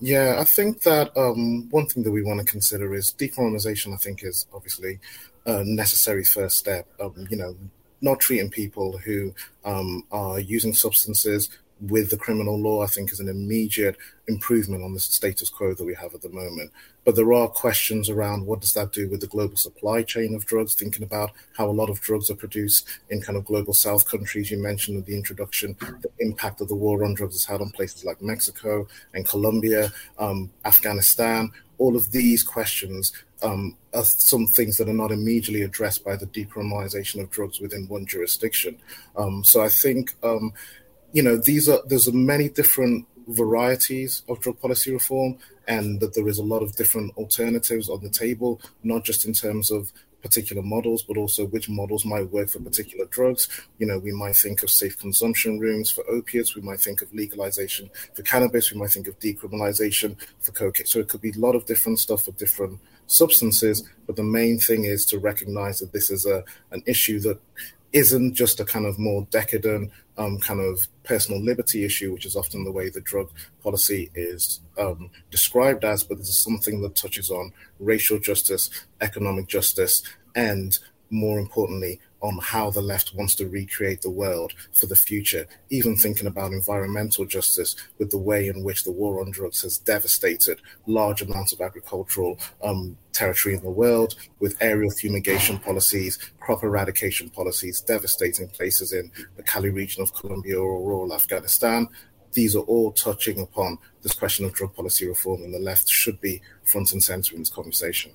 Yeah, 0.00 0.38
I 0.40 0.44
think 0.44 0.82
that 0.82 1.16
um, 1.16 1.68
one 1.70 1.86
thing 1.86 2.02
that 2.02 2.10
we 2.10 2.24
want 2.24 2.40
to 2.40 2.44
consider 2.44 2.92
is 2.94 3.14
decriminalisation. 3.16 3.94
I 3.94 3.98
think 3.98 4.24
is 4.24 4.46
obviously 4.52 4.98
a 5.46 5.62
necessary 5.62 6.24
first 6.24 6.58
step. 6.58 6.88
Um, 7.00 7.28
you 7.30 7.36
know, 7.36 7.56
not 8.00 8.18
treating 8.18 8.50
people 8.50 8.98
who 8.98 9.32
um, 9.64 10.02
are 10.10 10.40
using 10.40 10.74
substances 10.74 11.48
with 11.88 12.10
the 12.10 12.16
criminal 12.16 12.58
law, 12.58 12.82
I 12.82 12.86
think 12.86 13.12
is 13.12 13.20
an 13.20 13.28
immediate 13.28 13.96
improvement 14.28 14.84
on 14.84 14.94
the 14.94 15.00
status 15.00 15.50
quo 15.50 15.74
that 15.74 15.84
we 15.84 15.94
have 15.94 16.14
at 16.14 16.22
the 16.22 16.28
moment. 16.28 16.70
But 17.04 17.16
there 17.16 17.32
are 17.32 17.48
questions 17.48 18.08
around 18.08 18.46
what 18.46 18.60
does 18.60 18.72
that 18.74 18.92
do 18.92 19.08
with 19.08 19.20
the 19.20 19.26
global 19.26 19.56
supply 19.56 20.02
chain 20.02 20.34
of 20.34 20.46
drugs, 20.46 20.74
thinking 20.74 21.02
about 21.02 21.32
how 21.56 21.68
a 21.68 21.72
lot 21.72 21.90
of 21.90 22.00
drugs 22.00 22.30
are 22.30 22.36
produced 22.36 22.86
in 23.10 23.20
kind 23.20 23.36
of 23.36 23.44
global 23.44 23.74
south 23.74 24.08
countries. 24.08 24.50
You 24.50 24.62
mentioned 24.62 24.96
in 24.98 25.04
the 25.04 25.16
introduction 25.16 25.76
the 25.80 26.10
impact 26.20 26.60
of 26.60 26.68
the 26.68 26.76
war 26.76 27.04
on 27.04 27.14
drugs 27.14 27.34
has 27.34 27.44
had 27.44 27.60
on 27.60 27.70
places 27.70 28.04
like 28.04 28.22
Mexico 28.22 28.86
and 29.14 29.26
Colombia, 29.26 29.92
um, 30.18 30.52
Afghanistan. 30.64 31.50
All 31.78 31.96
of 31.96 32.12
these 32.12 32.44
questions 32.44 33.12
um, 33.42 33.76
are 33.92 34.04
some 34.04 34.46
things 34.46 34.76
that 34.76 34.88
are 34.88 34.94
not 34.94 35.10
immediately 35.10 35.62
addressed 35.62 36.04
by 36.04 36.14
the 36.14 36.26
decriminalization 36.26 37.20
of 37.20 37.30
drugs 37.30 37.58
within 37.58 37.88
one 37.88 38.06
jurisdiction. 38.06 38.78
Um, 39.16 39.42
so 39.42 39.62
I 39.62 39.68
think 39.68 40.14
um, 40.22 40.52
you 41.12 41.22
know 41.22 41.36
these 41.36 41.68
are 41.68 41.80
there's 41.86 42.12
many 42.12 42.48
different 42.48 43.06
varieties 43.28 44.22
of 44.28 44.40
drug 44.40 44.60
policy 44.60 44.92
reform 44.92 45.38
and 45.68 46.00
that 46.00 46.14
there 46.14 46.28
is 46.28 46.38
a 46.38 46.42
lot 46.42 46.62
of 46.62 46.74
different 46.74 47.16
alternatives 47.16 47.88
on 47.88 48.02
the 48.02 48.10
table 48.10 48.60
not 48.82 49.04
just 49.04 49.24
in 49.24 49.32
terms 49.32 49.70
of 49.70 49.92
particular 50.22 50.62
models 50.62 51.02
but 51.02 51.16
also 51.16 51.46
which 51.46 51.68
models 51.68 52.04
might 52.04 52.30
work 52.30 52.48
for 52.48 52.60
particular 52.60 53.04
drugs. 53.06 53.48
You 53.78 53.86
know 53.86 53.98
we 53.98 54.12
might 54.12 54.36
think 54.36 54.62
of 54.62 54.70
safe 54.70 54.98
consumption 54.98 55.58
rooms 55.58 55.90
for 55.90 56.08
opiates. 56.08 56.54
We 56.54 56.62
might 56.62 56.80
think 56.80 57.02
of 57.02 57.12
legalization 57.12 57.90
for 58.14 58.22
cannabis. 58.22 58.72
We 58.72 58.78
might 58.78 58.90
think 58.90 59.08
of 59.08 59.18
decriminalization 59.18 60.16
for 60.40 60.52
cocaine. 60.52 60.86
So 60.86 61.00
it 61.00 61.08
could 61.08 61.20
be 61.20 61.32
a 61.32 61.38
lot 61.38 61.56
of 61.56 61.66
different 61.66 61.98
stuff 61.98 62.24
for 62.24 62.32
different 62.32 62.78
substances 63.08 63.82
but 64.06 64.16
the 64.16 64.22
main 64.22 64.58
thing 64.58 64.84
is 64.84 65.04
to 65.04 65.18
recognize 65.18 65.80
that 65.80 65.92
this 65.92 66.08
is 66.08 66.24
a 66.24 66.44
an 66.70 66.82
issue 66.86 67.18
that 67.20 67.38
isn't 67.92 68.34
just 68.34 68.60
a 68.60 68.64
kind 68.64 68.86
of 68.86 68.98
more 68.98 69.26
decadent 69.30 69.90
um, 70.16 70.38
kind 70.38 70.60
of 70.60 70.88
personal 71.04 71.42
liberty 71.42 71.84
issue, 71.84 72.12
which 72.12 72.26
is 72.26 72.36
often 72.36 72.64
the 72.64 72.72
way 72.72 72.88
the 72.88 73.00
drug 73.00 73.30
policy 73.62 74.10
is 74.14 74.60
um, 74.78 75.10
described 75.30 75.84
as, 75.84 76.02
but 76.04 76.18
this 76.18 76.28
is 76.28 76.36
something 76.36 76.80
that 76.82 76.94
touches 76.94 77.30
on 77.30 77.52
racial 77.78 78.18
justice, 78.18 78.70
economic 79.00 79.46
justice, 79.46 80.02
and 80.34 80.78
more 81.10 81.38
importantly, 81.38 82.00
on 82.22 82.38
how 82.38 82.70
the 82.70 82.80
left 82.80 83.14
wants 83.14 83.34
to 83.34 83.48
recreate 83.48 84.00
the 84.00 84.10
world 84.10 84.52
for 84.72 84.86
the 84.86 84.96
future, 84.96 85.46
even 85.70 85.96
thinking 85.96 86.26
about 86.26 86.52
environmental 86.52 87.24
justice 87.26 87.74
with 87.98 88.10
the 88.10 88.18
way 88.18 88.48
in 88.48 88.62
which 88.62 88.84
the 88.84 88.92
war 88.92 89.20
on 89.20 89.30
drugs 89.30 89.62
has 89.62 89.76
devastated 89.76 90.60
large 90.86 91.20
amounts 91.20 91.52
of 91.52 91.60
agricultural 91.60 92.38
um, 92.62 92.96
territory 93.12 93.54
in 93.54 93.62
the 93.62 93.70
world, 93.70 94.14
with 94.40 94.56
aerial 94.60 94.90
fumigation 94.90 95.58
policies, 95.58 96.18
crop 96.40 96.62
eradication 96.62 97.30
policies, 97.30 97.80
devastating 97.80 98.48
places 98.48 98.92
in 98.92 99.10
the 99.36 99.42
Cali 99.42 99.70
region 99.70 100.02
of 100.02 100.14
Colombia 100.14 100.58
or 100.58 100.80
rural 100.80 101.14
Afghanistan. 101.14 101.88
These 102.32 102.56
are 102.56 102.60
all 102.60 102.92
touching 102.92 103.40
upon 103.40 103.78
this 104.02 104.14
question 104.14 104.46
of 104.46 104.54
drug 104.54 104.74
policy 104.74 105.06
reform, 105.06 105.42
and 105.42 105.52
the 105.52 105.58
left 105.58 105.88
should 105.88 106.20
be 106.20 106.40
front 106.64 106.92
and 106.92 107.02
center 107.02 107.34
in 107.34 107.42
this 107.42 107.50
conversation 107.50 108.12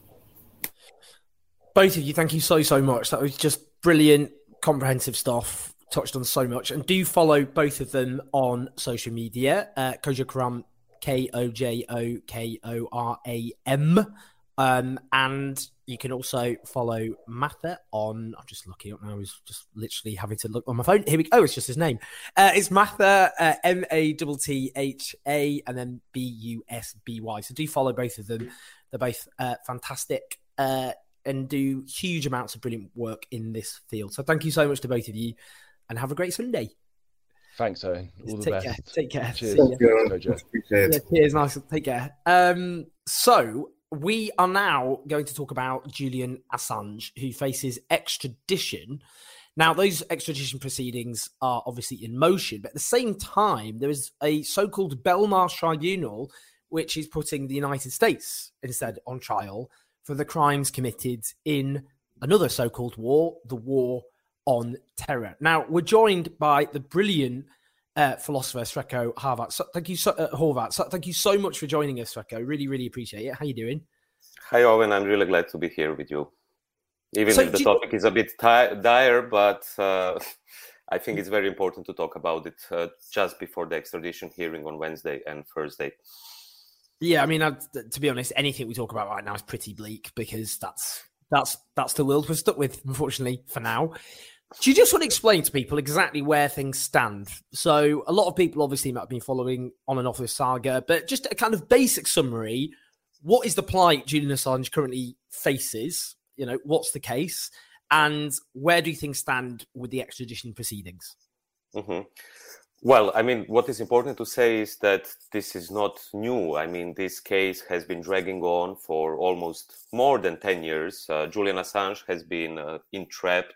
both 1.77 1.95
of 1.95 2.01
you, 2.01 2.11
thank 2.11 2.33
you 2.33 2.39
so 2.39 2.63
so 2.63 2.81
much. 2.81 3.11
That 3.11 3.21
was 3.21 3.37
just 3.37 3.59
brilliant, 3.81 4.31
comprehensive 4.61 5.15
stuff. 5.15 5.75
Touched 5.91 6.15
on 6.15 6.23
so 6.23 6.47
much, 6.47 6.71
and 6.71 6.83
do 6.87 7.05
follow 7.05 7.45
both 7.45 7.81
of 7.81 7.91
them 7.91 8.19
on 8.31 8.69
social 8.77 9.13
media. 9.13 9.69
Uh, 9.77 9.93
Kojo 10.01 10.25
Koram, 10.25 10.63
K 11.01 11.29
O 11.31 11.49
J 11.49 11.85
O 11.87 12.17
K 12.25 12.59
O 12.63 12.87
R 12.91 13.19
A 13.27 13.51
M. 13.67 14.15
Um, 14.57 14.99
and 15.13 15.63
you 15.85 15.97
can 15.97 16.11
also 16.11 16.55
follow 16.65 17.07
Mattha 17.29 17.77
on. 17.91 18.35
I'm 18.37 18.45
just 18.47 18.67
looking 18.67 18.93
up 18.93 19.03
now. 19.03 19.11
I 19.11 19.15
was 19.15 19.39
just 19.45 19.67
literally 19.75 20.15
having 20.15 20.37
to 20.39 20.47
look 20.47 20.63
on 20.67 20.75
my 20.75 20.83
phone. 20.83 21.03
Here 21.07 21.17
we 21.17 21.23
go. 21.23 21.29
Oh, 21.33 21.43
it's 21.43 21.55
just 21.55 21.67
his 21.67 21.77
name. 21.77 21.99
Uh, 22.35 22.51
it's 22.53 22.69
Mattha, 22.69 23.31
uh, 23.39 23.53
M 23.63 23.85
A 23.91 24.13
T 24.13 24.35
T 24.37 24.71
H 24.75 25.15
A, 25.27 25.61
and 25.67 25.77
then 25.77 26.01
B 26.11 26.21
U 26.21 26.63
S 26.67 26.95
B 27.05 27.21
Y. 27.21 27.41
So 27.41 27.53
do 27.53 27.67
follow 27.67 27.93
both 27.93 28.17
of 28.17 28.27
them. 28.27 28.49
They're 28.91 28.99
both 28.99 29.27
uh, 29.37 29.55
fantastic 29.65 30.39
uh, 30.57 30.91
and 31.25 31.47
do 31.47 31.85
huge 31.87 32.25
amounts 32.25 32.55
of 32.55 32.61
brilliant 32.61 32.89
work 32.95 33.25
in 33.31 33.53
this 33.53 33.79
field. 33.87 34.13
So 34.13 34.23
thank 34.23 34.43
you 34.43 34.51
so 34.51 34.67
much 34.67 34.81
to 34.81 34.87
both 34.87 35.07
of 35.07 35.15
you 35.15 35.35
and 35.89 35.99
have 35.99 36.11
a 36.11 36.15
great 36.15 36.33
Sunday. 36.33 36.71
Thanks, 37.57 37.83
Owen. 37.83 38.11
All 38.27 38.37
the 38.37 38.43
take 38.43 38.53
best. 38.53 38.65
Care. 38.65 38.75
Take 38.93 39.09
care. 39.09 39.33
Cheers. 39.35 39.59
Yeah, 40.69 40.99
cheers. 41.11 41.33
Nice. 41.33 41.57
Take 41.71 41.85
care. 41.85 42.15
Um, 42.25 42.85
so 43.07 43.71
we 43.91 44.31
are 44.37 44.47
now 44.47 44.99
going 45.07 45.25
to 45.25 45.33
talk 45.33 45.51
about 45.51 45.91
Julian 45.91 46.41
Assange, 46.53 47.11
who 47.19 47.31
faces 47.31 47.79
extradition. 47.89 49.01
Now, 49.55 49.73
those 49.73 50.03
extradition 50.09 50.59
proceedings 50.59 51.29
are 51.41 51.63
obviously 51.65 52.03
in 52.03 52.17
motion, 52.17 52.61
but 52.61 52.69
at 52.69 52.73
the 52.73 52.79
same 52.79 53.15
time, 53.15 53.79
there 53.79 53.89
is 53.89 54.11
a 54.21 54.43
so 54.43 54.67
called 54.67 55.03
Belmarsh 55.03 55.55
tribunal, 55.55 56.31
which 56.69 56.97
is 56.97 57.07
putting 57.07 57.47
the 57.47 57.55
United 57.55 57.91
States 57.91 58.51
instead 58.61 58.99
on 59.07 59.19
trial 59.19 59.71
for 60.03 60.15
the 60.15 60.25
crimes 60.25 60.69
committed 60.69 61.23
in 61.45 61.83
another 62.21 62.49
so 62.49 62.69
called 62.69 62.97
war, 62.97 63.37
the 63.45 63.55
war 63.55 64.03
on 64.45 64.75
terror. 64.95 65.35
Now, 65.39 65.65
we're 65.67 65.81
joined 65.81 66.37
by 66.37 66.65
the 66.65 66.79
brilliant 66.79 67.45
uh, 67.97 68.15
philosopher 68.15 68.59
Srečko 68.59 69.13
Horvat. 69.15 69.51
So, 69.51 69.65
thank 69.73 69.89
you, 69.89 69.97
so, 69.97 70.11
uh, 70.11 70.29
Horvat. 70.35 70.71
So, 70.71 70.85
thank 70.85 71.07
you 71.07 71.13
so 71.13 71.37
much 71.37 71.59
for 71.59 71.67
joining 71.67 71.99
us, 71.99 72.13
Srečko. 72.13 72.47
Really, 72.47 72.67
really 72.67 72.85
appreciate 72.85 73.25
it. 73.25 73.33
How 73.33 73.43
are 73.43 73.47
you 73.47 73.53
doing? 73.53 73.81
Hi, 74.51 74.63
Owen. 74.63 74.93
I'm 74.93 75.03
really 75.03 75.25
glad 75.25 75.49
to 75.49 75.57
be 75.57 75.67
here 75.67 75.93
with 75.93 76.09
you. 76.09 76.31
Even 77.15 77.33
so 77.33 77.41
if 77.41 77.51
the 77.51 77.59
topic 77.59 77.91
you... 77.91 77.97
is 77.97 78.03
a 78.03 78.11
bit 78.11 78.31
dire, 78.39 79.23
but 79.23 79.67
uh, 79.79 80.19
I 80.89 80.97
think 80.99 81.19
it's 81.19 81.29
very 81.29 81.47
important 81.47 81.85
to 81.87 81.93
talk 81.93 82.15
about 82.15 82.45
it 82.45 82.61
uh, 82.71 82.87
just 83.11 83.39
before 83.39 83.65
the 83.65 83.75
extradition 83.75 84.29
hearing 84.33 84.65
on 84.65 84.77
Wednesday 84.77 85.21
and 85.25 85.45
Thursday. 85.47 85.91
Yeah, 86.99 87.23
I 87.23 87.25
mean, 87.25 87.41
I, 87.41 87.51
to 87.91 87.99
be 87.99 88.09
honest, 88.09 88.33
anything 88.35 88.67
we 88.67 88.73
talk 88.73 88.91
about 88.91 89.09
right 89.09 89.23
now 89.23 89.35
is 89.35 89.41
pretty 89.41 89.73
bleak 89.73 90.11
because 90.15 90.57
that's 90.57 91.03
that's 91.29 91.57
that's 91.75 91.93
the 91.93 92.05
world 92.05 92.29
we're 92.29 92.35
stuck 92.35 92.57
with, 92.57 92.81
unfortunately, 92.85 93.43
for 93.47 93.59
now. 93.59 93.93
Do 94.61 94.69
you 94.69 94.75
just 94.75 94.93
want 94.93 95.01
to 95.01 95.05
explain 95.05 95.43
to 95.43 95.51
people 95.51 95.77
exactly 95.77 96.21
where 96.21 96.47
things 96.47 96.79
stand? 96.79 97.27
So, 97.53 98.03
a 98.07 98.13
lot 98.13 98.27
of 98.27 98.35
people 98.35 98.63
obviously 98.63 98.93
might 98.93 99.01
have 99.01 99.09
been 99.09 99.19
following 99.19 99.71
on 99.87 99.97
and 99.97 100.07
off 100.07 100.17
this 100.17 100.33
saga, 100.33 100.83
but 100.87 101.07
just 101.07 101.27
a 101.29 101.35
kind 101.35 101.53
of 101.53 101.67
basic 101.67 102.07
summary: 102.07 102.71
what 103.21 103.45
is 103.45 103.55
the 103.55 103.63
plight 103.63 104.07
Julian 104.07 104.31
Assange 104.31 104.71
currently 104.71 105.17
faces? 105.29 106.15
You 106.37 106.45
know, 106.45 106.59
what's 106.63 106.91
the 106.91 106.99
case, 107.01 107.51
and 107.91 108.31
where 108.53 108.81
do 108.81 108.93
things 108.93 109.19
stand 109.19 109.65
with 109.73 109.91
the 109.91 110.01
extradition 110.01 110.53
proceedings? 110.53 111.17
Mm-hmm. 111.75 112.03
Well, 112.83 113.11
I 113.15 113.23
mean, 113.23 113.43
what 113.47 113.69
is 113.69 113.81
important 113.81 114.17
to 114.17 114.25
say 114.25 114.61
is 114.61 114.77
that 114.77 115.07
this 115.33 115.55
is 115.55 115.71
not 115.71 115.99
new. 116.13 116.55
I 116.55 116.67
mean, 116.67 116.93
this 116.93 117.19
case 117.19 117.61
has 117.61 117.83
been 117.83 118.01
dragging 118.01 118.41
on 118.43 118.75
for 118.75 119.17
almost 119.17 119.87
more 119.91 120.19
than 120.19 120.39
10 120.39 120.63
years. 120.63 121.05
Uh, 121.09 121.25
Julian 121.25 121.57
Assange 121.57 122.03
has 122.07 122.23
been 122.23 122.59
uh, 122.59 122.77
entrapped 122.93 123.55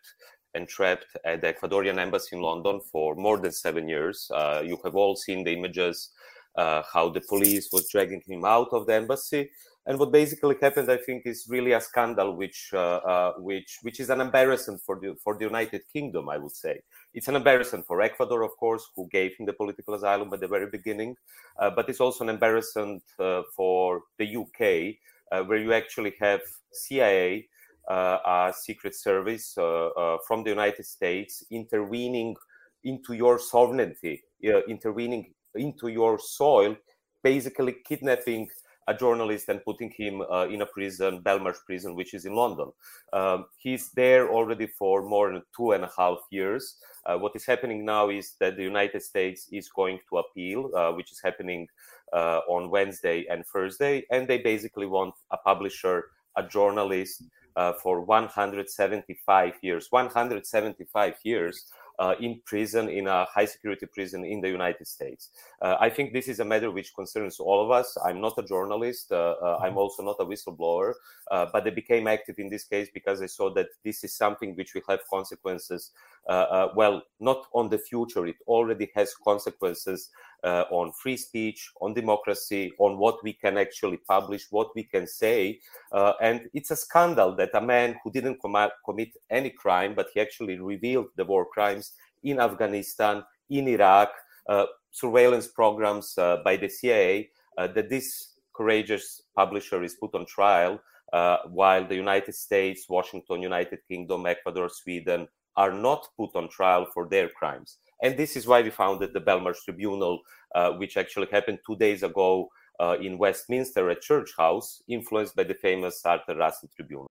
and 0.53 0.67
trapped 0.67 1.05
at 1.25 1.41
the 1.41 1.53
Ecuadorian 1.53 1.97
embassy 1.97 2.35
in 2.35 2.41
London 2.41 2.79
for 2.91 3.15
more 3.15 3.37
than 3.37 3.51
seven 3.51 3.87
years. 3.87 4.29
Uh, 4.33 4.61
you 4.65 4.77
have 4.83 4.95
all 4.95 5.15
seen 5.15 5.43
the 5.43 5.53
images, 5.53 6.09
uh, 6.55 6.81
how 6.91 7.09
the 7.09 7.21
police 7.21 7.69
was 7.71 7.89
dragging 7.89 8.21
him 8.27 8.43
out 8.45 8.69
of 8.71 8.85
the 8.85 8.93
embassy. 8.93 9.49
And 9.87 9.97
what 9.97 10.11
basically 10.11 10.55
happened, 10.61 10.91
I 10.91 10.97
think, 10.97 11.23
is 11.25 11.47
really 11.49 11.71
a 11.71 11.81
scandal, 11.81 12.35
which 12.35 12.69
uh, 12.71 12.97
uh, 12.97 13.33
which 13.39 13.79
which 13.81 13.99
is 13.99 14.11
an 14.11 14.21
embarrassment 14.21 14.79
for 14.85 14.99
the 14.99 15.15
for 15.23 15.35
the 15.35 15.45
United 15.45 15.81
Kingdom. 15.91 16.29
I 16.29 16.37
would 16.37 16.55
say 16.55 16.81
it's 17.15 17.27
an 17.27 17.35
embarrassment 17.35 17.87
for 17.87 17.99
Ecuador, 18.01 18.43
of 18.43 18.51
course, 18.59 18.87
who 18.95 19.09
gave 19.11 19.35
him 19.37 19.47
the 19.47 19.53
political 19.53 19.95
asylum 19.95 20.31
at 20.33 20.39
the 20.39 20.47
very 20.47 20.69
beginning, 20.69 21.15
uh, 21.59 21.71
but 21.71 21.89
it's 21.89 21.99
also 21.99 22.23
an 22.23 22.29
embarrassment 22.29 23.01
uh, 23.17 23.41
for 23.55 24.03
the 24.19 24.35
UK, 24.35 25.47
where 25.47 25.57
you 25.57 25.73
actually 25.73 26.13
have 26.19 26.41
CIA, 26.73 27.47
a 27.89 28.53
secret 28.55 28.95
service 28.95 29.53
from 29.53 30.43
the 30.43 30.49
United 30.49 30.86
States, 30.86 31.43
intervening 31.51 32.36
into 32.84 33.13
your 33.13 33.38
sovereignty, 33.39 34.23
intervening 34.67 35.34
into 35.55 35.88
your 35.88 36.17
soil, 36.19 36.75
basically 37.23 37.75
kidnapping 37.86 38.49
a 38.88 38.93
journalist 38.93 39.49
and 39.49 39.63
putting 39.63 39.91
him 39.91 40.21
uh, 40.21 40.47
in 40.47 40.61
a 40.61 40.65
prison, 40.65 41.21
Belmarsh 41.21 41.63
prison, 41.65 41.95
which 41.95 42.13
is 42.13 42.25
in 42.25 42.34
London. 42.34 42.71
Um, 43.13 43.45
he's 43.57 43.91
there 43.91 44.29
already 44.29 44.67
for 44.67 45.03
more 45.03 45.32
than 45.32 45.43
two 45.55 45.73
and 45.73 45.84
a 45.84 45.91
half 45.95 46.17
years. 46.32 46.77
Uh, 47.05 47.17
what 47.17 47.36
is 47.36 47.45
happening 47.45 47.86
now 47.86 48.09
is 48.09 48.36
that 48.39 48.57
the 48.57 48.63
United 48.63 49.01
States 49.01 49.47
is 49.51 49.69
going 49.69 49.99
to 50.09 50.17
appeal, 50.17 50.71
uh, 50.75 50.91
which 50.91 51.11
is 51.11 51.21
happening 51.23 51.67
uh, 52.13 52.39
on 52.49 52.69
Wednesday 52.69 53.25
and 53.29 53.45
Thursday, 53.45 54.03
and 54.11 54.27
they 54.27 54.39
basically 54.39 54.88
want 54.88 55.13
a 55.32 55.38
publisher, 55.38 56.05
a 56.38 56.43
journalist, 56.43 57.23
uh, 57.55 57.73
for 57.81 58.01
175 58.01 59.53
years. 59.61 59.87
175 59.89 61.15
years 61.23 61.71
uh, 61.99 62.15
in 62.19 62.41
prison, 62.45 62.89
in 62.89 63.07
a 63.07 63.25
high 63.25 63.45
security 63.45 63.85
prison 63.85 64.25
in 64.25 64.41
the 64.41 64.49
United 64.49 64.87
States. 64.87 65.29
Uh, 65.61 65.77
I 65.79 65.89
think 65.89 66.13
this 66.13 66.27
is 66.27 66.39
a 66.39 66.45
matter 66.45 66.71
which 66.71 66.95
concerns 66.95 67.39
all 67.39 67.63
of 67.63 67.69
us. 67.69 67.95
I'm 68.03 68.19
not 68.19 68.33
a 68.37 68.43
journalist. 68.43 69.11
Uh, 69.11 69.35
uh 69.41 69.59
I'm 69.61 69.77
also 69.77 70.03
not 70.03 70.15
a 70.19 70.25
whistleblower, 70.25 70.93
uh, 71.29 71.45
but 71.53 71.67
I 71.67 71.69
became 71.69 72.07
active 72.07 72.39
in 72.39 72.49
this 72.49 72.63
case 72.63 72.89
because 72.93 73.21
I 73.21 73.27
saw 73.27 73.53
that 73.53 73.67
this 73.85 74.03
is 74.03 74.15
something 74.15 74.55
which 74.55 74.73
will 74.73 74.87
have 74.89 75.01
consequences. 75.09 75.91
Uh, 76.27 76.67
well, 76.75 77.03
not 77.19 77.45
on 77.53 77.69
the 77.69 77.77
future. 77.77 78.25
It 78.25 78.37
already 78.47 78.89
has 78.95 79.13
consequences 79.15 80.09
uh, 80.43 80.65
on 80.71 80.91
free 80.91 81.17
speech, 81.17 81.69
on 81.81 81.93
democracy, 81.93 82.71
on 82.79 82.97
what 82.97 83.23
we 83.23 83.33
can 83.33 83.57
actually 83.57 83.97
publish, 84.07 84.47
what 84.49 84.69
we 84.75 84.83
can 84.83 85.07
say. 85.07 85.59
Uh, 85.91 86.13
and 86.21 86.49
it's 86.53 86.71
a 86.71 86.75
scandal 86.75 87.35
that 87.35 87.49
a 87.53 87.61
man 87.61 87.95
who 88.03 88.11
didn't 88.11 88.41
com- 88.41 88.69
commit 88.85 89.09
any 89.29 89.49
crime, 89.49 89.93
but 89.95 90.07
he 90.13 90.19
actually 90.19 90.59
revealed 90.59 91.07
the 91.15 91.25
war 91.25 91.45
crimes 91.45 91.93
in 92.23 92.39
Afghanistan, 92.39 93.23
in 93.49 93.67
Iraq, 93.67 94.11
uh, 94.49 94.65
surveillance 94.91 95.47
programs 95.47 96.17
uh, 96.17 96.37
by 96.43 96.55
the 96.57 96.69
CIA, 96.69 97.29
uh, 97.57 97.67
that 97.67 97.89
this 97.89 98.35
courageous 98.55 99.21
publisher 99.35 99.83
is 99.83 99.95
put 99.95 100.13
on 100.15 100.25
trial. 100.25 100.79
Uh, 101.13 101.39
while 101.49 101.85
the 101.85 101.95
United 101.95 102.33
States, 102.33 102.87
Washington, 102.87 103.41
United 103.41 103.79
Kingdom, 103.85 104.25
Ecuador, 104.25 104.69
Sweden 104.69 105.27
are 105.57 105.73
not 105.73 106.07
put 106.17 106.33
on 106.35 106.47
trial 106.47 106.85
for 106.93 107.09
their 107.09 107.27
crimes. 107.27 107.77
And 108.01 108.17
this 108.17 108.35
is 108.35 108.47
why 108.47 108.61
we 108.61 108.69
founded 108.71 109.13
the 109.13 109.21
Belmarsh 109.21 109.63
Tribunal, 109.63 110.21
uh, 110.55 110.71
which 110.71 110.97
actually 110.97 111.27
happened 111.31 111.59
two 111.65 111.75
days 111.75 112.03
ago 112.03 112.49
uh, 112.79 112.97
in 112.99 113.17
Westminster 113.17 113.89
at 113.89 114.01
Church 114.01 114.31
House, 114.37 114.81
influenced 114.87 115.35
by 115.35 115.43
the 115.43 115.53
famous 115.53 116.01
Arthur 116.03 116.35
Russell 116.35 116.69
Tribunal. 116.75 117.07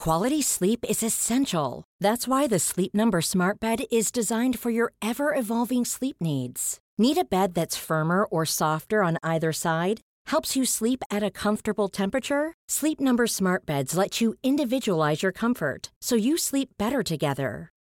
Quality 0.00 0.42
sleep 0.42 0.84
is 0.88 1.02
essential. 1.02 1.84
That's 2.00 2.28
why 2.28 2.46
the 2.46 2.60
Sleep 2.60 2.94
Number 2.94 3.20
Smart 3.20 3.58
Bed 3.58 3.80
is 3.90 4.12
designed 4.12 4.58
for 4.58 4.70
your 4.70 4.92
ever 5.02 5.34
evolving 5.34 5.84
sleep 5.84 6.16
needs. 6.20 6.78
Need 6.98 7.18
a 7.18 7.24
bed 7.24 7.54
that's 7.54 7.76
firmer 7.76 8.24
or 8.24 8.44
softer 8.44 9.02
on 9.02 9.18
either 9.22 9.52
side? 9.52 10.00
Helps 10.26 10.56
you 10.56 10.64
sleep 10.64 11.02
at 11.10 11.22
a 11.22 11.30
comfortable 11.30 11.88
temperature? 11.88 12.54
Sleep 12.68 13.00
Number 13.00 13.26
Smart 13.26 13.66
Beds 13.66 13.96
let 13.96 14.20
you 14.20 14.34
individualize 14.42 15.22
your 15.22 15.32
comfort 15.32 15.90
so 16.00 16.14
you 16.14 16.38
sleep 16.38 16.70
better 16.78 17.02
together. 17.02 17.70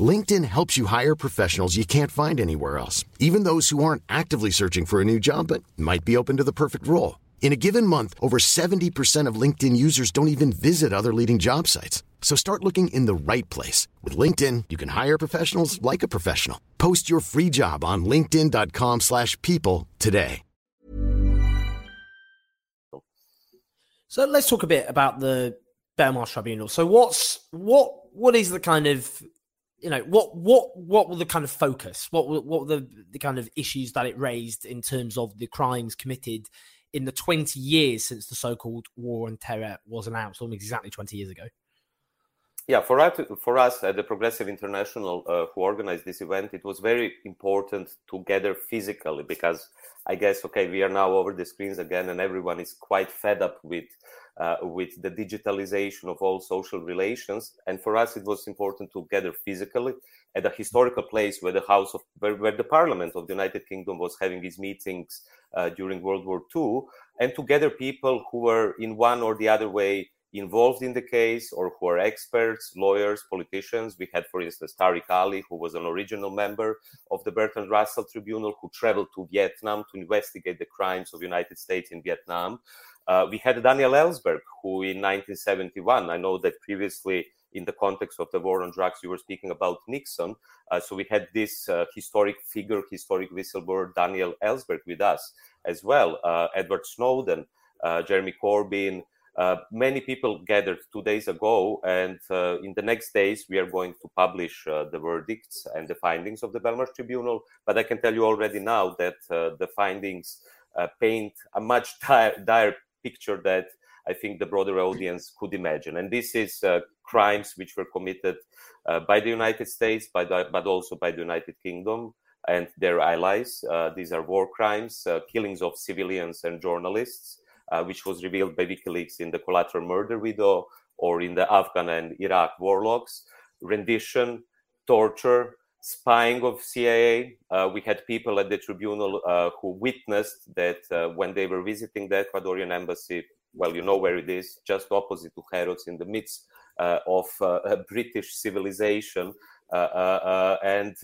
LinkedIn 0.00 0.44
helps 0.44 0.76
you 0.76 0.86
hire 0.86 1.14
professionals 1.14 1.76
you 1.76 1.84
can't 1.84 2.10
find 2.10 2.40
anywhere 2.40 2.78
else, 2.78 3.04
even 3.20 3.44
those 3.44 3.68
who 3.68 3.84
aren't 3.84 4.02
actively 4.08 4.50
searching 4.50 4.86
for 4.86 5.00
a 5.00 5.04
new 5.04 5.20
job 5.20 5.46
but 5.48 5.62
might 5.76 6.04
be 6.04 6.16
open 6.16 6.36
to 6.38 6.44
the 6.44 6.52
perfect 6.52 6.88
role. 6.88 7.20
In 7.42 7.52
a 7.52 7.56
given 7.56 7.86
month, 7.86 8.14
over 8.20 8.38
70% 8.38 9.28
of 9.28 9.40
LinkedIn 9.40 9.76
users 9.76 10.10
don't 10.10 10.28
even 10.28 10.50
visit 10.50 10.92
other 10.92 11.12
leading 11.14 11.38
job 11.38 11.68
sites. 11.68 12.02
So 12.22 12.34
start 12.34 12.64
looking 12.64 12.88
in 12.88 13.04
the 13.04 13.14
right 13.14 13.48
place. 13.50 13.86
With 14.02 14.16
LinkedIn, 14.16 14.64
you 14.70 14.76
can 14.76 14.88
hire 14.88 15.18
professionals 15.18 15.80
like 15.82 16.02
a 16.02 16.08
professional. 16.08 16.58
Post 16.78 17.08
your 17.08 17.20
free 17.20 17.50
job 17.50 17.84
on 17.84 18.04
linkedin.com 18.04 19.00
slash 19.00 19.40
people 19.42 19.86
today. 20.00 20.42
So 24.08 24.24
let's 24.26 24.48
talk 24.48 24.62
a 24.62 24.68
bit 24.68 24.86
about 24.88 25.18
the 25.18 25.56
Belmarsh 25.98 26.32
Tribunal. 26.32 26.68
So 26.68 26.86
what's 26.86 27.40
what 27.50 27.90
what 28.12 28.36
is 28.36 28.48
the 28.50 28.60
kind 28.60 28.86
of 28.86 29.20
you 29.84 29.90
know 29.90 30.00
what 30.04 30.34
what 30.34 30.74
what 30.74 31.10
were 31.10 31.16
the 31.16 31.26
kind 31.26 31.44
of 31.44 31.50
focus? 31.50 32.08
What 32.10 32.26
were, 32.26 32.40
what 32.40 32.60
were 32.62 32.76
the, 32.76 32.88
the 33.10 33.18
kind 33.18 33.38
of 33.38 33.50
issues 33.54 33.92
that 33.92 34.06
it 34.06 34.18
raised 34.18 34.64
in 34.64 34.80
terms 34.80 35.18
of 35.18 35.36
the 35.36 35.46
crimes 35.46 35.94
committed 35.94 36.48
in 36.94 37.04
the 37.04 37.12
20 37.12 37.60
years 37.60 38.06
since 38.06 38.28
the 38.28 38.34
so-called 38.34 38.86
war 38.96 39.26
on 39.26 39.36
terror 39.36 39.76
was 39.86 40.06
announced 40.06 40.40
almost 40.40 40.62
exactly 40.62 40.88
20 40.88 41.18
years 41.18 41.28
ago? 41.28 41.42
Yeah 42.66 42.80
for 42.80 42.98
us 42.98 43.20
for 43.42 43.58
us 43.58 43.84
at 43.84 43.96
the 43.96 44.02
progressive 44.02 44.48
international 44.48 45.22
uh, 45.28 45.44
who 45.54 45.60
organized 45.60 46.06
this 46.06 46.22
event 46.22 46.54
it 46.54 46.64
was 46.64 46.78
very 46.80 47.12
important 47.26 47.90
to 48.08 48.24
gather 48.26 48.54
physically 48.54 49.22
because 49.22 49.68
i 50.06 50.14
guess 50.14 50.44
okay 50.44 50.68
we 50.68 50.82
are 50.82 50.88
now 50.88 51.10
over 51.12 51.32
the 51.32 51.44
screens 51.44 51.78
again 51.78 52.08
and 52.08 52.20
everyone 52.20 52.60
is 52.60 52.74
quite 52.74 53.10
fed 53.10 53.42
up 53.42 53.58
with 53.62 53.86
uh, 54.36 54.56
with 54.62 55.00
the 55.00 55.10
digitalization 55.10 56.08
of 56.08 56.18
all 56.18 56.40
social 56.40 56.80
relations. 56.80 57.52
And 57.66 57.80
for 57.80 57.96
us, 57.96 58.16
it 58.16 58.24
was 58.24 58.46
important 58.46 58.92
to 58.92 59.06
gather 59.10 59.32
physically 59.32 59.94
at 60.34 60.46
a 60.46 60.50
historical 60.50 61.04
place 61.04 61.38
where 61.40 61.52
the 61.52 61.64
House 61.68 61.94
of, 61.94 62.00
where, 62.18 62.34
where 62.34 62.56
the 62.56 62.64
Parliament 62.64 63.12
of 63.14 63.26
the 63.26 63.32
United 63.32 63.68
Kingdom 63.68 63.98
was 63.98 64.16
having 64.20 64.44
its 64.44 64.58
meetings 64.58 65.22
uh, 65.54 65.68
during 65.68 66.02
World 66.02 66.26
War 66.26 66.42
II, 66.54 66.80
and 67.20 67.32
to 67.36 67.44
gather 67.44 67.70
people 67.70 68.24
who 68.30 68.40
were 68.40 68.74
in 68.80 68.96
one 68.96 69.22
or 69.22 69.36
the 69.36 69.48
other 69.48 69.68
way 69.68 70.10
involved 70.34 70.82
in 70.82 70.92
the 70.92 71.02
case 71.02 71.52
or 71.52 71.72
who 71.78 71.86
are 71.86 71.98
experts, 71.98 72.72
lawyers, 72.76 73.24
politicians. 73.30 73.96
We 73.98 74.08
had, 74.12 74.26
for 74.26 74.42
instance, 74.42 74.74
Tariq 74.78 75.08
Ali, 75.08 75.44
who 75.48 75.56
was 75.56 75.74
an 75.74 75.86
original 75.86 76.30
member 76.30 76.80
of 77.12 77.22
the 77.24 77.30
Bertrand 77.30 77.70
Russell 77.70 78.04
Tribunal, 78.04 78.54
who 78.60 78.68
traveled 78.74 79.08
to 79.14 79.28
Vietnam 79.30 79.84
to 79.92 80.00
investigate 80.00 80.58
the 80.58 80.66
crimes 80.66 81.14
of 81.14 81.20
the 81.20 81.26
United 81.26 81.56
States 81.58 81.92
in 81.92 82.02
Vietnam. 82.02 82.58
Uh, 83.06 83.26
we 83.30 83.38
had 83.38 83.62
Daniel 83.62 83.92
Ellsberg, 83.92 84.40
who 84.62 84.82
in 84.82 85.00
1971, 85.00 86.10
I 86.10 86.16
know 86.16 86.36
that 86.38 86.60
previously 86.60 87.26
in 87.52 87.64
the 87.64 87.72
context 87.72 88.18
of 88.18 88.28
the 88.32 88.40
war 88.40 88.62
on 88.62 88.72
drugs, 88.72 89.00
you 89.02 89.10
were 89.10 89.18
speaking 89.18 89.50
about 89.50 89.78
Nixon. 89.86 90.34
Uh, 90.70 90.80
so 90.80 90.96
we 90.96 91.06
had 91.08 91.28
this 91.32 91.68
uh, 91.68 91.84
historic 91.94 92.36
figure, 92.44 92.82
historic 92.90 93.30
whistleblower, 93.30 93.94
Daniel 93.94 94.34
Ellsberg, 94.42 94.80
with 94.86 95.00
us 95.00 95.32
as 95.64 95.84
well. 95.84 96.18
Uh, 96.24 96.48
Edward 96.56 96.84
Snowden, 96.84 97.46
uh, 97.84 98.02
Jeremy 98.02 98.34
Corbyn. 98.42 99.04
Uh, 99.36 99.56
many 99.72 100.00
people 100.00 100.38
gathered 100.46 100.78
two 100.92 101.02
days 101.02 101.28
ago, 101.28 101.80
and 101.84 102.18
in 102.64 102.72
the 102.76 102.82
next 102.82 103.12
days, 103.12 103.46
we 103.48 103.58
are 103.58 103.70
going 103.70 103.94
to 104.00 104.08
publish 104.16 104.64
the 104.64 104.98
verdicts 104.98 105.66
and 105.74 105.88
the 105.88 105.94
findings 105.96 106.42
of 106.42 106.52
the 106.52 106.60
Belmarsh 106.60 106.94
Tribunal. 106.94 107.40
But 107.66 107.78
I 107.78 107.82
can 107.82 108.00
tell 108.00 108.14
you 108.14 108.24
already 108.24 108.60
now 108.60 108.94
that 108.98 109.16
the 109.28 109.68
findings 109.74 110.40
paint 111.00 111.32
a 111.54 111.60
much 111.60 111.98
dire, 112.06 112.34
dire 112.44 112.76
picture 113.02 113.40
that 113.44 113.66
I 114.06 114.12
think 114.12 114.38
the 114.38 114.46
broader 114.46 114.80
audience 114.80 115.32
could 115.38 115.54
imagine. 115.54 115.96
And 115.96 116.10
this 116.10 116.34
is 116.34 116.62
uh, 116.62 116.80
crimes 117.02 117.54
which 117.56 117.76
were 117.76 117.86
committed 117.86 118.36
uh, 118.86 119.00
by 119.00 119.20
the 119.20 119.30
United 119.30 119.68
States, 119.68 120.08
by 120.12 120.24
the, 120.24 120.48
but 120.52 120.66
also 120.66 120.96
by 120.96 121.10
the 121.10 121.20
United 121.20 121.54
Kingdom 121.62 122.12
and 122.46 122.68
their 122.76 123.00
allies. 123.00 123.64
Uh, 123.70 123.90
these 123.96 124.12
are 124.12 124.22
war 124.22 124.48
crimes, 124.48 125.06
uh, 125.06 125.20
killings 125.32 125.62
of 125.62 125.78
civilians 125.78 126.44
and 126.44 126.60
journalists, 126.60 127.40
uh, 127.72 127.82
which 127.84 128.04
was 128.06 128.22
revealed 128.24 128.56
by 128.56 128.66
WikiLeaks 128.66 129.20
in 129.20 129.30
the 129.30 129.38
collateral 129.38 129.86
murder 129.86 130.18
video 130.18 130.66
or 130.98 131.22
in 131.22 131.34
the 131.34 131.50
Afghan 131.52 131.88
and 131.88 132.16
Iraq 132.20 132.58
war 132.60 132.84
logs, 132.84 133.24
rendition, 133.60 134.42
torture, 134.86 135.56
spying 135.80 136.42
of 136.42 136.62
CIA. 136.62 137.36
Uh, 137.50 137.70
we 137.72 137.80
had 137.80 138.06
people 138.06 138.40
at 138.40 138.48
the 138.48 138.58
tribunal 138.58 139.20
uh, 139.26 139.50
who 139.60 139.72
witnessed 139.72 140.54
that 140.54 140.78
uh, 140.90 141.08
when 141.08 141.34
they 141.34 141.46
were 141.46 141.62
visiting 141.62 142.08
the 142.08 142.24
Ecuadorian 142.24 142.72
embassy, 142.72 143.22
well, 143.54 143.74
you 143.74 143.82
know 143.82 143.98
where 143.98 144.16
it 144.16 144.30
is, 144.30 144.60
just 144.66 144.90
opposite 144.90 145.34
to 145.34 145.42
Harrods, 145.52 145.86
in 145.86 145.98
the 145.98 146.04
midst 146.04 146.46
uh, 146.78 146.98
of 147.06 147.26
uh, 147.40 147.76
British 147.88 148.34
civilization. 148.34 149.32
Uh, 149.74 149.88
uh, 149.92 150.20
uh, 150.24 150.56
and 150.62 150.94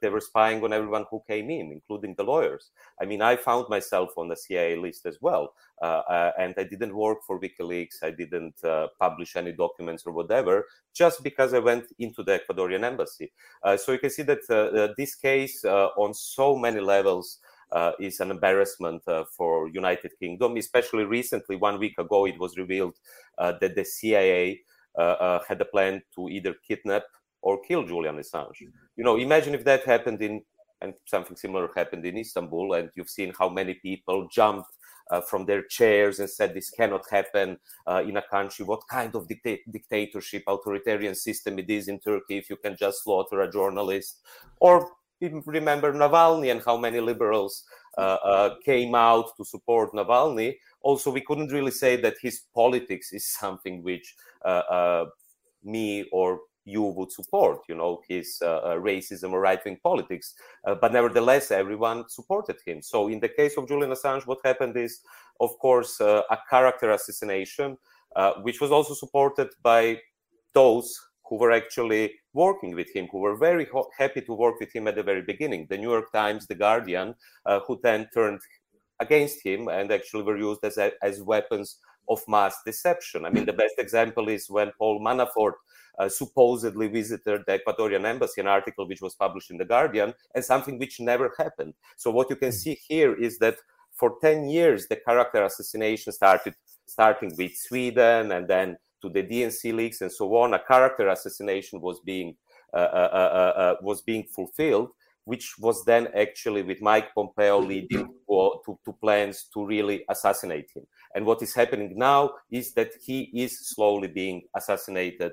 they 0.00 0.08
were 0.08 0.20
spying 0.20 0.62
on 0.62 0.72
everyone 0.72 1.04
who 1.10 1.20
came 1.26 1.50
in, 1.50 1.72
including 1.72 2.14
the 2.14 2.22
lawyers. 2.22 2.70
I 3.02 3.04
mean, 3.04 3.22
I 3.22 3.34
found 3.34 3.68
myself 3.68 4.10
on 4.16 4.28
the 4.28 4.36
CIA 4.36 4.76
list 4.76 5.04
as 5.04 5.18
well, 5.20 5.52
and 5.82 6.54
I 6.56 6.62
didn't 6.62 6.94
work 6.94 7.18
for 7.26 7.40
WikiLeaks. 7.40 8.04
I 8.04 8.12
didn't 8.12 8.54
publish 9.00 9.34
any 9.34 9.50
documents 9.50 10.04
or 10.06 10.12
whatever, 10.12 10.66
just 10.94 11.24
because 11.24 11.54
I 11.54 11.58
went 11.58 11.86
into 11.98 12.22
the 12.22 12.40
Ecuadorian 12.40 12.84
embassy. 12.84 13.32
so 13.76 13.90
you 13.90 13.98
can 13.98 14.10
see 14.10 14.22
that 14.22 14.94
this 14.96 15.16
case, 15.16 15.64
on 15.64 16.14
so 16.14 16.54
many 16.54 16.78
levels, 16.78 17.40
uh, 17.72 17.92
is 17.98 18.20
an 18.20 18.30
embarrassment 18.30 19.02
uh, 19.08 19.24
for 19.36 19.68
United 19.70 20.12
Kingdom. 20.20 20.56
Especially 20.56 21.04
recently, 21.04 21.56
one 21.56 21.80
week 21.80 21.98
ago, 21.98 22.26
it 22.26 22.38
was 22.38 22.56
revealed 22.56 22.94
uh, 23.38 23.54
that 23.60 23.74
the 23.74 23.84
CIA 23.84 24.60
had 24.96 25.60
a 25.60 25.68
plan 25.72 26.02
to 26.14 26.28
either 26.28 26.54
kidnap 26.66 27.02
or 27.42 27.62
kill 27.62 27.84
Julian 27.84 28.16
Assange. 28.16 28.60
You 28.96 29.04
know, 29.04 29.16
imagine 29.16 29.54
if 29.54 29.64
that 29.64 29.84
happened 29.84 30.20
in 30.22 30.42
and 30.82 30.94
something 31.06 31.36
similar 31.36 31.68
happened 31.74 32.06
in 32.06 32.16
Istanbul, 32.16 32.74
and 32.74 32.90
you've 32.94 33.10
seen 33.10 33.32
how 33.38 33.48
many 33.48 33.74
people 33.74 34.28
jumped 34.28 34.70
uh, 35.10 35.20
from 35.20 35.44
their 35.44 35.62
chairs 35.62 36.20
and 36.20 36.30
said 36.30 36.54
this 36.54 36.70
cannot 36.70 37.04
happen 37.10 37.58
uh, 37.86 38.02
in 38.06 38.16
a 38.16 38.22
country. 38.22 38.64
What 38.64 38.80
kind 38.88 39.14
of 39.14 39.28
dicta- 39.28 39.58
dictatorship, 39.70 40.44
authoritarian 40.46 41.14
system 41.14 41.58
it 41.58 41.68
is 41.68 41.88
in 41.88 41.98
Turkey 42.00 42.38
if 42.38 42.48
you 42.48 42.56
can 42.56 42.76
just 42.76 43.04
slaughter 43.04 43.40
a 43.42 43.50
journalist? 43.50 44.20
Or 44.60 44.90
remember 45.20 45.92
Navalny 45.92 46.50
and 46.50 46.62
how 46.64 46.76
many 46.78 47.00
liberals 47.00 47.64
uh, 47.98 48.18
uh, 48.24 48.54
came 48.64 48.94
out 48.94 49.36
to 49.36 49.44
support 49.44 49.92
Navalny. 49.92 50.56
Also, 50.80 51.10
we 51.10 51.20
couldn't 51.20 51.52
really 51.52 51.72
say 51.72 51.96
that 51.96 52.14
his 52.22 52.44
politics 52.54 53.12
is 53.12 53.26
something 53.26 53.82
which 53.82 54.14
uh, 54.44 55.04
me 55.62 56.08
or 56.12 56.40
you 56.70 56.82
would 56.96 57.12
support, 57.12 57.58
you 57.68 57.74
know, 57.74 58.00
his 58.08 58.26
uh, 58.42 58.76
racism 58.90 59.32
or 59.32 59.40
right 59.40 59.64
wing 59.64 59.78
politics. 59.82 60.34
Uh, 60.66 60.74
but 60.74 60.92
nevertheless, 60.92 61.50
everyone 61.50 62.04
supported 62.08 62.56
him. 62.66 62.82
So, 62.82 63.08
in 63.08 63.20
the 63.20 63.28
case 63.28 63.56
of 63.56 63.68
Julian 63.68 63.92
Assange, 63.92 64.26
what 64.26 64.38
happened 64.44 64.76
is, 64.76 65.00
of 65.40 65.50
course, 65.58 66.00
uh, 66.00 66.22
a 66.30 66.38
character 66.48 66.90
assassination, 66.90 67.76
which 68.42 68.60
was 68.60 68.72
also 68.72 68.94
supported 68.94 69.48
by 69.62 70.00
those 70.54 70.88
who 71.30 71.36
were 71.36 71.52
actually 71.52 72.12
working 72.32 72.74
with 72.74 72.94
him, 72.94 73.06
who 73.10 73.18
were 73.18 73.36
very 73.36 73.66
ho- 73.66 73.88
happy 73.96 74.20
to 74.20 74.34
work 74.34 74.58
with 74.60 74.74
him 74.74 74.88
at 74.88 74.96
the 74.96 75.02
very 75.02 75.22
beginning. 75.22 75.66
The 75.70 75.78
New 75.78 75.90
York 75.90 76.12
Times, 76.12 76.46
The 76.46 76.56
Guardian, 76.56 77.14
uh, 77.46 77.60
who 77.66 77.78
then 77.82 78.08
turned 78.12 78.40
against 78.98 79.44
him 79.44 79.68
and 79.68 79.90
actually 79.92 80.24
were 80.24 80.36
used 80.36 80.62
as, 80.64 80.76
as 81.02 81.22
weapons 81.22 81.78
of 82.10 82.20
mass 82.28 82.56
deception. 82.66 83.24
I 83.24 83.30
mean, 83.30 83.46
the 83.46 83.52
best 83.52 83.76
example 83.78 84.28
is 84.28 84.50
when 84.50 84.72
Paul 84.78 85.00
Manafort 85.00 85.54
uh, 85.98 86.08
supposedly 86.08 86.88
visited 86.88 87.42
the 87.46 87.58
Ecuadorian 87.58 88.04
embassy, 88.04 88.40
an 88.40 88.46
article 88.46 88.86
which 88.86 89.00
was 89.00 89.14
published 89.14 89.50
in 89.50 89.58
The 89.58 89.64
Guardian, 89.64 90.12
and 90.34 90.44
something 90.44 90.78
which 90.78 91.00
never 91.00 91.32
happened. 91.38 91.74
So, 91.96 92.10
what 92.10 92.30
you 92.30 92.36
can 92.36 92.52
see 92.52 92.78
here 92.88 93.14
is 93.14 93.38
that 93.38 93.56
for 93.94 94.16
10 94.20 94.48
years, 94.48 94.88
the 94.88 94.96
character 94.96 95.44
assassination 95.44 96.12
started 96.12 96.54
starting 96.86 97.32
with 97.38 97.56
Sweden 97.56 98.32
and 98.32 98.48
then 98.48 98.76
to 99.02 99.08
the 99.08 99.22
DNC 99.22 99.74
leaks 99.74 100.00
and 100.00 100.12
so 100.12 100.36
on, 100.36 100.54
a 100.54 100.58
character 100.58 101.08
assassination 101.08 101.80
was 101.80 102.00
being 102.00 102.36
uh, 102.72 102.76
uh, 102.76 103.10
uh, 103.12 103.60
uh, 103.60 103.74
was 103.82 104.00
being 104.02 104.24
fulfilled, 104.24 104.90
which 105.24 105.54
was 105.58 105.84
then 105.84 106.08
actually 106.16 106.62
with 106.62 106.80
Mike 106.80 107.14
Pompeo 107.14 107.58
leading 107.58 108.06
to, 108.28 108.60
to, 108.64 108.78
to, 108.84 108.92
plans 109.02 109.48
to 109.54 109.64
really 109.64 110.04
assassinate 110.08 110.70
him. 110.74 110.84
And 111.14 111.26
what 111.26 111.42
is 111.42 111.54
happening 111.54 111.94
now 111.96 112.30
is 112.50 112.72
that 112.74 112.90
he 113.04 113.30
is 113.34 113.68
slowly 113.74 114.08
being 114.08 114.42
assassinated 114.56 115.32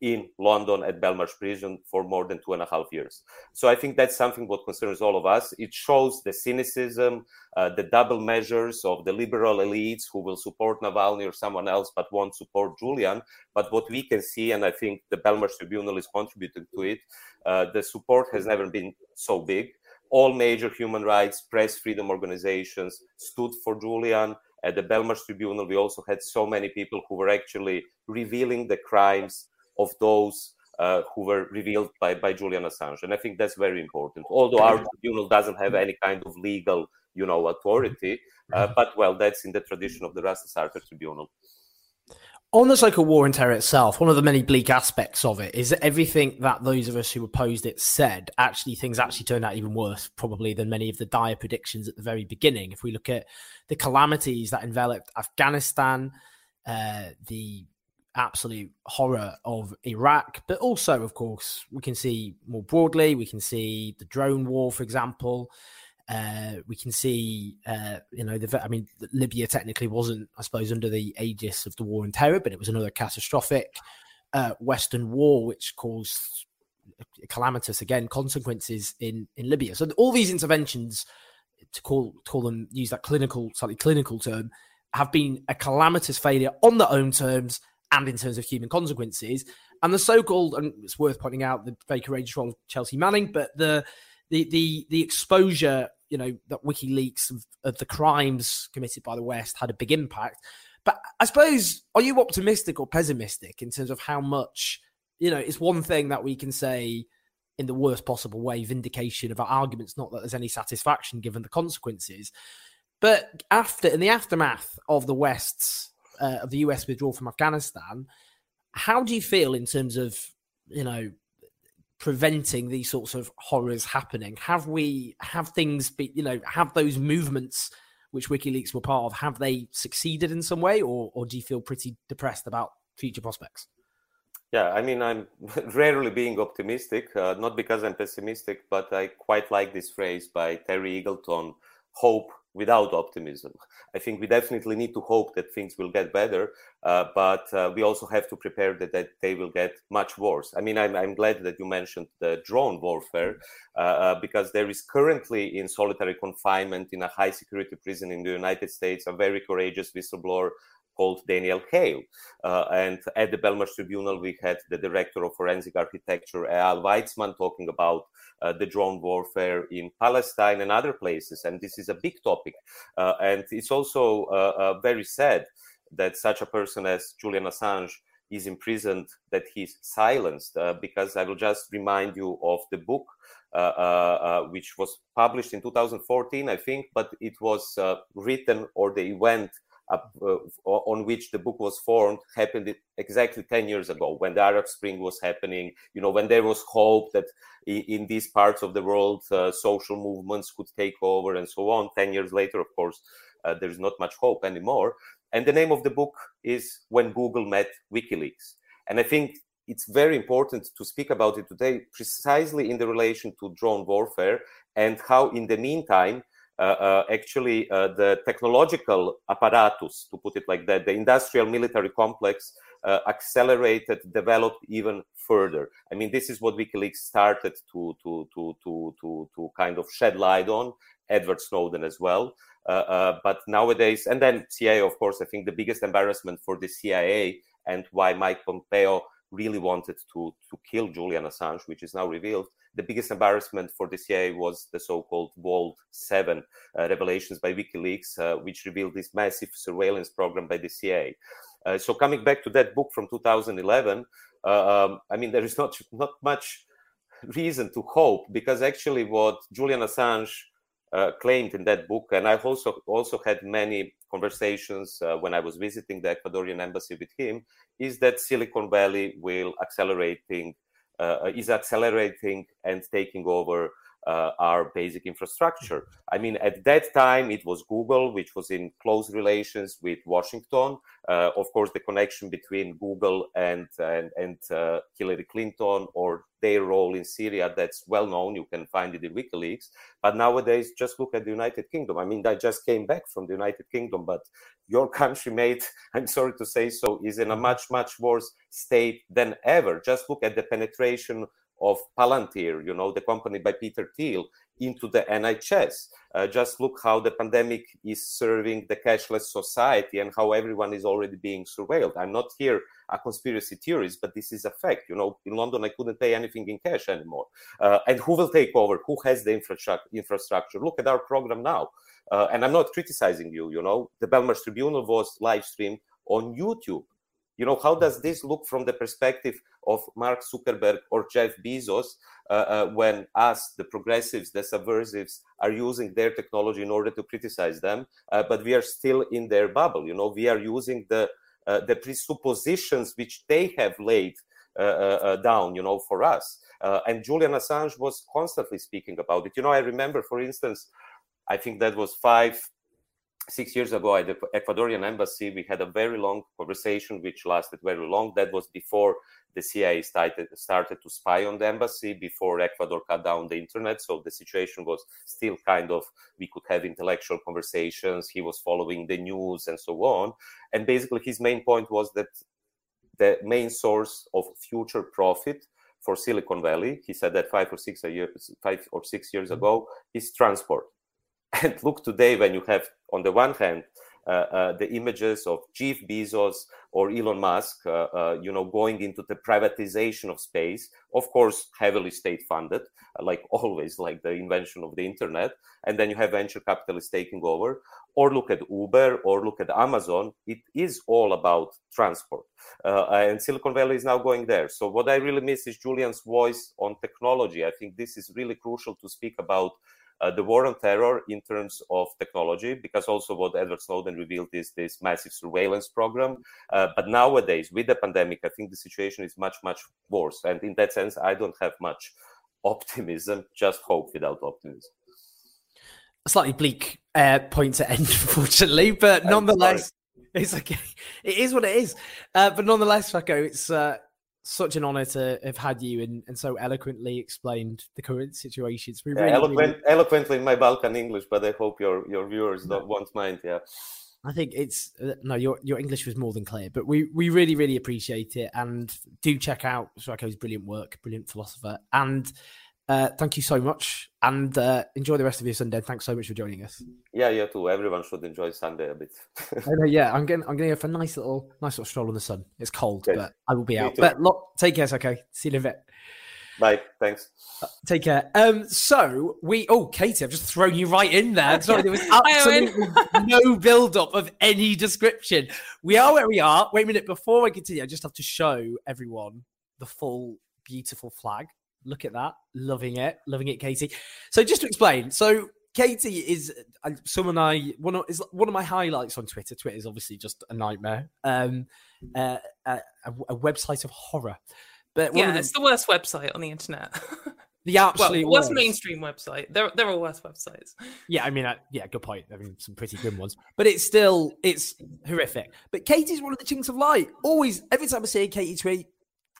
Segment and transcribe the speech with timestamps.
[0.00, 3.22] in London at Belmarsh prison for more than two and a half years.
[3.54, 5.54] So I think that's something what concerns all of us.
[5.58, 7.24] It shows the cynicism,
[7.56, 11.90] uh, the double measures of the liberal elites who will support Navalny or someone else
[11.96, 13.22] but won't support Julian.
[13.54, 16.98] But what we can see, and I think the Belmarsh Tribunal is contributing to it,
[17.46, 19.68] uh, the support has never been so big.
[20.10, 24.36] All major human rights, press freedom organizations stood for Julian.
[24.62, 28.76] At the Belmarsh Tribunal, we also had so many people who were actually revealing the
[28.76, 33.02] crimes of those uh, who were revealed by, by Julian Assange.
[33.02, 34.26] And I think that's very important.
[34.28, 38.20] Although our tribunal doesn't have any kind of legal, you know, authority,
[38.52, 41.30] uh, but well, that's in the tradition of the Russell Sartre Tribunal.
[42.52, 45.54] On the so-called war on terror itself, one of the many bleak aspects of it
[45.54, 49.44] is that everything that those of us who opposed it said, actually things actually turned
[49.44, 52.70] out even worse, probably than many of the dire predictions at the very beginning.
[52.70, 53.26] If we look at
[53.68, 56.12] the calamities that enveloped Afghanistan,
[56.66, 57.66] uh, the
[58.16, 63.40] absolute horror of Iraq, but also, of course, we can see more broadly, we can
[63.40, 65.50] see the drone war, for example.
[66.08, 70.70] Uh, we can see, uh, you know, the, I mean, Libya technically wasn't, I suppose,
[70.70, 73.76] under the aegis of the war on terror, but it was another catastrophic
[74.32, 76.46] uh, Western war, which caused
[77.28, 79.74] calamitous, again, consequences in, in Libya.
[79.74, 81.06] So all these interventions,
[81.72, 84.50] to call call them, use that clinical, slightly clinical term,
[84.94, 87.60] have been a calamitous failure on their own terms
[87.92, 89.44] and in terms of human consequences.
[89.82, 93.32] And the so-called, and it's worth pointing out the very courageous role of Chelsea Manning,
[93.32, 93.84] but the
[94.30, 99.22] the the the exposure, you know, that WikiLeaks of, of the crimes committed by the
[99.22, 100.36] West had a big impact.
[100.84, 104.80] But I suppose, are you optimistic or pessimistic in terms of how much,
[105.18, 107.06] you know, it's one thing that we can say
[107.58, 111.42] in the worst possible way, vindication of our arguments, not that there's any satisfaction given
[111.42, 112.30] the consequences.
[113.00, 118.06] But after, in the aftermath of the West's uh, of the US withdrawal from Afghanistan.
[118.72, 120.18] How do you feel in terms of,
[120.68, 121.10] you know,
[121.98, 124.36] preventing these sorts of horrors happening?
[124.40, 127.70] Have we, have things be, you know, have those movements
[128.10, 131.42] which WikiLeaks were part of, have they succeeded in some way or, or do you
[131.42, 133.66] feel pretty depressed about future prospects?
[134.52, 135.26] Yeah, I mean, I'm
[135.74, 140.56] rarely being optimistic, uh, not because I'm pessimistic, but I quite like this phrase by
[140.56, 141.54] Terry Eagleton
[141.92, 143.52] hope without optimism.
[143.94, 146.52] I think we definitely need to hope that things will get better,
[146.82, 150.54] uh, but uh, we also have to prepare that, that they will get much worse.
[150.56, 153.36] I mean, I'm, I'm glad that you mentioned the drone warfare
[153.76, 158.22] uh, uh because there is currently in solitary confinement in a high security prison in
[158.22, 160.50] the United States a very courageous whistleblower
[160.96, 162.02] called Daniel Hale.
[162.42, 167.36] Uh, and at the Belmarsh Tribunal, we had the director of forensic architecture, Eyal Weizman,
[167.36, 168.04] talking about
[168.42, 171.44] uh, the drone warfare in Palestine and other places.
[171.44, 172.54] And this is a big topic.
[172.96, 175.46] Uh, and it's also uh, uh, very sad
[175.92, 177.92] that such a person as Julian Assange
[178.30, 183.06] is imprisoned, that he's silenced, uh, because I will just remind you of the book.
[184.50, 187.78] which was published in 2014, I think, but it was
[188.14, 193.88] written or the event uh, on which the book was formed happened exactly 10 years
[193.88, 197.26] ago when the Arab Spring was happening, you know, when there was hope that
[197.66, 201.88] in, these parts of the world uh, social movements could take over and so on.
[201.96, 203.00] 10 years later, of course,
[203.44, 204.94] uh, there's not much hope anymore.
[205.32, 208.54] And the name of the book is When Google Met WikiLeaks.
[208.88, 209.36] And I think
[209.68, 214.40] it's very important to speak about it today, precisely in the relation to drone warfare
[214.76, 216.20] and how, in the meantime, uh,
[216.58, 222.52] actually the technological apparatus, to put it like that, the industrial military complex
[223.08, 225.70] accelerated, developed even further.
[225.92, 229.86] I mean, this is what WikiLeaks started to to to to to to kind of
[229.90, 230.72] shed light on.
[231.08, 232.34] Edward Snowden as well.
[232.68, 236.58] Uh, uh, but nowadays, and then CIA, of course, I think the biggest embarrassment for
[236.58, 241.94] the CIA and why Mike Pompeo really wanted to to kill Julian Assange, which is
[241.94, 242.46] now revealed.
[242.76, 246.42] The biggest embarrassment for the CIA was the so-called Vault 7
[246.78, 251.16] uh, revelations by WikiLeaks, uh, which revealed this massive surveillance program by the CIA.
[251.64, 254.04] Uh, so coming back to that book from 2011,
[254.44, 256.64] uh, um, I mean, there is not not much
[257.34, 260.30] reason to hope because actually what Julian Assange
[260.92, 265.40] uh, claimed in that book, and I've also also had many conversations uh, when I
[265.40, 267.44] was visiting the Ecuadorian embassy with him,
[267.78, 270.54] is that Silicon Valley will accelerating
[270.98, 273.70] Uh, uh, is accelerating and taking over
[274.06, 275.86] uh, our basic infrastructure.
[276.12, 280.78] I mean, at that time, it was Google, which was in close relations with Washington.
[281.08, 286.62] Uh, of course, the connection between Google and and, and uh, Hillary Clinton or their
[286.62, 288.34] role in Syria, that's well known.
[288.34, 289.68] You can find it in WikiLeaks.
[290.02, 291.98] But nowadays, just look at the United Kingdom.
[291.98, 294.20] I mean, I just came back from the United Kingdom, but
[294.68, 299.02] your country, mate, I'm sorry to say so, is in a much, much worse state
[299.10, 299.80] than ever.
[299.84, 301.26] Just look at the penetration
[301.60, 304.26] of Palantir, you know, the company by Peter Thiel,
[304.60, 305.88] into the NHS.
[306.14, 310.84] Uh, just look how the pandemic is serving the cashless society and how everyone is
[310.84, 311.92] already being surveilled.
[311.96, 314.84] I'm not here a conspiracy theorist, but this is a fact.
[314.88, 317.26] You know, in London, I couldn't pay anything in cash anymore.
[317.60, 318.80] Uh, and who will take over?
[318.86, 320.60] Who has the infrastructure?
[320.60, 321.70] Look at our program now.
[322.10, 323.50] Uh, and I'm not criticizing you.
[323.50, 326.84] You know, the Belmarsh Tribunal was live streamed on YouTube.
[327.36, 331.86] You know, how does this look from the perspective of Mark Zuckerberg or Jeff Bezos
[332.30, 337.02] uh, uh, when us, the progressives, the subversives, are using their technology in order to
[337.02, 339.86] criticize them, uh, but we are still in their bubble.
[339.86, 341.08] You know, we are using the
[341.46, 344.14] uh, the presuppositions which they have laid
[344.58, 345.54] uh, uh, down.
[345.54, 346.40] You know, for us.
[346.88, 349.32] and Julian Assange was constantly speaking about it.
[349.36, 350.68] You know, I remember, for instance,
[351.28, 352.40] I think that was five
[353.28, 357.60] six years ago at the Ecuadorian embassy, we had a very long conversation, which lasted
[357.62, 358.12] very long.
[358.14, 358.96] That was before
[359.34, 363.82] the CIA started, started to spy on the embassy, before Ecuador cut down the internet.
[363.82, 365.84] So the situation was still kind of,
[366.18, 368.08] we could have intellectual conversations.
[368.08, 370.12] He was following the news and so on.
[370.52, 372.08] And basically, his main point was that
[372.98, 375.46] the main source of future profit
[375.80, 379.38] for Silicon Valley, he said that five or six years, five or six years mm-hmm.
[379.38, 380.64] ago, is transport
[381.42, 383.64] and look today when you have, on the one hand,
[384.06, 386.36] uh, uh, the images of Jeff Bezos
[386.70, 391.90] or Elon Musk, uh, you know, going into the privatization of space, of course, heavily
[391.90, 392.62] state funded,
[393.00, 395.32] like always, like the invention of the internet.
[395.66, 397.62] And then you have venture capitalists taking over.
[397.96, 400.12] Or look at Uber or look at Amazon.
[400.26, 402.26] It is all about transport.
[402.62, 404.48] Uh, and Silicon Valley is now going there.
[404.50, 407.44] So, what I really miss is Julian's voice on technology.
[407.44, 409.52] I think this is really crucial to speak about
[410.00, 414.28] uh, the war on terror in terms of technology, because also what Edward Snowden revealed
[414.32, 416.18] is this massive surveillance program.
[416.52, 420.20] Uh, but nowadays, with the pandemic, I think the situation is much, much worse.
[420.24, 421.92] And in that sense, I don't have much
[422.44, 424.70] optimism, just hope without optimism.
[426.04, 429.72] A slightly bleak uh, point to end, unfortunately, but nonetheless,
[430.14, 430.58] it's okay.
[431.02, 431.74] It is what it is.
[432.14, 433.78] Uh, but nonetheless, Rocco, it's uh,
[434.28, 438.74] such an honor to have had you and, and so eloquently explained the current situation.
[438.84, 439.62] Really, yeah, eloquent, really...
[439.68, 443.20] eloquently in my Balkan English, but I hope your your viewers don't won't mind.
[443.22, 443.38] Yeah.
[444.04, 447.08] I think it's uh, no, your your English was more than clear, but we we
[447.08, 452.12] really really appreciate it and do check out Srečko's brilliant work, brilliant philosopher, and
[452.68, 455.60] uh, thank you so much, and uh, enjoy the rest of your Sunday.
[455.60, 456.62] Thanks so much for joining us.
[456.92, 457.48] Yeah, you too.
[457.48, 458.90] Everyone should enjoy Sunday a bit.
[459.66, 462.00] yeah, I'm getting I'm going to for a nice little nice little stroll in the
[462.00, 462.24] sun.
[462.40, 463.74] It's cold, but I will be out.
[463.76, 464.98] But look, take care, okay.
[465.12, 465.62] See you in a bit.
[466.38, 466.60] Bye.
[466.80, 467.10] Thanks.
[467.40, 468.10] Uh, take care.
[468.14, 471.40] Um, so we oh Katy, I've just thrown you right in there.
[471.40, 472.66] Sorry, there was absolutely
[473.06, 475.28] no build up of any description.
[475.62, 476.50] We are where we are.
[476.52, 479.22] Wait a minute, before I continue, I just have to show everyone
[479.60, 481.26] the full beautiful flag
[481.66, 482.14] Look at that.
[482.34, 482.98] Loving it.
[483.06, 483.72] Loving it, Katy.
[484.10, 486.32] So just to explain, so Katy is
[486.64, 489.34] uh, someone I one of is one of my highlights on Twitter.
[489.34, 490.90] Twitter is obviously just a nightmare.
[491.02, 491.46] Um,
[491.94, 494.16] uh, a, a, website of horror.
[494.74, 496.78] But yeah, the, it's the worst website on the internet.
[497.46, 499.32] the absolute well, worst mainstream website.
[499.32, 500.54] There, there are all worse websites.
[500.88, 502.04] Yeah, I mean, uh, yeah, good point.
[502.12, 504.54] I mean, some pretty grim ones, but it's still it's
[504.86, 505.32] horrific.
[505.52, 506.90] But Katy's one of the chinks of light.
[507.02, 508.66] Always, every time I see a Katy tweet,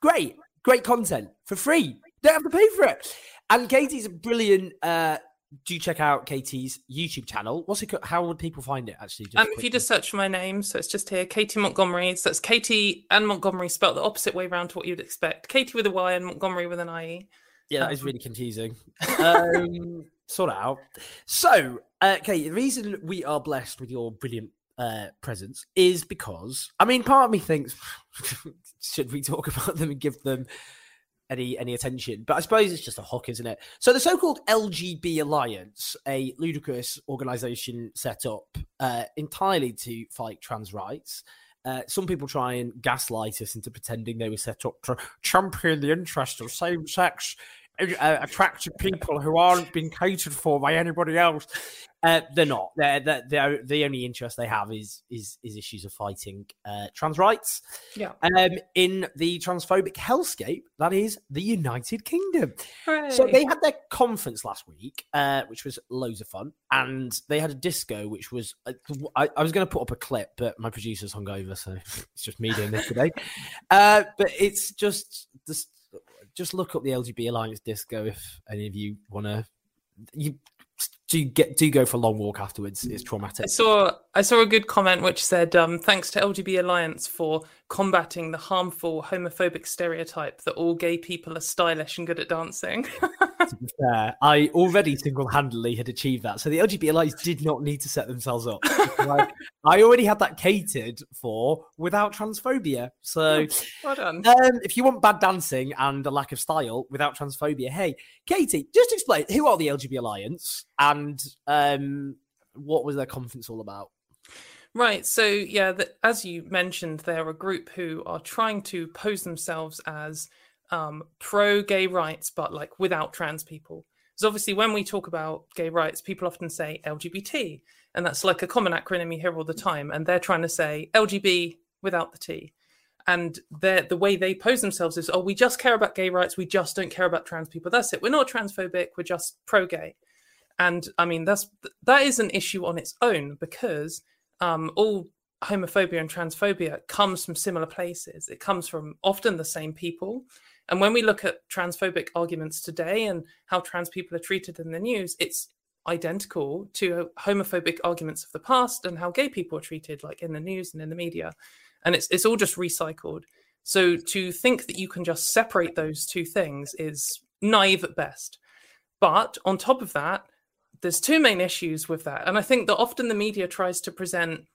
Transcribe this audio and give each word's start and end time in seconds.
great, 0.03 0.36
great 0.62 0.84
content 0.84 1.30
for 1.47 1.57
free. 1.57 1.99
Have 2.33 2.43
to 2.45 2.51
pay 2.51 2.68
for 2.77 2.85
it. 2.85 3.16
And 3.49 3.68
Katy's 3.68 4.07
a 4.07 4.11
brilliant 4.11 4.72
uh, 4.83 5.18
do 5.64 5.79
check 5.79 6.01
out 6.01 6.27
Katy's 6.27 6.81
YouTube 6.91 7.27
channel. 7.27 7.62
What's 7.66 7.83
it? 7.83 7.93
How 8.03 8.24
would 8.27 8.39
people 8.39 8.62
find 8.62 8.89
it? 8.89 8.97
Actually, 9.01 9.29
um, 9.37 9.47
if 9.57 9.62
you 9.62 9.70
just 9.70 9.87
search 9.87 10.11
for 10.11 10.16
my 10.16 10.29
name, 10.29 10.62
so 10.62 10.79
it's 10.79 10.89
just 10.89 11.09
here, 11.09 11.24
Katy 11.24 11.61
Montgomerie. 11.61 12.16
So 12.16 12.31
it's 12.31 12.41
Katy 12.41 13.07
and 13.11 13.27
Montgomerie 13.27 13.68
spelled 13.68 13.97
the 13.97 14.03
opposite 14.03 14.35
way 14.35 14.47
around 14.47 14.68
to 14.68 14.79
what 14.79 14.87
you'd 14.87 15.01
expect. 15.01 15.49
Katy 15.49 15.72
with 15.74 15.87
a 15.87 15.91
Y 15.91 16.12
and 16.12 16.27
Montgomerie 16.27 16.66
with 16.66 16.81
an 16.81 16.89
IE. 16.89 17.29
Yeah, 17.68 17.81
that 17.81 17.93
is 17.93 18.01
um, 18.01 18.07
really 18.07 18.18
confusing. 18.18 18.77
um, 19.18 20.05
sort 20.27 20.51
out. 20.51 20.79
So, 21.27 21.81
uh, 22.01 22.16
Kate, 22.22 22.45
the 22.45 22.53
reason 22.53 23.01
we 23.03 23.24
are 23.24 23.41
blessed 23.41 23.81
with 23.81 23.91
your 23.91 24.12
brilliant 24.12 24.51
uh, 24.79 25.07
presence 25.20 25.66
is 25.74 26.05
because 26.05 26.70
I 26.79 26.85
mean, 26.85 27.03
part 27.03 27.27
of 27.27 27.31
me 27.31 27.39
thinks 27.39 27.77
should 28.81 29.12
we 29.12 29.22
talk 29.22 29.47
about 29.57 29.77
them 29.77 29.91
and 29.91 30.01
give 30.01 30.22
them 30.22 30.47
any 31.31 31.59
any 31.59 31.74
attention. 31.74 32.24
But 32.27 32.35
I 32.35 32.41
suppose 32.41 32.72
it's 32.72 32.85
just 32.85 32.99
a 32.99 33.03
hook, 33.03 33.29
isn't 33.29 33.47
it? 33.47 33.59
So 33.79 33.93
the 33.93 34.01
so-called 34.01 34.41
LGB 34.47 35.20
Alliance, 35.20 35.97
a 36.07 36.35
ludicrous 36.39 37.01
organisation 37.09 37.91
set 37.95 38.27
up 38.27 38.59
uh, 38.81 39.05
entirely 39.16 39.72
to 39.72 40.07
fight 40.11 40.41
trans 40.41 40.72
rights. 40.72 41.24
Uh, 41.64 41.83
some 41.89 42.07
people 42.07 42.29
try 42.29 42.53
and 42.55 42.72
gaslight 42.81 43.43
us 43.43 43.57
into 43.57 43.72
pretending 43.72 44.18
they 44.18 44.29
were 44.29 44.37
set 44.37 44.64
up 44.64 44.81
to 44.83 44.97
champion 45.22 45.81
the 45.81 45.91
interests 45.91 46.41
of 46.41 46.53
same-sex 46.53 47.35
uh, 47.81 48.18
attractive 48.20 48.72
people 48.79 49.20
who 49.20 49.37
aren't 49.39 49.72
being 49.72 49.91
catered 49.91 50.33
for 50.33 50.59
by 50.59 50.74
anybody 50.74 51.18
else. 51.18 51.47
Uh, 52.03 52.20
they're 52.35 52.47
not. 52.47 52.70
They're, 52.77 53.01
they're, 53.01 53.22
they're, 53.29 53.62
the 53.64 53.85
only 53.85 54.05
interest 54.05 54.37
they 54.37 54.47
have 54.47 54.70
is 54.70 55.03
is, 55.11 55.39
is 55.43 55.57
issues 55.57 55.85
of 55.85 55.93
fighting 55.93 56.47
uh, 56.64 56.87
trans 56.95 57.18
rights. 57.18 57.62
Yeah. 57.97 58.12
Um, 58.22 58.59
in 58.74 59.09
the 59.16 59.39
transphobic 59.41 59.95
hellscape 59.95 60.62
that 60.79 60.93
is 60.93 61.18
the 61.31 61.43
United 61.43 62.05
Kingdom. 62.05 62.55
Hooray. 62.85 63.11
So 63.11 63.27
they 63.27 63.45
had 63.45 63.61
their 63.62 63.74
conference 63.91 64.45
last 64.45 64.68
week, 64.68 65.07
uh, 65.12 65.43
which 65.49 65.64
was 65.64 65.79
loads 65.91 66.20
of 66.20 66.29
fun, 66.29 66.53
and 66.70 67.18
they 67.29 67.41
had 67.41 67.51
a 67.51 67.55
disco, 67.55 68.07
which 68.09 68.31
was 68.31 68.55
uh, 68.66 68.74
I, 69.16 69.29
I 69.37 69.43
was 69.43 69.53
going 69.53 69.66
to 69.66 69.70
put 69.70 69.83
up 69.83 69.91
a 69.91 69.97
clip, 69.97 70.33
but 70.37 70.59
my 70.61 70.70
producer's 70.70 71.14
hungover, 71.14 71.57
so 71.57 71.72
it's 72.14 72.22
just 72.22 72.41
me 72.41 72.53
doing 72.53 72.70
this 72.70 72.87
today. 72.87 73.11
Uh, 73.70 74.05
but 74.16 74.31
it's 74.39 74.72
just 74.72 75.29
this 75.47 75.66
just 76.37 76.55
look 76.55 76.74
up 76.74 76.82
the 76.82 76.91
LGB 76.91 77.28
Alliance 77.28 77.61
Disco 77.61 78.05
if 78.05 78.41
any 78.51 78.66
of 78.66 78.74
you 78.74 78.97
want 79.11 79.26
to. 79.26 79.45
You 80.12 80.34
do 81.09 81.24
get 81.24 81.57
do 81.57 81.70
go 81.70 81.87
for 81.87 81.97
a 81.97 82.01
long 82.01 82.18
walk 82.18 82.41
afterwards. 82.41 82.84
It's 82.84 83.03
traumatic. 83.03 83.45
I 83.45 83.47
saw 83.47 83.93
I 84.14 84.22
saw 84.22 84.43
a 84.43 84.47
good 84.47 84.66
comment 84.66 85.03
which 85.03 85.24
said, 85.24 85.57
um, 85.57 85.78
"Thanks 85.78 86.11
to 86.12 86.20
LGB 86.20 86.61
Alliance 86.61 87.07
for 87.07 87.43
combating 87.68 88.30
the 88.30 88.38
harmful 88.38 89.02
homophobic 89.02 89.66
stereotype 89.66 90.42
that 90.42 90.54
all 90.54 90.74
gay 90.74 90.96
people 90.96 91.36
are 91.36 91.40
stylish 91.40 91.98
and 91.98 92.06
good 92.06 92.20
at 92.20 92.28
dancing." 92.28 92.84
to 93.02 93.56
be 93.56 93.68
fair, 93.78 94.14
I 94.22 94.50
already 94.54 94.96
single-handedly 94.96 95.74
had 95.74 95.88
achieved 95.88 96.22
that, 96.24 96.40
so 96.40 96.50
the 96.50 96.58
LGB 96.58 96.90
Alliance 96.90 97.22
did 97.22 97.44
not 97.44 97.62
need 97.62 97.80
to 97.82 97.88
set 97.88 98.08
themselves 98.08 98.46
up. 98.46 98.60
like, 99.06 99.32
I 99.64 99.82
already 99.82 100.04
had 100.04 100.18
that 100.20 100.36
catered 100.36 101.00
for 101.14 101.64
without 101.76 102.14
transphobia. 102.14 102.90
So, 103.02 103.46
well 103.84 103.94
done. 103.94 104.26
Um, 104.26 104.60
if 104.62 104.76
you 104.76 104.84
want 104.84 105.02
bad 105.02 105.20
dancing 105.20 105.72
and 105.78 106.06
a 106.06 106.10
lack 106.10 106.32
of 106.32 106.40
style 106.40 106.86
without 106.90 107.16
transphobia, 107.16 107.70
hey, 107.70 107.96
Katy, 108.26 108.68
just 108.74 108.92
explain 108.92 109.24
who 109.30 109.46
are 109.46 109.56
the 109.56 109.68
LGB 109.68 109.98
Alliance 109.98 110.66
and 110.78 111.22
um, 111.46 112.16
what 112.54 112.84
was 112.84 112.96
their 112.96 113.06
conference 113.06 113.48
all 113.48 113.60
about? 113.60 113.90
Right. 114.77 115.07
So, 115.07 115.24
yeah, 115.24 115.72
the, 115.72 115.91
as 116.03 116.22
you 116.22 116.45
mentioned, 116.51 117.01
they're 117.01 117.31
a 117.31 117.35
group 117.35 117.70
who 117.70 118.03
are 118.05 118.20
trying 118.20 118.61
to 118.64 118.89
pose 118.89 119.22
themselves 119.22 119.81
as 119.87 120.29
um, 120.70 121.05
pro 121.18 121.62
gay 121.62 121.87
rights, 121.87 122.29
but 122.29 122.53
like 122.53 122.79
without 122.79 123.14
trans 123.14 123.43
people. 123.43 123.87
Because 124.12 124.27
obviously, 124.27 124.53
when 124.53 124.74
we 124.74 124.85
talk 124.85 125.07
about 125.07 125.45
gay 125.55 125.70
rights, 125.70 126.03
people 126.03 126.29
often 126.29 126.51
say 126.51 126.83
LGBT, 126.85 127.62
and 127.95 128.05
that's 128.05 128.22
like 128.22 128.43
a 128.43 128.47
common 128.47 128.74
acronym 128.74 129.14
you 129.14 129.18
hear 129.18 129.35
all 129.35 129.45
the 129.45 129.55
time. 129.55 129.91
And 129.91 130.05
they're 130.05 130.18
trying 130.18 130.43
to 130.43 130.49
say 130.49 130.91
LGB 130.93 131.57
without 131.81 132.12
the 132.12 132.18
T. 132.18 132.53
And 133.07 133.39
the 133.62 133.97
way 133.99 134.16
they 134.16 134.35
pose 134.35 134.61
themselves 134.61 134.99
is, 134.99 135.09
oh, 135.11 135.20
we 135.20 135.35
just 135.35 135.59
care 135.59 135.74
about 135.74 135.95
gay 135.95 136.11
rights. 136.11 136.37
We 136.37 136.45
just 136.45 136.77
don't 136.77 136.91
care 136.91 137.07
about 137.07 137.24
trans 137.24 137.49
people. 137.49 137.70
That's 137.70 137.95
it. 137.95 138.03
We're 138.03 138.11
not 138.11 138.29
transphobic. 138.29 138.89
We're 138.99 139.05
just 139.05 139.39
pro 139.47 139.64
gay. 139.64 139.95
And 140.59 140.87
I 140.99 141.07
mean, 141.07 141.24
that's 141.24 141.49
that 141.85 142.03
is 142.03 142.18
an 142.18 142.29
issue 142.29 142.66
on 142.66 142.77
its 142.77 142.95
own 143.01 143.39
because 143.41 144.03
um, 144.41 144.70
all 144.76 145.07
homophobia 145.43 146.01
and 146.01 146.11
transphobia 146.11 146.87
comes 146.89 147.24
from 147.24 147.34
similar 147.34 147.66
places. 147.66 148.28
It 148.28 148.41
comes 148.41 148.68
from 148.68 148.97
often 149.03 149.37
the 149.37 149.45
same 149.45 149.72
people. 149.72 150.24
And 150.68 150.80
when 150.80 150.93
we 150.93 151.03
look 151.03 151.24
at 151.24 151.49
transphobic 151.49 152.09
arguments 152.14 152.61
today 152.61 153.07
and 153.07 153.24
how 153.47 153.61
trans 153.61 153.89
people 153.89 154.16
are 154.16 154.20
treated 154.20 154.59
in 154.59 154.72
the 154.72 154.80
news, 154.80 155.16
it's 155.20 155.49
identical 155.87 156.68
to 156.72 157.11
homophobic 157.18 157.78
arguments 157.84 158.24
of 158.24 158.32
the 158.32 158.41
past 158.41 158.84
and 158.84 158.99
how 158.99 159.11
gay 159.11 159.28
people 159.28 159.57
are 159.59 159.62
treated, 159.62 160.03
like 160.03 160.22
in 160.22 160.32
the 160.32 160.41
news 160.41 160.72
and 160.72 160.82
in 160.82 160.91
the 160.91 160.97
media. 160.97 161.32
And 161.84 161.95
it's 161.95 162.09
it's 162.11 162.26
all 162.26 162.37
just 162.37 162.57
recycled. 162.57 163.22
So 163.62 163.97
to 163.97 164.32
think 164.32 164.66
that 164.66 164.78
you 164.78 164.89
can 164.89 165.05
just 165.05 165.32
separate 165.32 165.76
those 165.76 166.07
two 166.07 166.24
things 166.24 166.74
is 166.78 167.20
naive 167.43 167.84
at 167.84 167.97
best. 167.97 168.39
But 169.01 169.39
on 169.45 169.59
top 169.59 169.82
of 169.82 169.93
that, 169.93 170.26
there's 170.81 171.01
two 171.01 171.18
main 171.18 171.41
issues 171.41 171.89
with 171.89 172.05
that. 172.05 172.27
And 172.27 172.37
I 172.39 172.43
think 172.43 172.66
that 172.66 172.77
often 172.77 173.09
the 173.09 173.14
media 173.14 173.49
tries 173.49 173.81
to 173.83 173.93
present 173.93 174.47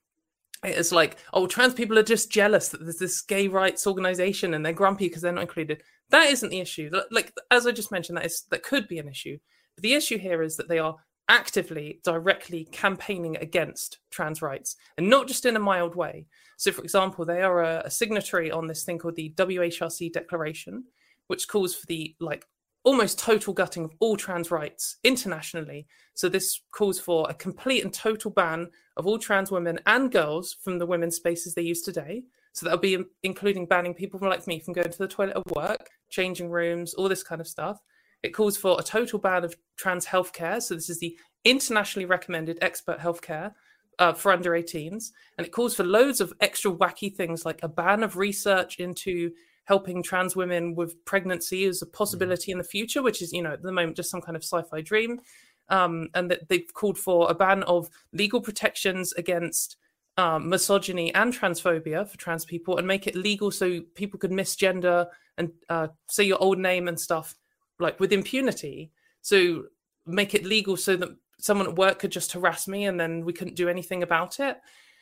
it 0.64 0.76
as 0.76 0.92
like, 0.92 1.18
oh, 1.34 1.48
trans 1.48 1.74
people 1.74 1.98
are 1.98 2.04
just 2.04 2.32
jealous 2.32 2.70
that 2.70 2.82
there's 2.82 3.00
this 3.00 3.22
gay 3.22 3.48
rights 3.48 3.88
organization 3.88 4.54
and 4.54 4.66
they're 4.66 4.74
grumpy 4.74 5.08
because 5.08 5.22
they're 5.22 5.32
not 5.32 5.42
included. 5.42 5.82
That 6.10 6.30
isn't 6.30 6.50
the 6.50 6.60
issue. 6.60 6.92
Like 7.10 7.34
as 7.50 7.66
I 7.66 7.72
just 7.72 7.92
mentioned, 7.92 8.18
that 8.18 8.26
is 8.26 8.44
that 8.52 8.64
could 8.64 8.88
be 8.88 9.00
an 9.00 9.08
issue. 9.08 9.38
But 9.76 9.84
the 9.84 9.94
issue 9.94 10.18
here 10.18 10.42
is 10.44 10.58
that 10.58 10.68
they 10.68 10.80
are 10.80 10.96
actively, 11.30 12.02
directly 12.04 12.66
campaigning 12.72 13.38
against 13.38 14.00
trans 14.12 14.42
rights, 14.42 14.76
and 14.98 15.10
not 15.10 15.28
just 15.28 15.46
in 15.46 15.56
a 15.56 15.60
mild 15.60 15.96
way. 15.96 16.26
So, 16.58 16.72
for 16.72 16.84
example, 16.84 17.26
they 17.26 17.42
are 17.42 17.64
a, 17.64 17.84
a 17.86 17.90
signatory 17.90 18.52
on 18.52 18.68
this 18.68 18.84
thing 18.84 19.00
called 19.00 19.16
the 19.16 19.34
WHRC 19.38 20.12
Declaration, 20.12 20.84
which 21.28 21.48
calls 21.48 21.74
for 21.74 21.86
the 21.88 22.16
like 22.20 22.46
almost 22.84 23.20
total 23.20 23.54
gutting 23.54 23.86
of 23.86 23.92
all 24.00 24.18
trans 24.18 24.50
rights 24.52 24.98
internationally. 25.04 25.88
So 26.14 26.30
this 26.30 26.62
calls 26.72 27.00
for 27.00 27.30
a 27.30 27.34
complete 27.34 27.84
and 27.84 27.94
total 27.94 28.32
ban 28.32 28.70
of 28.98 29.06
all 29.06 29.20
trans 29.20 29.52
women 29.52 29.80
and 29.86 30.12
girls 30.12 30.56
from 30.62 30.80
the 30.80 30.86
women's 30.86 31.16
spaces 31.16 31.54
they 31.54 31.62
use 31.62 31.82
today. 31.82 32.24
So 32.54 32.66
that'll 32.66 32.80
be 32.80 32.98
including 33.24 33.66
banning 33.66 33.94
people 33.94 34.20
like 34.22 34.46
me 34.48 34.60
from 34.60 34.74
going 34.74 34.92
to 34.92 34.98
the 34.98 35.08
toilet 35.08 35.38
at 35.38 35.56
work, 35.56 35.90
changing 36.10 36.50
rooms, 36.50 36.94
all 36.94 37.08
this 37.08 37.24
kind 37.24 37.40
of 37.40 37.48
stuff. 37.48 37.80
It 38.24 38.34
calls 38.34 38.58
for 38.58 38.80
a 38.80 38.84
total 38.84 39.20
ban 39.20 39.44
of 39.44 39.56
trans 39.78 40.06
healthcare. 40.06 40.62
So 40.62 40.76
this 40.76 40.90
is 40.90 41.00
the 41.00 41.18
internationally 41.46 42.06
recommended 42.06 42.60
expert 42.62 43.00
healthcare 43.00 43.54
uh, 44.00 44.14
for 44.14 44.32
under 44.32 44.52
18s. 44.52 45.12
And 45.38 45.48
it 45.48 45.52
calls 45.52 45.76
for 45.76 45.84
loads 45.84 46.20
of 46.20 46.34
extra 46.42 46.72
wacky 46.72 47.14
things 47.14 47.46
like 47.46 47.60
a 47.64 47.68
ban 47.68 48.04
of 48.04 48.18
research 48.18 48.78
into 48.78 49.32
helping 49.66 50.04
trans 50.04 50.36
women 50.36 50.76
with 50.76 51.04
pregnancy 51.06 51.66
as 51.66 51.82
a 51.82 51.86
possibility 51.86 52.52
in 52.52 52.58
the 52.58 52.64
future, 52.64 53.02
which 53.02 53.22
is, 53.22 53.32
you 53.32 53.42
know, 53.42 53.54
at 53.54 53.62
the 53.62 53.72
moment 53.72 53.96
just 53.96 54.12
some 54.12 54.22
kind 54.22 54.36
of 54.36 54.44
sci-fi 54.44 54.82
dream. 54.82 55.20
Um, 55.70 56.10
and 56.14 56.30
that 56.30 56.50
they've 56.50 56.74
called 56.74 56.98
for 56.98 57.32
a 57.32 57.34
ban 57.34 57.64
of 57.64 57.90
legal 58.12 58.42
protections 58.42 59.14
against 59.14 59.78
um, 60.18 60.50
misogyny 60.50 61.14
and 61.16 61.34
transphobia 61.34 62.06
for 62.06 62.18
trans 62.18 62.44
people, 62.44 62.78
and 62.78 62.86
make 62.86 63.08
it 63.08 63.16
legal 63.16 63.52
so 63.52 63.80
people 63.96 64.20
could 64.20 64.32
misgender 64.32 65.08
and 65.38 65.52
uh, 65.70 65.88
say 66.08 66.24
your 66.26 66.42
old 66.42 66.60
name 66.60 66.90
and 66.90 67.00
stuff 67.00 67.36
like 67.80 68.00
with 68.00 68.12
impunity. 68.12 68.92
So 69.22 69.66
make 70.06 70.34
it 70.36 70.46
legal 70.46 70.76
so 70.76 70.98
that 70.98 71.10
someone 71.40 71.68
at 71.68 71.78
work 71.78 72.00
could 72.00 72.12
just 72.12 72.34
harass 72.34 72.68
me 72.68 72.86
and 72.86 73.00
then 73.00 73.24
we 73.24 73.34
couldn't 73.34 73.56
do 73.56 73.70
anything 73.70 74.04
about 74.04 74.40
it. 74.40 74.58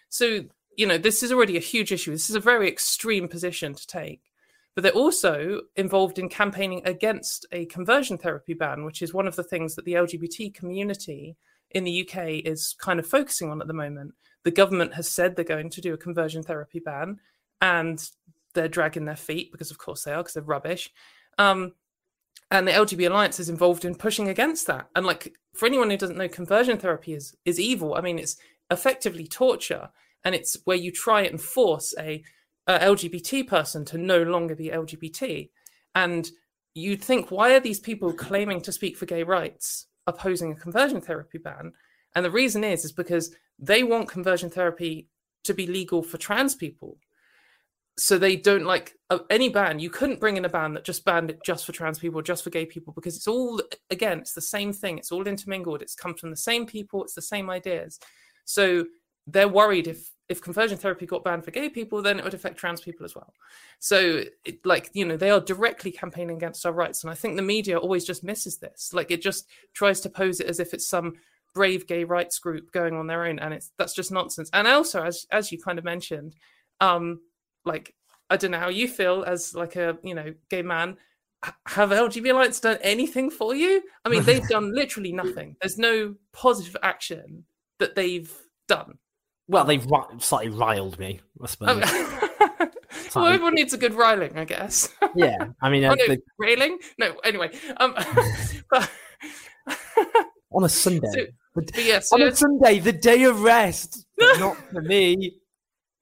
So 0.10 0.46
you 0.78 0.86
know 0.86 0.98
this 0.98 1.24
is 1.24 1.32
already 1.32 1.58
a 1.58 1.62
huge 1.62 1.92
issue. 1.92 2.12
This 2.12 2.30
is 2.30 2.36
a 2.36 2.40
very 2.40 2.68
extreme 2.68 3.28
position 3.28 3.74
to 3.74 3.88
take 3.88 4.22
but 4.76 4.84
they're 4.84 4.92
also 4.92 5.62
involved 5.76 6.20
in 6.20 6.30
campaigning 6.30 6.82
against 6.86 7.46
a 7.52 7.66
conversion 7.66 8.18
therapy 8.18 8.54
ban, 8.54 8.86
which 8.86 9.02
is 9.02 9.14
one 9.14 9.28
of 9.28 9.36
the 9.36 9.44
things 9.44 9.76
that 9.76 9.86
the 9.86 9.94
LGBT 9.94 10.54
community 10.54 11.36
in 11.72 11.84
the 11.84 12.08
UK 12.08 12.46
is 12.46 12.76
kind 12.80 13.00
of 13.00 13.08
focusing 13.08 13.50
on 13.52 13.62
at 13.62 13.68
the 13.68 13.74
moment. 13.74 14.14
The 14.44 14.52
government 14.52 14.94
has 14.94 15.08
said 15.08 15.36
they're 15.36 15.46
going 15.46 15.70
to 15.70 15.82
do 15.82 15.94
a 15.94 15.98
conversion 15.98 16.44
therapy 16.44 16.80
ban, 16.80 17.20
and 17.62 18.04
they're 18.54 18.68
dragging 18.68 19.06
their 19.06 19.16
feet 19.16 19.52
because, 19.52 19.72
of 19.72 19.78
course, 19.78 20.04
they 20.04 20.14
are 20.14 20.24
because 20.24 20.34
they're 20.34 20.44
rubbish. 20.44 20.92
Um, 21.38 21.74
and 22.52 22.68
the 22.68 22.72
LGBT 22.72 23.10
Alliance 23.10 23.40
is 23.40 23.50
involved 23.50 23.86
in 23.86 23.96
pushing 23.96 24.28
against 24.30 24.66
that. 24.68 24.90
And 24.96 25.06
like 25.06 25.36
for 25.54 25.66
anyone 25.66 25.90
who 25.90 25.98
doesn't 25.98 26.18
know, 26.18 26.28
conversion 26.28 26.78
therapy 26.78 27.14
is 27.14 27.36
is 27.46 27.60
evil. 27.60 27.96
I 27.96 28.02
mean, 28.02 28.18
it's 28.18 28.38
effectively 28.72 29.28
torture, 29.28 29.90
and 30.24 30.34
it's 30.34 30.58
where 30.64 30.78
you 30.78 30.92
try 30.92 31.22
and 31.22 31.40
force 31.40 31.94
a 32.00 32.24
LGBT 32.78 33.48
person 33.48 33.84
to 33.86 33.98
no 33.98 34.22
longer 34.22 34.56
be 34.56 34.70
LGBT. 34.70 35.50
And 35.96 36.30
you'd 36.76 37.04
think, 37.04 37.32
why 37.32 37.56
are 37.56 37.60
these 37.60 37.80
people 37.80 38.14
claiming 38.14 38.62
to 38.62 38.72
speak 38.72 38.98
for 38.98 39.08
gay 39.08 39.24
rights 39.24 39.88
opposing 40.06 40.52
a 40.52 40.56
conversion 40.56 41.02
therapy 41.02 41.40
ban? 41.40 41.74
And 42.16 42.24
the 42.24 42.32
reason 42.32 42.64
is, 42.64 42.86
is 42.86 42.92
because 42.92 43.34
they 43.58 43.84
want 43.84 44.10
conversion 44.10 44.50
therapy 44.50 45.08
to 45.46 45.54
be 45.54 45.66
legal 45.66 46.04
for 46.04 46.18
trans 46.18 46.54
people. 46.54 46.98
so 48.00 48.18
they 48.18 48.36
don't 48.38 48.64
like 48.64 48.96
uh, 49.10 49.20
any 49.30 49.50
ban. 49.50 49.80
You 49.80 49.90
couldn't 49.90 50.22
bring 50.22 50.38
in 50.38 50.46
a 50.46 50.50
ban 50.50 50.74
that 50.74 50.86
just 50.86 51.04
banned 51.04 51.30
it 51.30 51.40
just 51.46 51.66
for 51.66 51.74
trans 51.74 52.00
people, 52.00 52.22
just 52.22 52.44
for 52.44 52.50
gay 52.50 52.66
people, 52.66 52.94
because 52.94 53.16
it's 53.18 53.28
all 53.28 53.62
again, 53.90 54.20
it's 54.20 54.34
the 54.34 54.42
same 54.42 54.72
thing. 54.72 54.98
It's 54.98 55.12
all 55.12 55.28
intermingled. 55.28 55.82
It's 55.82 55.96
come 55.96 56.14
from 56.14 56.30
the 56.30 56.38
same 56.38 56.66
people. 56.66 57.04
It's 57.04 57.14
the 57.14 57.22
same 57.22 57.50
ideas. 57.50 58.00
So 58.46 58.86
they're 59.28 59.50
worried 59.50 59.88
if 59.88 60.12
if 60.30 60.42
conversion 60.42 60.78
therapy 60.78 61.08
got 61.08 61.24
banned 61.24 61.44
for 61.44 61.52
gay 61.52 61.70
people, 61.70 62.04
then 62.04 62.20
it 62.20 62.24
would 62.24 62.36
affect 62.36 62.58
trans 62.58 62.82
people 62.82 63.04
as 63.04 63.16
well. 63.16 63.34
So, 63.80 64.24
it, 64.46 64.64
like 64.64 64.92
you 64.94 65.04
know, 65.04 65.18
they 65.18 65.32
are 65.32 65.40
directly 65.40 65.92
campaigning 65.92 66.38
against 66.38 66.66
our 66.66 66.72
rights, 66.72 67.04
and 67.04 67.12
I 67.12 67.16
think 67.16 67.36
the 67.36 67.42
media 67.42 67.78
always 67.78 68.06
just 68.06 68.24
misses 68.24 68.58
this. 68.58 68.94
Like 68.94 69.10
it 69.10 69.22
just 69.22 69.48
tries 69.74 70.00
to 70.02 70.10
pose 70.10 70.40
it 70.40 70.48
as 70.48 70.60
if 70.60 70.74
it's 70.74 70.88
some 70.88 71.16
brave 71.56 71.88
gay 71.88 72.04
rights 72.04 72.38
group 72.38 72.72
going 72.72 72.96
on 72.96 73.08
their 73.08 73.26
own, 73.26 73.40
and 73.40 73.54
it's 73.54 73.72
that's 73.78 73.96
just 73.96 74.12
nonsense. 74.12 74.50
And 74.54 74.68
also, 74.68 75.04
as 75.04 75.26
as 75.32 75.52
you 75.52 75.60
kind 75.60 75.80
of 75.80 75.84
mentioned, 75.84 76.36
um, 76.80 77.22
like 77.66 77.96
I 78.30 78.38
don't 78.38 78.52
know 78.52 78.60
how 78.60 78.70
you 78.70 78.88
feel 78.88 79.24
as 79.24 79.56
like 79.56 79.76
a 79.76 79.98
you 80.04 80.14
know 80.14 80.34
gay 80.50 80.62
man. 80.62 80.98
Have 81.68 81.92
LGBT 81.92 82.32
Alliance 82.32 82.60
done 82.60 82.78
anything 82.82 83.32
for 83.32 83.56
you? 83.56 83.82
I 84.06 84.10
mean, 84.10 84.24
they've 84.24 84.48
done 84.50 84.76
literally 84.76 85.14
nothing. 85.14 85.56
There's 85.62 85.78
no 85.78 86.16
positive 86.34 86.76
action 86.84 87.46
that 87.80 87.96
they've 87.96 88.32
done. 88.68 88.98
Well, 89.50 89.66
they've 89.66 89.86
slightly 90.20 90.50
riled 90.52 91.00
me, 91.00 91.22
I 91.42 91.48
suppose. 91.48 91.84
well, 93.16 93.26
everyone 93.26 93.56
needs 93.56 93.74
a 93.74 93.80
good 93.80 93.96
riling, 93.96 94.38
I 94.38 94.46
guess. 94.46 94.90
yeah, 95.16 95.48
I 95.60 95.72
mean, 95.72 95.84
oh, 95.86 95.90
uh, 95.90 95.96
no, 95.96 96.08
the- 96.08 96.22
railing? 96.38 96.78
No, 97.00 97.16
anyway. 97.24 97.50
Um, 97.78 97.96
but, 98.70 98.92
on 100.52 100.64
a 100.64 100.70
Sunday. 100.70 101.10
So- 101.12 101.26
but 101.56 101.76
yeah, 101.84 101.98
so 102.00 102.16
on 102.16 102.22
a 102.22 102.36
Sunday, 102.36 102.78
the 102.78 102.94
day 102.94 103.24
of 103.24 103.42
rest, 103.42 104.06
not 104.20 104.56
for 104.72 104.84
me. 104.84 105.40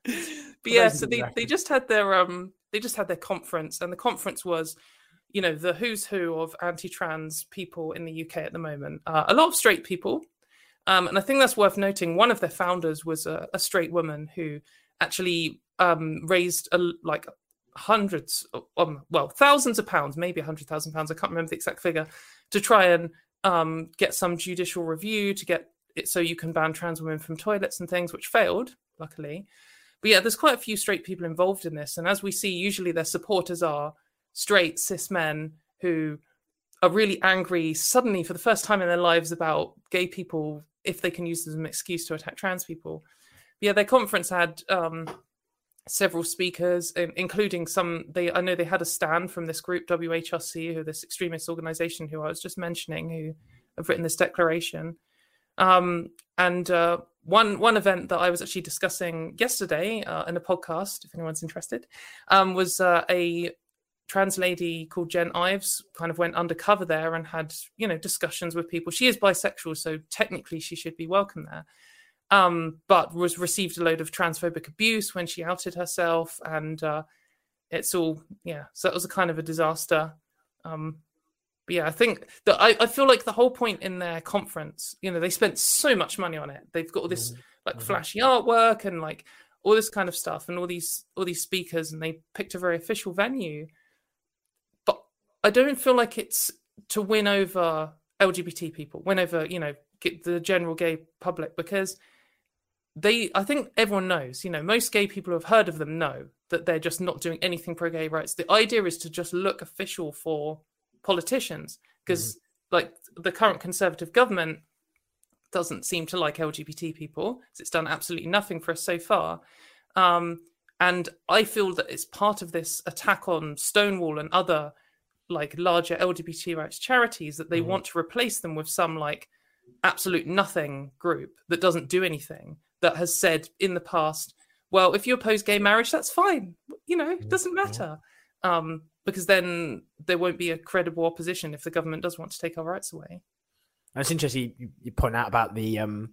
but 0.04 0.14
For 0.14 0.70
yeah, 0.70 0.90
so 0.90 1.06
they, 1.06 1.24
they 1.38 1.46
just 1.46 1.70
had 1.70 1.88
their 1.88 2.14
um 2.16 2.52
they 2.74 2.80
just 2.82 2.98
had 2.98 3.08
their 3.08 3.16
conference, 3.16 3.80
and 3.80 3.92
the 3.92 3.98
conference 3.98 4.44
was, 4.44 4.76
you 5.32 5.42
know, 5.42 5.56
the 5.56 5.72
who's 5.72 6.06
who 6.06 6.34
of 6.34 6.54
anti-trans 6.62 7.46
people 7.46 7.94
in 7.94 8.04
the 8.04 8.26
UK 8.26 8.38
at 8.38 8.52
the 8.52 8.60
moment. 8.60 9.02
Uh, 9.08 9.24
a 9.30 9.34
lot 9.34 9.48
of 9.48 9.56
straight 9.56 9.86
people, 9.86 10.22
um, 10.88 11.08
and 11.08 11.18
I 11.18 11.22
think 11.22 11.40
that's 11.40 11.58
worth 11.58 11.78
noting. 11.78 12.16
One 12.16 12.32
of 12.32 12.40
their 12.40 12.50
founders 12.50 13.06
was 13.06 13.26
a, 13.26 13.48
a 13.54 13.60
straight 13.60 13.92
woman 13.92 14.30
who 14.34 14.60
actually 15.02 15.62
um, 15.80 16.26
raised 16.26 16.70
a, 16.72 16.80
like 17.04 17.28
hundreds, 17.76 18.48
of- 18.54 18.64
um, 18.78 19.04
well, 19.12 19.28
thousands 19.28 19.80
of 19.80 19.86
pounds, 19.86 20.18
maybe 20.18 20.42
a 20.42 20.46
hundred 20.46 20.68
thousand 20.68 20.94
pounds. 20.94 21.12
I 21.12 21.16
can't 21.16 21.32
remember 21.32 21.50
the 21.50 21.56
exact 21.56 21.82
figure, 21.82 22.08
to 22.52 22.62
try 22.62 22.86
and 22.86 23.10
um, 23.44 23.90
get 23.98 24.16
some 24.16 24.38
judicial 24.38 24.84
review 24.84 25.34
to 25.34 25.46
get 25.46 25.70
it 25.96 26.08
so 26.08 26.20
you 26.20 26.36
can 26.36 26.54
ban 26.54 26.74
trans 26.74 27.02
women 27.02 27.20
from 27.20 27.38
toilets 27.38 27.80
and 27.80 27.90
things, 27.90 28.14
which 28.14 28.28
failed, 28.28 28.76
luckily. 28.98 29.46
But 30.02 30.12
yeah, 30.12 30.20
there's 30.20 30.36
quite 30.36 30.56
a 30.56 30.60
few 30.60 30.78
straight 30.78 31.04
people 31.04 31.26
involved 31.26 31.66
in 31.66 31.76
this, 31.76 31.98
and 31.98 32.08
as 32.08 32.24
we 32.24 32.32
see, 32.32 32.54
usually 32.54 32.94
their 32.94 33.04
supporters 33.04 33.62
are 33.62 33.94
straight 34.34 34.80
cis 34.80 35.12
men 35.12 35.52
who 35.82 36.18
are 36.84 36.90
really 36.90 37.22
angry 37.24 37.74
suddenly 37.74 38.24
for 38.24 38.34
the 38.34 38.40
first 38.40 38.64
time 38.64 38.82
in 38.82 38.88
their 38.88 38.98
lives 38.98 39.32
about 39.32 39.74
gay 39.90 40.06
people 40.08 40.64
if 40.88 41.02
they 41.02 41.12
can 41.12 41.26
use 41.26 41.48
as 41.48 41.54
an 41.54 41.66
excuse 41.66 42.06
to 42.08 42.14
attack 42.14 42.38
trans 42.38 42.64
people. 42.64 43.04
Yeah, 43.62 43.74
their 43.74 43.86
conference 43.86 44.30
had 44.30 44.62
um, 44.70 45.08
several 45.88 46.24
speakers, 46.24 46.92
including 46.92 47.68
some. 47.68 48.06
They 48.10 48.32
I 48.32 48.42
know 48.42 48.56
they 48.56 48.64
had 48.64 48.82
a 48.82 48.86
stand 48.86 49.32
from 49.32 49.46
this 49.46 49.62
group 49.62 49.88
WHRC, 49.88 50.74
who 50.74 50.84
this 50.84 51.04
extremist 51.04 51.50
organization 51.50 52.08
who 52.08 52.22
I 52.22 52.28
was 52.28 52.42
just 52.42 52.58
mentioning, 52.58 53.10
who 53.10 53.34
have 53.78 53.90
written 53.90 54.04
this 54.04 54.16
declaration. 54.16 54.98
Um, 55.58 56.10
and 56.38 56.70
uh, 56.70 57.00
one 57.24 57.60
one 57.60 57.78
event 57.78 58.10
that 58.10 58.20
I 58.20 58.30
was 58.30 58.42
actually 58.42 58.62
discussing 58.62 59.36
yesterday 59.38 60.04
uh, 60.04 60.24
in 60.26 60.38
a 60.38 60.42
podcast, 60.42 61.06
if 61.06 61.16
anyone's 61.16 61.44
interested, 61.44 61.88
um, 62.28 62.54
was 62.54 62.80
uh, 62.80 63.04
a 63.10 63.52
trans 64.08 64.38
lady 64.38 64.86
called 64.86 65.10
Jen 65.10 65.32
Ives 65.36 65.84
kind 65.94 66.10
of 66.10 66.18
went 66.18 66.36
undercover 66.36 66.86
there 66.86 67.16
and 67.16 67.28
had 67.28 67.54
you 67.78 67.88
know 67.88 67.98
discussions 67.98 68.56
with 68.56 68.70
people. 68.70 68.92
She 68.92 69.08
is 69.08 69.18
bisexual, 69.18 69.78
so 69.78 70.00
technically 70.10 70.60
she 70.60 70.76
should 70.76 70.98
be 70.98 71.08
welcome 71.08 71.48
there. 71.50 71.66
Um, 72.30 72.80
but 72.88 73.14
was 73.14 73.38
received 73.38 73.78
a 73.78 73.84
load 73.84 74.02
of 74.02 74.12
transphobic 74.12 74.68
abuse 74.68 75.16
when 75.16 75.28
she 75.28 75.44
outed 75.44 75.76
herself, 75.76 76.40
and 76.46 76.82
uh, 76.84 77.04
it's 77.70 77.94
all 77.96 78.24
yeah. 78.44 78.66
So 78.74 78.90
it 78.90 78.94
was 78.94 79.06
a 79.06 79.10
kind 79.10 79.30
of 79.30 79.40
a 79.40 79.44
disaster. 79.44 80.14
Um, 80.66 80.98
but 81.66 81.76
yeah, 81.76 81.88
I 81.88 81.92
think 81.92 82.28
that 82.46 82.62
I, 82.62 82.76
I 82.80 82.86
feel 82.88 83.08
like 83.08 83.26
the 83.26 83.34
whole 83.34 83.52
point 83.52 83.82
in 83.82 84.00
their 84.00 84.22
conference, 84.22 84.96
you 85.02 85.12
know, 85.12 85.20
they 85.20 85.30
spent 85.30 85.60
so 85.60 85.96
much 85.96 86.18
money 86.18 86.38
on 86.38 86.50
it. 86.50 86.66
They've 86.72 86.92
got 86.92 87.04
all 87.04 87.10
this 87.10 87.34
like 87.66 87.82
flashy 87.82 88.20
artwork 88.20 88.86
and 88.86 89.02
like 89.02 89.26
all 89.64 89.76
this 89.76 89.90
kind 89.90 90.08
of 90.08 90.16
stuff 90.16 90.48
and 90.48 90.58
all 90.58 90.66
these 90.66 91.04
all 91.18 91.26
these 91.26 91.42
speakers 91.42 91.92
and 91.92 92.02
they 92.02 92.22
picked 92.34 92.56
a 92.56 92.60
very 92.60 92.78
official 92.78 93.12
venue. 93.12 93.68
I 95.48 95.50
don't 95.50 95.80
feel 95.80 95.96
like 95.96 96.18
it's 96.18 96.52
to 96.90 97.02
win 97.02 97.26
over 97.26 97.94
LGBT 98.20 98.74
people, 98.74 99.02
win 99.06 99.18
over, 99.18 99.46
you 99.46 99.62
know, 99.62 99.76
the 100.26 100.42
general 100.42 100.76
gay 100.76 100.98
public 101.22 101.56
because 101.56 101.98
they 102.98 103.32
I 103.34 103.46
think 103.46 103.70
everyone 103.78 104.10
knows, 104.10 104.44
you 104.44 104.52
know, 104.52 104.62
most 104.62 104.92
gay 104.92 105.08
people 105.08 105.32
who 105.32 105.40
have 105.40 105.46
heard 105.46 105.70
of 105.70 105.78
them 105.78 105.98
know 105.98 106.26
that 106.50 106.66
they're 106.66 106.80
just 106.80 107.00
not 107.00 107.22
doing 107.22 107.40
anything 107.42 107.76
pro 107.76 107.90
gay 107.90 108.10
rights. 108.10 108.34
The 108.34 108.52
idea 108.52 108.84
is 108.84 108.98
to 108.98 109.10
just 109.10 109.32
look 109.32 109.62
official 109.62 110.12
for 110.12 110.60
politicians 111.02 111.80
because 112.06 112.38
like 112.70 112.92
the 113.16 113.32
current 113.32 113.62
conservative 113.62 114.12
government 114.12 114.60
doesn't 115.54 115.86
seem 115.86 116.06
to 116.08 116.18
like 116.18 116.40
LGBT 116.40 116.94
people. 116.94 117.40
It's 117.58 117.70
done 117.70 117.88
absolutely 117.88 118.28
nothing 118.28 118.60
for 118.60 118.74
us 118.74 118.84
so 118.84 119.00
far. 119.00 119.40
Um, 119.96 120.42
and 120.82 121.08
I 121.30 121.46
feel 121.46 121.74
that 121.76 121.90
it's 121.90 122.04
part 122.04 122.42
of 122.42 122.52
this 122.52 122.82
attack 122.86 123.30
on 123.30 123.56
Stonewall 123.56 124.20
and 124.20 124.28
other 124.34 124.74
like 125.30 125.56
larger 125.58 125.96
LGBT 125.96 126.56
rights 126.58 126.80
charities 126.80 127.38
that 127.38 127.50
they 127.50 127.62
want 127.62 127.86
to 127.86 127.98
replace 127.98 128.40
them 128.40 128.56
with 128.56 128.70
some 128.70 128.98
like 128.98 129.28
absolute 129.84 130.28
nothing 130.28 130.92
group 131.00 131.32
that 131.50 131.62
doesn't 131.62 131.90
do 131.90 132.04
anything 132.04 132.58
that 132.82 132.96
has 132.98 133.16
said 133.20 133.50
in 133.60 133.74
the 133.74 133.80
past, 133.80 134.34
well, 134.72 134.94
if 134.94 135.08
you 135.08 135.14
oppose 135.14 135.44
gay 135.44 135.60
marriage, 135.60 135.92
that's 135.92 136.10
fine. 136.10 136.56
You 136.86 136.98
know, 136.98 137.10
it 137.10 137.30
doesn't 137.30 137.56
matter. 137.56 138.00
Um, 138.44 138.84
because 139.06 139.26
then 139.26 139.84
there 140.06 140.18
won't 140.18 140.38
be 140.38 140.52
a 140.52 140.58
credible 140.58 141.06
opposition 141.06 141.54
if 141.54 141.64
the 141.64 141.72
government 141.72 142.04
does 142.04 142.20
want 142.20 142.32
to 142.32 142.40
take 142.40 142.58
our 142.58 142.64
rights 142.64 142.92
away. 142.92 143.22
And 143.96 144.02
It's 144.02 144.12
interesting 144.12 144.54
you, 144.58 144.70
you 144.82 144.92
point 144.92 145.16
out 145.16 145.28
about 145.30 145.56
the 145.56 145.80
um, 145.80 146.12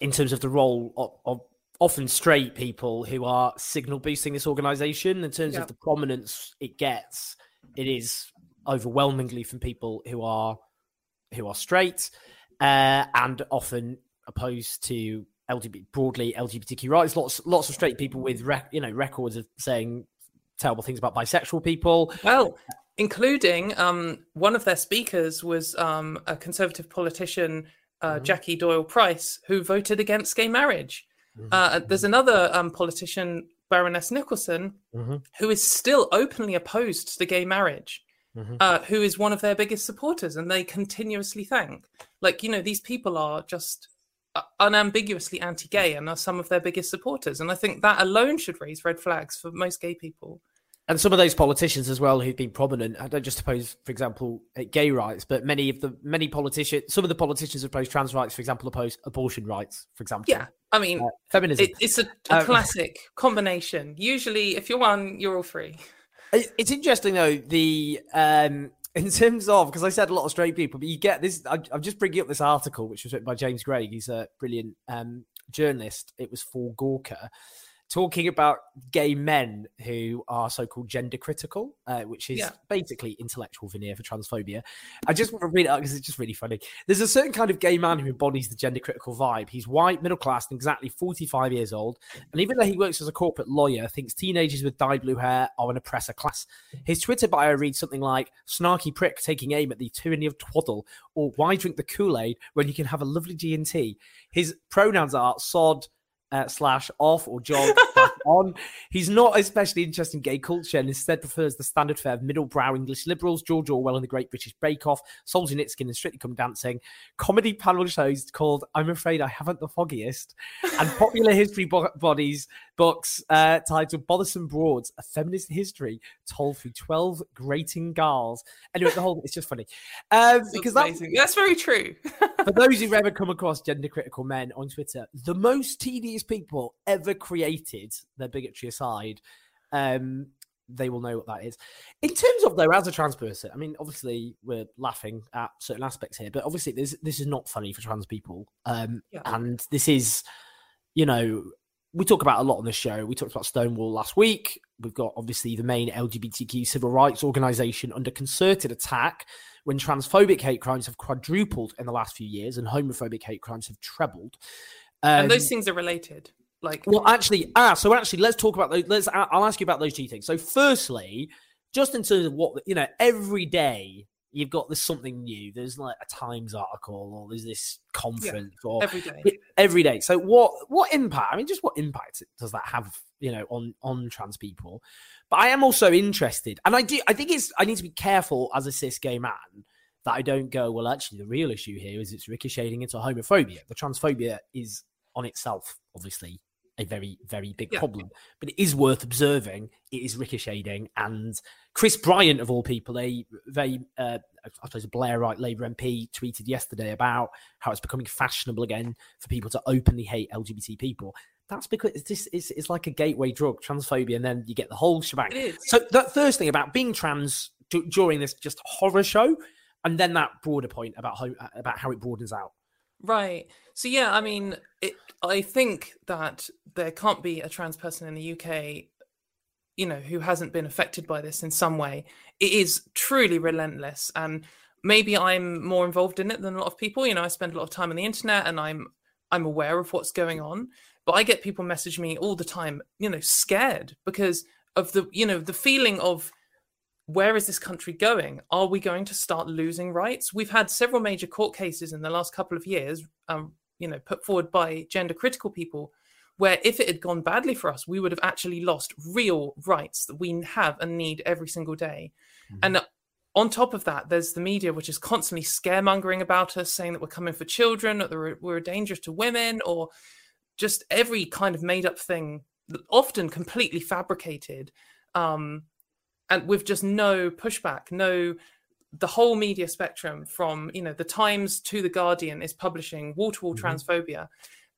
in 0.00 0.10
terms 0.10 0.32
of 0.32 0.40
the 0.40 0.48
role 0.48 0.92
of, 0.96 1.10
of 1.24 1.40
often 1.80 2.08
straight 2.08 2.54
people 2.54 3.04
who 3.04 3.24
are 3.24 3.52
signal 3.56 4.00
boosting 4.00 4.32
this 4.32 4.46
organization. 4.46 5.22
In 5.24 5.30
terms 5.30 5.54
Yeah. 5.54 5.62
of 5.62 5.68
the 5.68 5.74
prominence 5.74 6.54
it 6.60 6.78
gets, 6.78 7.36
it 7.76 7.86
is 7.86 8.30
overwhelmingly 8.66 9.42
from 9.42 9.58
people 9.58 10.02
who 10.06 10.22
are 10.22 10.58
who 11.34 11.46
are 11.46 11.54
straight 11.54 12.10
uh, 12.60 13.04
and 13.14 13.42
often 13.50 13.98
opposed 14.26 14.84
to 14.84 15.26
LGBT 15.50 15.84
broadly 15.92 16.34
LGBTQ 16.36 16.88
rights. 16.88 17.16
Lots 17.16 17.40
lots 17.44 17.68
of 17.68 17.74
straight 17.74 17.98
people 17.98 18.20
with 18.20 18.42
rec- 18.42 18.68
you 18.72 18.80
know 18.80 18.90
records 18.90 19.36
of 19.36 19.46
saying 19.58 20.06
terrible 20.58 20.82
things 20.82 20.98
about 20.98 21.14
bisexual 21.14 21.62
people. 21.62 22.12
Well, 22.22 22.56
including 22.96 23.76
um, 23.78 24.24
one 24.34 24.54
of 24.54 24.64
their 24.64 24.76
speakers 24.76 25.42
was 25.42 25.74
um, 25.76 26.18
a 26.26 26.36
conservative 26.36 26.88
politician, 26.88 27.66
uh, 28.00 28.20
Jackie 28.20 28.56
Doyle 28.56 28.84
Price, 28.84 29.40
who 29.48 29.62
voted 29.62 30.00
against 30.00 30.36
gay 30.36 30.48
marriage. 30.48 31.06
Uh, 31.50 31.80
there's 31.80 32.04
another 32.04 32.48
um, 32.52 32.70
politician, 32.70 33.48
Baroness 33.74 34.10
Nicholson, 34.10 34.74
who 35.40 35.48
is 35.50 35.62
still 35.62 36.08
openly 36.12 36.54
opposed 36.54 37.18
to 37.18 37.26
gay 37.26 37.44
marriage. 37.44 38.02
Uh, 38.58 38.80
who 38.90 39.00
is 39.00 39.16
one 39.16 39.32
of 39.32 39.40
their 39.40 39.54
biggest 39.54 39.86
supporters, 39.86 40.34
and 40.36 40.50
they 40.50 40.64
continuously 40.64 41.44
thank. 41.44 41.84
Like 42.20 42.42
you 42.42 42.50
know, 42.50 42.62
these 42.62 42.80
people 42.80 43.16
are 43.16 43.42
just 43.54 43.86
uh, 44.34 44.42
unambiguously 44.58 45.40
anti-gay, 45.40 45.94
and 45.94 46.08
are 46.08 46.16
some 46.16 46.40
of 46.40 46.48
their 46.48 46.58
biggest 46.60 46.90
supporters. 46.90 47.40
And 47.40 47.48
I 47.52 47.54
think 47.54 47.82
that 47.82 48.02
alone 48.02 48.38
should 48.38 48.60
raise 48.60 48.84
red 48.84 48.98
flags 48.98 49.36
for 49.36 49.52
most 49.52 49.80
gay 49.80 49.94
people. 49.94 50.40
and 50.88 51.00
some 51.00 51.12
of 51.12 51.18
those 51.18 51.34
politicians 51.34 51.88
as 51.88 52.00
well 52.00 52.20
who've 52.20 52.36
been 52.36 52.50
prominent. 52.50 52.96
I 53.00 53.08
don't 53.08 53.22
just 53.22 53.40
oppose, 53.40 53.76
for 53.84 53.92
example, 53.92 54.42
uh, 54.58 54.64
gay 54.70 54.90
rights, 54.90 55.24
but 55.24 55.44
many 55.44 55.70
of 55.70 55.80
the 55.80 55.96
many 56.02 56.28
politicians, 56.28 56.92
some 56.92 57.04
of 57.04 57.08
the 57.08 57.14
politicians 57.14 57.62
who 57.62 57.66
oppose 57.66 57.88
trans 57.88 58.14
rights, 58.14 58.34
for 58.34 58.42
example, 58.42 58.68
oppose 58.68 58.98
abortion 59.04 59.46
rights, 59.46 59.86
for 59.94 60.02
example. 60.02 60.26
Yeah, 60.28 60.46
I 60.74 60.78
mean, 60.78 61.00
Uh, 61.00 61.08
feminism. 61.30 61.64
it, 61.64 61.72
it's 61.80 61.98
a, 61.98 62.06
a 62.30 62.38
Um, 62.40 62.44
classic 62.44 62.98
combination. 63.14 63.94
Usually, 63.96 64.56
if 64.56 64.68
you're 64.68 64.78
one, 64.78 65.18
you're 65.20 65.36
all 65.36 65.42
three. 65.42 65.76
It's 66.32 66.70
interesting 66.72 67.14
though 67.14 67.36
the 67.36 68.00
um 68.12 68.72
in 68.96 69.10
terms 69.10 69.48
of 69.48 69.68
because 69.68 69.84
I 69.84 69.88
said 69.88 70.10
a 70.10 70.14
lot 70.14 70.24
of 70.24 70.30
straight 70.32 70.56
people, 70.56 70.78
but 70.80 70.88
you 70.88 70.98
get 70.98 71.22
this. 71.22 71.44
I, 71.46 71.58
I'm 71.72 71.82
just 71.82 71.98
bringing 71.98 72.20
up 72.20 72.28
this 72.28 72.40
article 72.40 72.88
which 72.88 73.04
was 73.04 73.12
written 73.12 73.24
by 73.26 73.34
James 73.36 73.62
Greig. 73.62 73.90
He's 73.90 74.08
a 74.08 74.28
brilliant 74.40 74.76
um, 74.88 75.24
journalist. 75.50 76.12
It 76.18 76.30
was 76.30 76.42
for 76.42 76.74
Gawker, 76.74 77.28
talking 77.94 78.26
about 78.26 78.58
gay 78.90 79.14
men 79.14 79.68
who 79.84 80.24
are 80.26 80.50
so-called 80.50 80.88
gender 80.88 81.16
critical, 81.16 81.76
uh, 81.86 82.02
which 82.02 82.28
is 82.28 82.40
Yeah. 82.40 82.50
basically 82.68 83.12
intellectual 83.20 83.68
veneer 83.68 83.94
for 83.94 84.02
transphobia. 84.02 84.64
I 85.06 85.12
just 85.12 85.32
want 85.32 85.42
to 85.42 85.46
read 85.46 85.66
it 85.66 85.68
out 85.68 85.76
because 85.76 85.94
it's 85.94 86.04
just 86.04 86.18
really 86.18 86.32
funny. 86.32 86.58
There's 86.88 87.00
a 87.00 87.06
certain 87.06 87.30
kind 87.30 87.52
of 87.52 87.60
gay 87.60 87.78
man 87.78 88.00
who 88.00 88.08
embodies 88.08 88.48
the 88.48 88.56
gender 88.56 88.80
critical 88.80 89.14
vibe. 89.14 89.48
He's 89.48 89.68
white, 89.68 90.02
middle 90.02 90.16
class, 90.16 90.48
and 90.50 90.56
exactly 90.56 90.88
45 90.88 91.52
years 91.52 91.72
old. 91.72 92.00
And 92.32 92.40
even 92.40 92.56
though 92.56 92.64
he 92.64 92.76
works 92.76 93.00
as 93.00 93.06
a 93.06 93.12
corporate 93.12 93.46
lawyer, 93.46 93.86
thinks 93.86 94.12
teenagers 94.12 94.64
with 94.64 94.76
dyed 94.76 95.02
blue 95.02 95.14
hair 95.14 95.50
are 95.56 95.70
an 95.70 95.76
oppressor 95.76 96.14
class. 96.14 96.46
His 96.84 96.98
Twitter 96.98 97.28
bio 97.28 97.52
reads 97.52 97.78
something 97.78 98.00
like 98.00 98.32
"snarky 98.44 98.92
prick 98.92 99.22
taking 99.22 99.52
aim 99.52 99.70
at 99.70 99.78
the 99.78 99.90
tyranny 99.90 100.26
of 100.26 100.36
twaddle," 100.38 100.84
or 101.14 101.30
"Why 101.36 101.54
drink 101.54 101.76
the 101.76 101.84
Kool 101.84 102.18
Aid 102.18 102.38
when 102.54 102.66
you 102.66 102.74
can 102.74 102.86
have 102.86 103.02
a 103.02 103.04
lovely 103.04 103.36
G 103.36 103.54
and 103.54 103.64
T?" 103.64 103.98
His 104.32 104.56
pronouns 104.68 105.14
are 105.14 105.36
sod. 105.38 105.86
Uh, 106.34 106.48
slash 106.48 106.90
off 106.98 107.28
or 107.28 107.40
jog 107.40 107.76
on. 108.26 108.54
He's 108.90 109.08
not 109.08 109.38
especially 109.38 109.84
interested 109.84 110.16
in 110.16 110.22
gay 110.22 110.36
culture 110.36 110.78
and 110.78 110.88
instead 110.88 111.20
prefers 111.20 111.54
the 111.54 111.62
standard 111.62 111.96
fare 111.96 112.14
of 112.14 112.24
middle 112.24 112.44
brow 112.44 112.74
English 112.74 113.06
liberals, 113.06 113.40
George 113.40 113.70
Orwell 113.70 113.94
and 113.94 114.02
the 114.02 114.08
Great 114.08 114.30
British 114.30 114.52
Bake 114.60 114.84
Off, 114.84 115.00
Solzhenitsyn 115.28 115.82
and 115.82 115.94
Strictly 115.94 116.18
Come 116.18 116.34
Dancing, 116.34 116.80
comedy 117.18 117.52
panel 117.52 117.86
shows 117.86 118.28
called 118.32 118.64
I'm 118.74 118.90
Afraid 118.90 119.20
I 119.20 119.28
Haven't 119.28 119.60
the 119.60 119.68
Foggiest, 119.68 120.34
and 120.80 120.90
popular 120.98 121.32
history 121.32 121.66
bo- 121.66 121.90
bodies 121.94 122.48
books 122.76 123.22
uh, 123.30 123.60
titled 123.68 124.04
Bothersome 124.08 124.48
Broads, 124.48 124.92
a 124.98 125.02
feminist 125.02 125.50
history 125.50 126.00
told 126.26 126.58
through 126.58 126.72
12 126.72 127.22
grating 127.32 127.92
girls. 127.92 128.42
Anyway, 128.74 128.90
the 128.90 129.00
whole 129.00 129.20
it's 129.22 129.34
just 129.34 129.48
funny. 129.48 129.66
Um, 130.10 130.38
That's 130.38 130.50
because 130.52 130.74
that. 130.74 131.12
That's 131.14 131.36
very 131.36 131.54
true. 131.54 131.94
for 132.18 132.52
those 132.52 132.80
who've 132.80 132.92
ever 132.92 133.12
come 133.12 133.30
across 133.30 133.60
gender 133.60 133.86
critical 133.86 134.24
men 134.24 134.52
on 134.56 134.68
Twitter, 134.68 135.06
the 135.24 135.34
most 135.34 135.80
tedious 135.80 136.23
people 136.26 136.74
ever 136.86 137.14
created, 137.14 137.92
their 138.16 138.28
bigotry 138.28 138.68
aside, 138.68 139.20
um, 139.72 140.26
they 140.68 140.88
will 140.88 141.00
know 141.00 141.16
what 141.18 141.26
that 141.26 141.44
is. 141.44 141.58
In 142.02 142.08
terms 142.08 142.44
of 142.44 142.56
though, 142.56 142.70
as 142.70 142.86
a 142.86 142.92
trans 142.92 143.16
person, 143.16 143.50
I 143.52 143.56
mean, 143.56 143.76
obviously 143.78 144.34
we're 144.42 144.66
laughing 144.78 145.22
at 145.34 145.50
certain 145.60 145.82
aspects 145.82 146.16
here, 146.16 146.30
but 146.30 146.44
obviously 146.44 146.72
this 146.72 146.96
this 147.02 147.20
is 147.20 147.26
not 147.26 147.48
funny 147.48 147.72
for 147.72 147.82
trans 147.82 148.06
people, 148.06 148.46
um, 148.64 149.02
Yeah. 149.12 149.22
and 149.26 149.64
this 149.70 149.88
is, 149.88 150.22
you 150.94 151.06
know. 151.06 151.44
We 151.96 152.04
talk 152.04 152.22
about 152.22 152.40
a 152.40 152.42
lot 152.42 152.58
on 152.58 152.64
the 152.64 152.72
show. 152.72 153.06
We 153.06 153.14
talked 153.14 153.30
about 153.30 153.46
Stonewall 153.46 153.92
last 153.92 154.16
week. 154.16 154.60
We've 154.80 154.92
got 154.92 155.12
obviously 155.16 155.54
the 155.54 155.62
main 155.62 155.90
LGBTQ 155.90 156.66
civil 156.66 156.90
rights 156.90 157.22
organization 157.22 157.92
under 157.92 158.10
concerted 158.10 158.72
attack 158.72 159.28
when 159.62 159.78
transphobic 159.78 160.40
hate 160.40 160.60
crimes 160.60 160.86
have 160.86 160.96
quadrupled 160.98 161.72
in 161.78 161.86
the 161.86 161.92
last 161.92 162.16
few 162.16 162.26
years 162.26 162.58
and 162.58 162.66
homophobic 162.66 163.22
hate 163.22 163.42
crimes 163.42 163.68
have 163.68 163.78
trebled. 163.80 164.36
And 165.04 165.30
those 165.30 165.42
Um, 165.42 165.48
things 165.48 165.68
are 165.68 165.74
related. 165.74 166.30
Like, 166.62 166.84
well, 166.86 167.06
actually, 167.06 167.52
ah, 167.56 167.74
so 167.74 167.92
actually, 167.94 168.20
let's 168.20 168.36
talk 168.36 168.56
about 168.56 168.70
those. 168.70 168.84
Let's. 168.88 169.06
I'll 169.12 169.44
ask 169.44 169.60
you 169.60 169.64
about 169.64 169.80
those 169.80 169.92
two 169.92 170.08
things. 170.08 170.24
So, 170.24 170.38
firstly, 170.38 171.28
just 171.72 171.94
in 171.94 172.02
terms 172.02 172.26
of 172.26 172.32
what 172.32 172.62
you 172.66 172.74
know, 172.74 172.86
every 172.98 173.44
day 173.44 174.06
you've 174.34 174.50
got 174.50 174.68
there's 174.68 174.80
something 174.80 175.22
new. 175.22 175.52
There's 175.52 175.78
like 175.78 175.96
a 176.02 176.06
Times 176.06 176.54
article, 176.54 177.12
or 177.14 177.28
there's 177.28 177.44
this 177.44 177.78
conference, 177.92 178.54
or 178.64 178.82
every 178.82 179.00
day. 179.00 179.38
every 179.56 179.82
day. 179.82 180.00
So, 180.00 180.18
what 180.18 180.52
what 180.68 180.92
impact? 180.92 181.32
I 181.32 181.36
mean, 181.36 181.46
just 181.46 181.62
what 181.62 181.74
impact 181.76 182.22
does 182.38 182.52
that 182.52 182.66
have? 182.66 182.98
You 183.20 183.32
know, 183.32 183.46
on 183.48 183.74
on 183.82 184.08
trans 184.10 184.36
people. 184.36 184.82
But 185.30 185.40
I 185.40 185.48
am 185.48 185.62
also 185.62 185.92
interested, 185.92 186.60
and 186.64 186.76
I 186.76 186.82
do. 186.82 187.00
I 187.06 187.12
think 187.12 187.30
it's. 187.30 187.52
I 187.58 187.64
need 187.64 187.76
to 187.76 187.82
be 187.82 187.90
careful 187.90 188.50
as 188.54 188.66
a 188.66 188.72
cis 188.72 188.98
gay 188.98 189.18
man 189.18 189.32
that 190.04 190.12
I 190.12 190.22
don't 190.22 190.50
go. 190.50 190.70
Well, 190.72 190.88
actually, 190.88 191.18
the 191.18 191.26
real 191.26 191.50
issue 191.50 191.78
here 191.78 192.00
is 192.00 192.12
it's 192.12 192.28
ricocheting 192.28 192.82
into 192.82 192.96
homophobia. 192.96 193.60
The 193.68 193.74
transphobia 193.74 194.38
is 194.52 194.82
on 195.16 195.24
itself, 195.24 195.76
obviously, 195.94 196.40
a 196.78 196.84
very, 196.84 197.18
very 197.24 197.52
big 197.52 197.72
Yeah. 197.72 197.78
problem. 197.78 198.10
But 198.40 198.48
it 198.50 198.60
is 198.60 198.74
worth 198.74 199.04
observing. 199.04 199.70
It 199.92 199.98
is 199.98 200.16
ricocheting. 200.16 200.88
And 200.96 201.34
Chris 201.72 201.96
Bryant, 201.96 202.40
of 202.40 202.50
all 202.50 202.62
people, 202.64 202.98
a 202.98 203.24
very, 203.46 203.80
uh, 203.96 204.18
I 204.44 204.50
suppose, 204.66 204.84
a 204.84 204.88
Blairite 204.88 205.38
Labour 205.38 205.64
MP, 205.64 206.10
tweeted 206.10 206.48
yesterday 206.48 206.90
about 206.90 207.30
how 207.60 207.70
it's 207.70 207.80
becoming 207.80 208.06
fashionable 208.06 208.64
again 208.64 208.96
for 209.20 209.28
people 209.28 209.50
to 209.50 209.62
openly 209.66 210.02
hate 210.02 210.30
LGBT 210.32 210.76
people. 210.76 211.14
That's 211.48 211.66
because 211.66 211.92
it's 211.92 212.08
just 212.08 212.28
it's, 212.32 212.50
it's 212.52 212.70
like 212.70 212.86
a 212.86 212.90
gateway 212.90 213.30
drug, 213.30 213.60
transphobia, 213.62 214.16
and 214.16 214.24
then 214.24 214.44
you 214.46 214.54
get 214.54 214.68
the 214.68 214.74
whole 214.76 215.00
shebang. 215.02 215.52
So 215.66 215.86
that 215.90 216.12
first 216.14 216.38
thing 216.38 216.48
about 216.48 216.72
being 216.72 216.92
trans 216.92 217.50
d- 217.70 217.84
during 217.88 218.18
this 218.18 218.32
just 218.34 218.58
horror 218.64 219.02
show, 219.04 219.36
and 219.84 219.98
then 219.98 220.14
that 220.14 220.30
broader 220.42 220.68
point 220.68 220.94
about 220.96 221.18
how 221.18 221.28
about 221.54 221.78
how 221.78 221.90
it 221.90 222.00
broadens 222.00 222.32
out. 222.32 222.52
Right. 223.04 223.46
So 223.74 223.88
yeah, 223.88 224.14
I 224.14 224.20
mean, 224.22 224.56
it, 224.80 224.94
I 225.22 225.42
think 225.42 225.92
that 226.06 226.48
there 226.74 226.90
can't 226.90 227.22
be 227.22 227.40
a 227.40 227.50
trans 227.50 227.76
person 227.76 228.08
in 228.08 228.14
the 228.14 228.32
UK, 228.32 228.84
you 229.76 229.84
know, 229.86 230.00
who 230.00 230.20
hasn't 230.20 230.54
been 230.54 230.64
affected 230.64 231.06
by 231.06 231.20
this 231.20 231.42
in 231.42 231.50
some 231.50 231.76
way. 231.76 232.06
It 232.40 232.52
is 232.52 232.82
truly 232.94 233.38
relentless, 233.38 234.10
and 234.16 234.44
maybe 234.82 235.18
I'm 235.18 235.62
more 235.62 235.84
involved 235.84 236.18
in 236.18 236.30
it 236.30 236.40
than 236.40 236.54
a 236.54 236.58
lot 236.58 236.66
of 236.66 236.78
people. 236.78 237.06
You 237.06 237.14
know, 237.14 237.22
I 237.22 237.28
spend 237.28 237.52
a 237.52 237.56
lot 237.58 237.64
of 237.64 237.70
time 237.70 237.90
on 237.90 237.96
the 237.96 238.06
internet, 238.06 238.46
and 238.46 238.58
I'm 238.58 238.86
I'm 239.30 239.44
aware 239.44 239.78
of 239.78 239.92
what's 239.92 240.10
going 240.10 240.40
on. 240.40 240.68
But 241.04 241.12
I 241.12 241.24
get 241.24 241.42
people 241.42 241.64
message 241.64 241.98
me 241.98 242.16
all 242.16 242.36
the 242.36 242.44
time, 242.44 242.80
you 242.98 243.10
know, 243.10 243.20
scared 243.20 243.96
because 244.06 244.46
of 244.76 244.92
the 244.92 245.08
you 245.12 245.26
know 245.26 245.38
the 245.40 245.52
feeling 245.52 246.00
of 246.00 246.32
where 247.06 247.36
is 247.36 247.46
this 247.46 247.58
country 247.58 247.92
going? 247.92 248.40
Are 248.50 248.66
we 248.66 248.80
going 248.80 249.04
to 249.06 249.14
start 249.14 249.46
losing 249.46 249.92
rights? 249.92 250.32
We've 250.32 250.50
had 250.50 250.70
several 250.70 251.02
major 251.02 251.26
court 251.26 251.54
cases 251.54 251.92
in 251.92 252.00
the 252.00 252.10
last 252.10 252.34
couple 252.34 252.56
of 252.56 252.66
years, 252.66 253.02
um, 253.28 253.52
you 253.78 253.88
know, 253.88 253.98
put 253.98 254.24
forward 254.24 254.50
by 254.50 254.86
gender 254.88 255.14
critical 255.14 255.50
people, 255.50 255.92
where 256.38 256.58
if 256.64 256.80
it 256.80 256.88
had 256.88 257.00
gone 257.00 257.20
badly 257.20 257.54
for 257.54 257.70
us, 257.70 257.86
we 257.86 258.00
would 258.00 258.12
have 258.12 258.20
actually 258.22 258.64
lost 258.64 258.94
real 259.12 259.54
rights 259.66 260.06
that 260.06 260.16
we 260.16 260.42
have 260.42 260.78
and 260.80 260.96
need 260.96 261.22
every 261.26 261.48
single 261.48 261.74
day. 261.74 262.10
And 262.62 262.80
on 263.34 263.50
top 263.50 263.74
of 263.74 263.84
that, 263.84 264.08
there's 264.08 264.32
the 264.32 264.40
media, 264.40 264.72
which 264.72 264.88
is 264.88 264.96
constantly 264.96 265.44
scaremongering 265.44 266.20
about 266.20 266.56
us, 266.56 266.72
saying 266.72 266.92
that 266.92 267.02
we're 267.02 267.08
coming 267.08 267.34
for 267.34 267.44
children, 267.44 268.00
or 268.00 268.08
that 268.08 268.16
we're, 268.16 268.38
we're 268.40 268.56
a 268.58 268.62
danger 268.62 268.96
to 268.96 269.12
women, 269.12 269.60
or 269.66 269.88
just 270.56 270.84
every 270.90 271.24
kind 271.24 271.54
of 271.54 271.62
made 271.62 271.84
up 271.84 271.98
thing, 271.98 272.42
often 272.88 273.28
completely 273.28 273.80
fabricated. 273.80 274.72
Um, 275.14 275.64
and 276.34 276.48
with 276.48 276.64
just 276.64 276.82
no 276.82 277.30
pushback, 277.30 277.90
no 277.90 278.34
the 278.96 279.06
whole 279.06 279.34
media 279.34 279.66
spectrum 279.66 280.24
from 280.24 280.70
you 280.74 280.82
know 280.82 280.92
the 280.92 281.04
Times 281.04 281.60
to 281.60 281.82
the 281.82 281.88
Guardian 281.88 282.42
is 282.42 282.52
publishing 282.52 283.14
wall 283.16 283.32
to 283.32 283.44
wall 283.44 283.54
transphobia, 283.54 284.28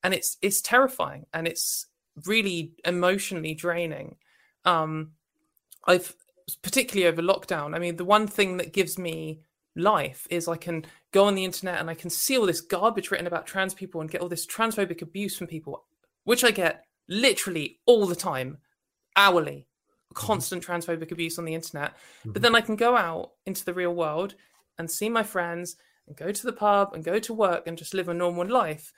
and 0.03 0.13
it's 0.13 0.37
it's 0.41 0.61
terrifying 0.61 1.25
and 1.33 1.47
it's 1.47 1.87
really 2.25 2.73
emotionally 2.85 3.53
draining. 3.53 4.15
Um, 4.65 5.11
I've 5.85 6.15
particularly 6.61 7.07
over 7.07 7.21
lockdown. 7.21 7.75
I 7.75 7.79
mean, 7.79 7.95
the 7.95 8.05
one 8.05 8.27
thing 8.27 8.57
that 8.57 8.73
gives 8.73 8.97
me 8.97 9.41
life 9.75 10.25
is 10.29 10.47
I 10.47 10.57
can 10.57 10.85
go 11.11 11.25
on 11.25 11.35
the 11.35 11.45
internet 11.45 11.79
and 11.79 11.89
I 11.89 11.93
can 11.93 12.09
see 12.09 12.37
all 12.37 12.45
this 12.45 12.61
garbage 12.61 13.11
written 13.11 13.27
about 13.27 13.45
trans 13.45 13.73
people 13.73 14.01
and 14.01 14.09
get 14.09 14.21
all 14.21 14.29
this 14.29 14.47
transphobic 14.47 15.01
abuse 15.01 15.37
from 15.37 15.47
people, 15.47 15.83
which 16.23 16.43
I 16.43 16.51
get 16.51 16.85
literally 17.07 17.79
all 17.85 18.07
the 18.07 18.15
time, 18.15 18.57
hourly 19.15 19.66
constant 20.17 20.65
transphobic 20.65 21.11
abuse 21.11 21.37
on 21.37 21.45
the 21.45 21.53
internet. 21.53 21.93
But 22.25 22.33
mm-hmm. 22.33 22.41
then 22.41 22.55
I 22.55 22.61
can 22.61 22.75
go 22.75 22.97
out 22.97 23.33
into 23.45 23.63
the 23.63 23.73
real 23.73 23.93
world 23.93 24.33
and 24.79 24.89
see 24.89 25.09
my 25.09 25.23
friends 25.23 25.77
and 26.07 26.17
go 26.17 26.31
to 26.31 26.45
the 26.45 26.53
pub 26.53 26.93
and 26.93 27.03
go 27.03 27.19
to 27.19 27.33
work 27.33 27.67
and 27.67 27.77
just 27.77 27.93
live 27.93 28.09
a 28.09 28.13
normal 28.13 28.47
life. 28.47 28.91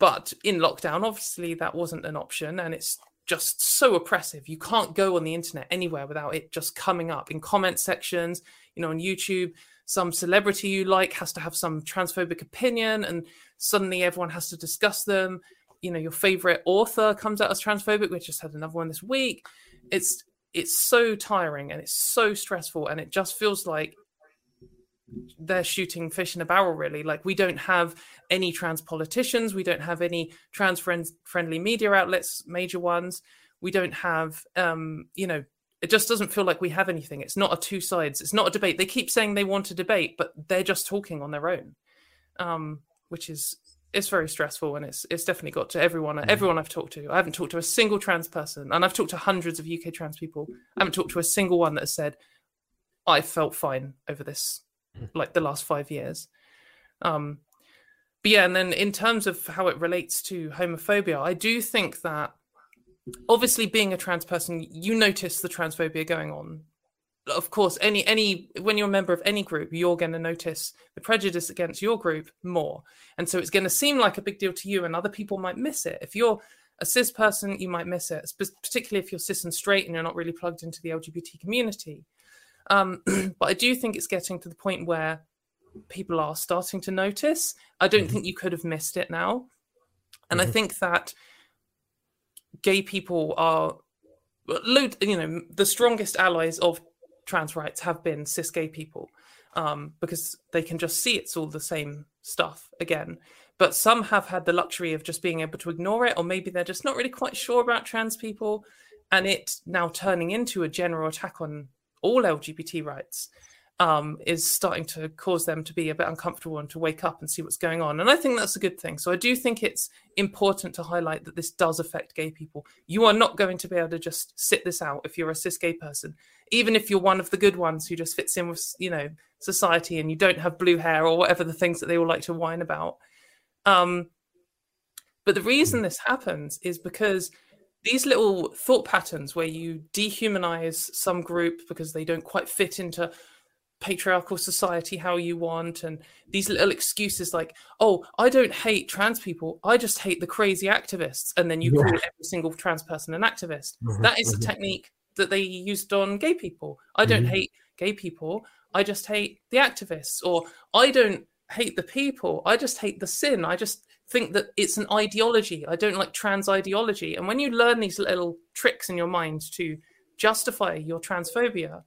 But 0.00 0.32
in 0.42 0.58
lockdown, 0.58 1.04
obviously, 1.04 1.54
that 1.54 1.76
wasn't 1.76 2.04
an 2.04 2.16
option. 2.16 2.58
And 2.58 2.74
it's 2.74 2.98
just 3.24 3.62
so 3.62 3.94
oppressive. 3.94 4.48
You 4.48 4.58
can't 4.58 4.96
go 4.96 5.16
on 5.16 5.22
the 5.22 5.34
internet 5.34 5.68
anywhere 5.70 6.08
without 6.08 6.34
it 6.34 6.50
just 6.50 6.74
coming 6.74 7.12
up 7.12 7.30
in 7.30 7.40
comment 7.40 7.78
sections, 7.78 8.42
you 8.74 8.82
know, 8.82 8.90
on 8.90 8.98
YouTube. 8.98 9.52
Some 9.86 10.12
celebrity 10.12 10.68
you 10.70 10.86
like 10.86 11.12
has 11.12 11.32
to 11.34 11.40
have 11.40 11.54
some 11.54 11.82
transphobic 11.82 12.42
opinion, 12.42 13.04
and 13.04 13.26
suddenly 13.58 14.02
everyone 14.02 14.30
has 14.30 14.48
to 14.48 14.56
discuss 14.56 15.04
them. 15.04 15.40
You 15.82 15.90
know, 15.92 15.98
your 16.00 16.10
favorite 16.10 16.62
author 16.64 17.14
comes 17.14 17.40
out 17.40 17.50
as 17.50 17.62
transphobic. 17.62 18.10
We 18.10 18.18
just 18.18 18.42
had 18.42 18.54
another 18.54 18.72
one 18.72 18.88
this 18.88 19.02
week 19.02 19.46
it's 19.90 20.24
it's 20.52 20.76
so 20.76 21.16
tiring 21.16 21.72
and 21.72 21.80
it's 21.80 21.92
so 21.92 22.32
stressful 22.32 22.86
and 22.86 23.00
it 23.00 23.10
just 23.10 23.36
feels 23.36 23.66
like 23.66 23.94
they're 25.38 25.64
shooting 25.64 26.10
fish 26.10 26.34
in 26.34 26.42
a 26.42 26.46
barrel 26.46 26.72
really. 26.72 27.02
Like 27.02 27.24
we 27.24 27.34
don't 27.34 27.58
have 27.58 27.94
any 28.30 28.52
trans 28.52 28.80
politicians. 28.80 29.54
We 29.54 29.62
don't 29.62 29.82
have 29.82 30.00
any 30.00 30.32
trans 30.52 30.80
friends 30.80 31.12
friendly 31.24 31.58
media 31.58 31.92
outlets 31.92 32.44
major 32.46 32.78
ones. 32.78 33.22
We 33.60 33.70
don't 33.70 33.94
have 33.94 34.42
um 34.56 35.06
you 35.14 35.26
know 35.26 35.44
it 35.82 35.90
just 35.90 36.08
doesn't 36.08 36.32
feel 36.32 36.44
like 36.44 36.60
we 36.60 36.70
have 36.70 36.88
anything. 36.88 37.20
It's 37.20 37.36
not 37.36 37.52
a 37.52 37.60
two 37.60 37.80
sides. 37.80 38.20
It's 38.20 38.32
not 38.32 38.48
a 38.48 38.50
debate. 38.50 38.78
They 38.78 38.86
keep 38.86 39.10
saying 39.10 39.34
they 39.34 39.44
want 39.44 39.70
a 39.70 39.74
debate 39.74 40.16
but 40.16 40.32
they're 40.48 40.62
just 40.62 40.86
talking 40.86 41.22
on 41.22 41.30
their 41.30 41.48
own 41.48 41.74
um 42.40 42.80
which 43.08 43.28
is 43.30 43.56
it's 43.94 44.08
very 44.08 44.28
stressful 44.28 44.76
and 44.76 44.84
it's 44.84 45.06
it's 45.10 45.24
definitely 45.24 45.52
got 45.52 45.70
to 45.70 45.80
everyone 45.80 46.28
everyone 46.28 46.58
I've 46.58 46.68
talked 46.68 46.94
to. 46.94 47.08
I 47.10 47.16
haven't 47.16 47.34
talked 47.34 47.52
to 47.52 47.58
a 47.58 47.62
single 47.62 47.98
trans 47.98 48.28
person, 48.28 48.72
and 48.72 48.84
I've 48.84 48.92
talked 48.92 49.10
to 49.10 49.16
hundreds 49.16 49.58
of 49.58 49.68
UK 49.68 49.92
trans 49.92 50.18
people. 50.18 50.48
I 50.76 50.80
haven't 50.80 50.94
talked 50.94 51.12
to 51.12 51.18
a 51.18 51.24
single 51.24 51.58
one 51.58 51.74
that 51.74 51.82
has 51.82 51.94
said 51.94 52.16
I 53.06 53.20
felt 53.20 53.54
fine 53.54 53.94
over 54.08 54.24
this, 54.24 54.62
like 55.14 55.32
the 55.32 55.40
last 55.40 55.64
five 55.64 55.90
years. 55.90 56.28
Um, 57.02 57.38
but 58.22 58.32
yeah, 58.32 58.44
and 58.44 58.56
then 58.56 58.72
in 58.72 58.92
terms 58.92 59.26
of 59.26 59.46
how 59.46 59.68
it 59.68 59.78
relates 59.78 60.22
to 60.22 60.50
homophobia, 60.50 61.20
I 61.20 61.34
do 61.34 61.60
think 61.60 62.00
that 62.02 62.32
obviously 63.28 63.66
being 63.66 63.92
a 63.92 63.98
trans 63.98 64.24
person, 64.24 64.66
you 64.70 64.94
notice 64.94 65.40
the 65.40 65.48
transphobia 65.48 66.06
going 66.06 66.30
on. 66.30 66.62
Of 67.26 67.50
course, 67.50 67.78
any 67.80 68.06
any 68.06 68.50
when 68.60 68.76
you're 68.76 68.88
a 68.88 68.90
member 68.90 69.12
of 69.12 69.22
any 69.24 69.42
group, 69.42 69.72
you're 69.72 69.96
going 69.96 70.12
to 70.12 70.18
notice 70.18 70.74
the 70.94 71.00
prejudice 71.00 71.48
against 71.48 71.80
your 71.80 71.98
group 71.98 72.30
more, 72.42 72.82
and 73.16 73.26
so 73.26 73.38
it's 73.38 73.50
going 73.50 73.64
to 73.64 73.70
seem 73.70 73.98
like 73.98 74.18
a 74.18 74.22
big 74.22 74.38
deal 74.38 74.52
to 74.52 74.68
you, 74.68 74.84
and 74.84 74.94
other 74.94 75.08
people 75.08 75.38
might 75.38 75.56
miss 75.56 75.86
it. 75.86 75.98
If 76.02 76.14
you're 76.14 76.40
a 76.80 76.86
cis 76.86 77.10
person, 77.10 77.58
you 77.58 77.68
might 77.68 77.86
miss 77.86 78.10
it, 78.10 78.30
particularly 78.62 79.04
if 79.04 79.12
you're 79.12 79.18
cis 79.18 79.44
and 79.44 79.54
straight 79.54 79.86
and 79.86 79.94
you're 79.94 80.02
not 80.02 80.16
really 80.16 80.32
plugged 80.32 80.62
into 80.62 80.82
the 80.82 80.90
LGBT 80.90 81.40
community. 81.40 82.04
Um, 82.70 83.02
but 83.38 83.48
I 83.48 83.54
do 83.54 83.74
think 83.74 83.96
it's 83.96 84.06
getting 84.06 84.38
to 84.40 84.48
the 84.48 84.54
point 84.54 84.86
where 84.86 85.22
people 85.88 86.20
are 86.20 86.36
starting 86.36 86.80
to 86.82 86.90
notice. 86.90 87.54
I 87.80 87.88
don't 87.88 88.02
mm-hmm. 88.02 88.12
think 88.12 88.26
you 88.26 88.34
could 88.34 88.52
have 88.52 88.64
missed 88.64 88.96
it 88.96 89.10
now. 89.10 89.46
And 90.30 90.40
mm-hmm. 90.40 90.48
I 90.48 90.52
think 90.52 90.78
that 90.78 91.14
gay 92.62 92.82
people 92.82 93.34
are, 93.36 93.76
you 95.00 95.16
know, 95.16 95.42
the 95.50 95.66
strongest 95.66 96.16
allies 96.16 96.58
of 96.58 96.80
trans 97.26 97.56
rights 97.56 97.80
have 97.80 98.02
been 98.02 98.26
cis 98.26 98.50
gay 98.50 98.68
people 98.68 99.10
um, 99.54 99.92
because 100.00 100.36
they 100.52 100.62
can 100.62 100.78
just 100.78 101.02
see 101.02 101.16
it's 101.16 101.36
all 101.36 101.46
the 101.46 101.60
same 101.60 102.06
stuff 102.22 102.70
again. 102.80 103.18
But 103.58 103.74
some 103.74 104.04
have 104.04 104.26
had 104.26 104.46
the 104.46 104.52
luxury 104.52 104.94
of 104.94 105.04
just 105.04 105.22
being 105.22 105.40
able 105.40 105.58
to 105.58 105.70
ignore 105.70 106.06
it, 106.06 106.14
or 106.16 106.24
maybe 106.24 106.50
they're 106.50 106.64
just 106.64 106.84
not 106.84 106.96
really 106.96 107.08
quite 107.08 107.36
sure 107.36 107.62
about 107.62 107.86
trans 107.86 108.16
people, 108.16 108.64
and 109.12 109.26
it 109.26 109.60
now 109.64 109.88
turning 109.88 110.32
into 110.32 110.64
a 110.64 110.68
general 110.68 111.08
attack 111.08 111.40
on 111.40 111.68
all 112.02 112.22
LGBT 112.22 112.84
rights 112.84 113.28
um, 113.80 114.18
is 114.24 114.48
starting 114.48 114.84
to 114.84 115.08
cause 115.08 115.46
them 115.46 115.64
to 115.64 115.74
be 115.74 115.90
a 115.90 115.94
bit 115.94 116.06
uncomfortable 116.06 116.58
and 116.58 116.70
to 116.70 116.78
wake 116.78 117.02
up 117.02 117.20
and 117.20 117.28
see 117.28 117.42
what's 117.42 117.56
going 117.56 117.82
on. 117.82 117.98
And 117.98 118.08
I 118.08 118.14
think 118.14 118.38
that's 118.38 118.54
a 118.54 118.60
good 118.60 118.78
thing. 118.78 118.98
So 118.98 119.10
I 119.10 119.16
do 119.16 119.34
think 119.34 119.62
it's 119.62 119.90
important 120.16 120.74
to 120.76 120.84
highlight 120.84 121.24
that 121.24 121.34
this 121.34 121.50
does 121.50 121.80
affect 121.80 122.14
gay 122.14 122.30
people. 122.30 122.64
You 122.86 123.04
are 123.06 123.12
not 123.12 123.36
going 123.36 123.58
to 123.58 123.68
be 123.68 123.76
able 123.76 123.88
to 123.88 123.98
just 123.98 124.32
sit 124.38 124.64
this 124.64 124.80
out 124.80 125.00
if 125.04 125.18
you're 125.18 125.30
a 125.30 125.34
cis 125.34 125.58
gay 125.58 125.72
person, 125.72 126.14
even 126.52 126.76
if 126.76 126.88
you're 126.88 127.00
one 127.00 127.18
of 127.18 127.30
the 127.30 127.36
good 127.36 127.56
ones 127.56 127.88
who 127.88 127.96
just 127.96 128.14
fits 128.14 128.36
in 128.36 128.48
with, 128.48 128.74
you 128.78 128.90
know, 128.90 129.08
society 129.40 129.98
and 129.98 130.08
you 130.08 130.16
don't 130.16 130.38
have 130.38 130.56
blue 130.56 130.78
hair 130.78 131.04
or 131.04 131.18
whatever 131.18 131.42
the 131.42 131.52
things 131.52 131.80
that 131.80 131.86
they 131.86 131.98
all 131.98 132.06
like 132.06 132.22
to 132.22 132.32
whine 132.32 132.62
about. 132.62 132.98
Um, 133.66 134.10
but 135.24 135.34
the 135.34 135.42
reason 135.42 135.82
this 135.82 135.98
happens 135.98 136.60
is 136.62 136.78
because 136.78 137.32
these 137.82 138.06
little 138.06 138.52
thought 138.52 138.86
patterns 138.86 139.34
where 139.34 139.46
you 139.46 139.82
dehumanize 139.92 140.94
some 140.94 141.20
group 141.20 141.60
because 141.68 141.92
they 141.92 142.04
don't 142.04 142.24
quite 142.24 142.48
fit 142.48 142.78
into 142.78 143.10
patriarchal 143.84 144.38
society 144.38 144.96
how 144.96 145.18
you 145.18 145.36
want 145.36 145.84
and 145.84 145.98
these 146.30 146.48
little 146.48 146.70
excuses 146.70 147.34
like 147.34 147.54
oh 147.80 148.02
i 148.18 148.30
don't 148.30 148.54
hate 148.54 148.88
trans 148.88 149.20
people 149.20 149.60
i 149.62 149.76
just 149.76 149.98
hate 149.98 150.20
the 150.20 150.26
crazy 150.26 150.68
activists 150.68 151.34
and 151.36 151.50
then 151.50 151.60
you 151.60 151.70
yeah. 151.74 151.82
call 151.82 151.92
every 151.92 152.22
single 152.22 152.50
trans 152.54 152.82
person 152.82 153.12
an 153.12 153.20
activist 153.20 153.76
mm-hmm, 153.84 154.00
that 154.00 154.18
is 154.18 154.32
mm-hmm. 154.32 154.40
the 154.40 154.46
technique 154.46 154.90
that 155.16 155.28
they 155.28 155.40
used 155.40 155.92
on 155.92 156.16
gay 156.16 156.32
people 156.32 156.78
i 156.96 157.04
don't 157.04 157.24
mm-hmm. 157.24 157.34
hate 157.34 157.50
gay 157.76 157.92
people 157.92 158.46
i 158.72 158.82
just 158.82 159.04
hate 159.04 159.38
the 159.50 159.58
activists 159.58 160.24
or 160.24 160.44
i 160.72 160.90
don't 160.90 161.26
hate 161.50 161.76
the 161.76 161.82
people 161.82 162.40
i 162.46 162.56
just 162.56 162.78
hate 162.78 162.98
the 163.00 163.06
sin 163.06 163.44
i 163.44 163.54
just 163.54 163.84
think 164.08 164.32
that 164.32 164.46
it's 164.56 164.78
an 164.78 164.86
ideology 164.90 165.66
i 165.68 165.76
don't 165.76 165.98
like 165.98 166.14
trans 166.14 166.48
ideology 166.48 167.16
and 167.16 167.28
when 167.28 167.38
you 167.38 167.50
learn 167.50 167.80
these 167.80 167.98
little 167.98 168.38
tricks 168.54 168.88
in 168.88 168.96
your 168.96 169.06
mind 169.06 169.42
to 169.52 169.76
justify 170.16 170.72
your 170.72 171.00
transphobia 171.00 171.82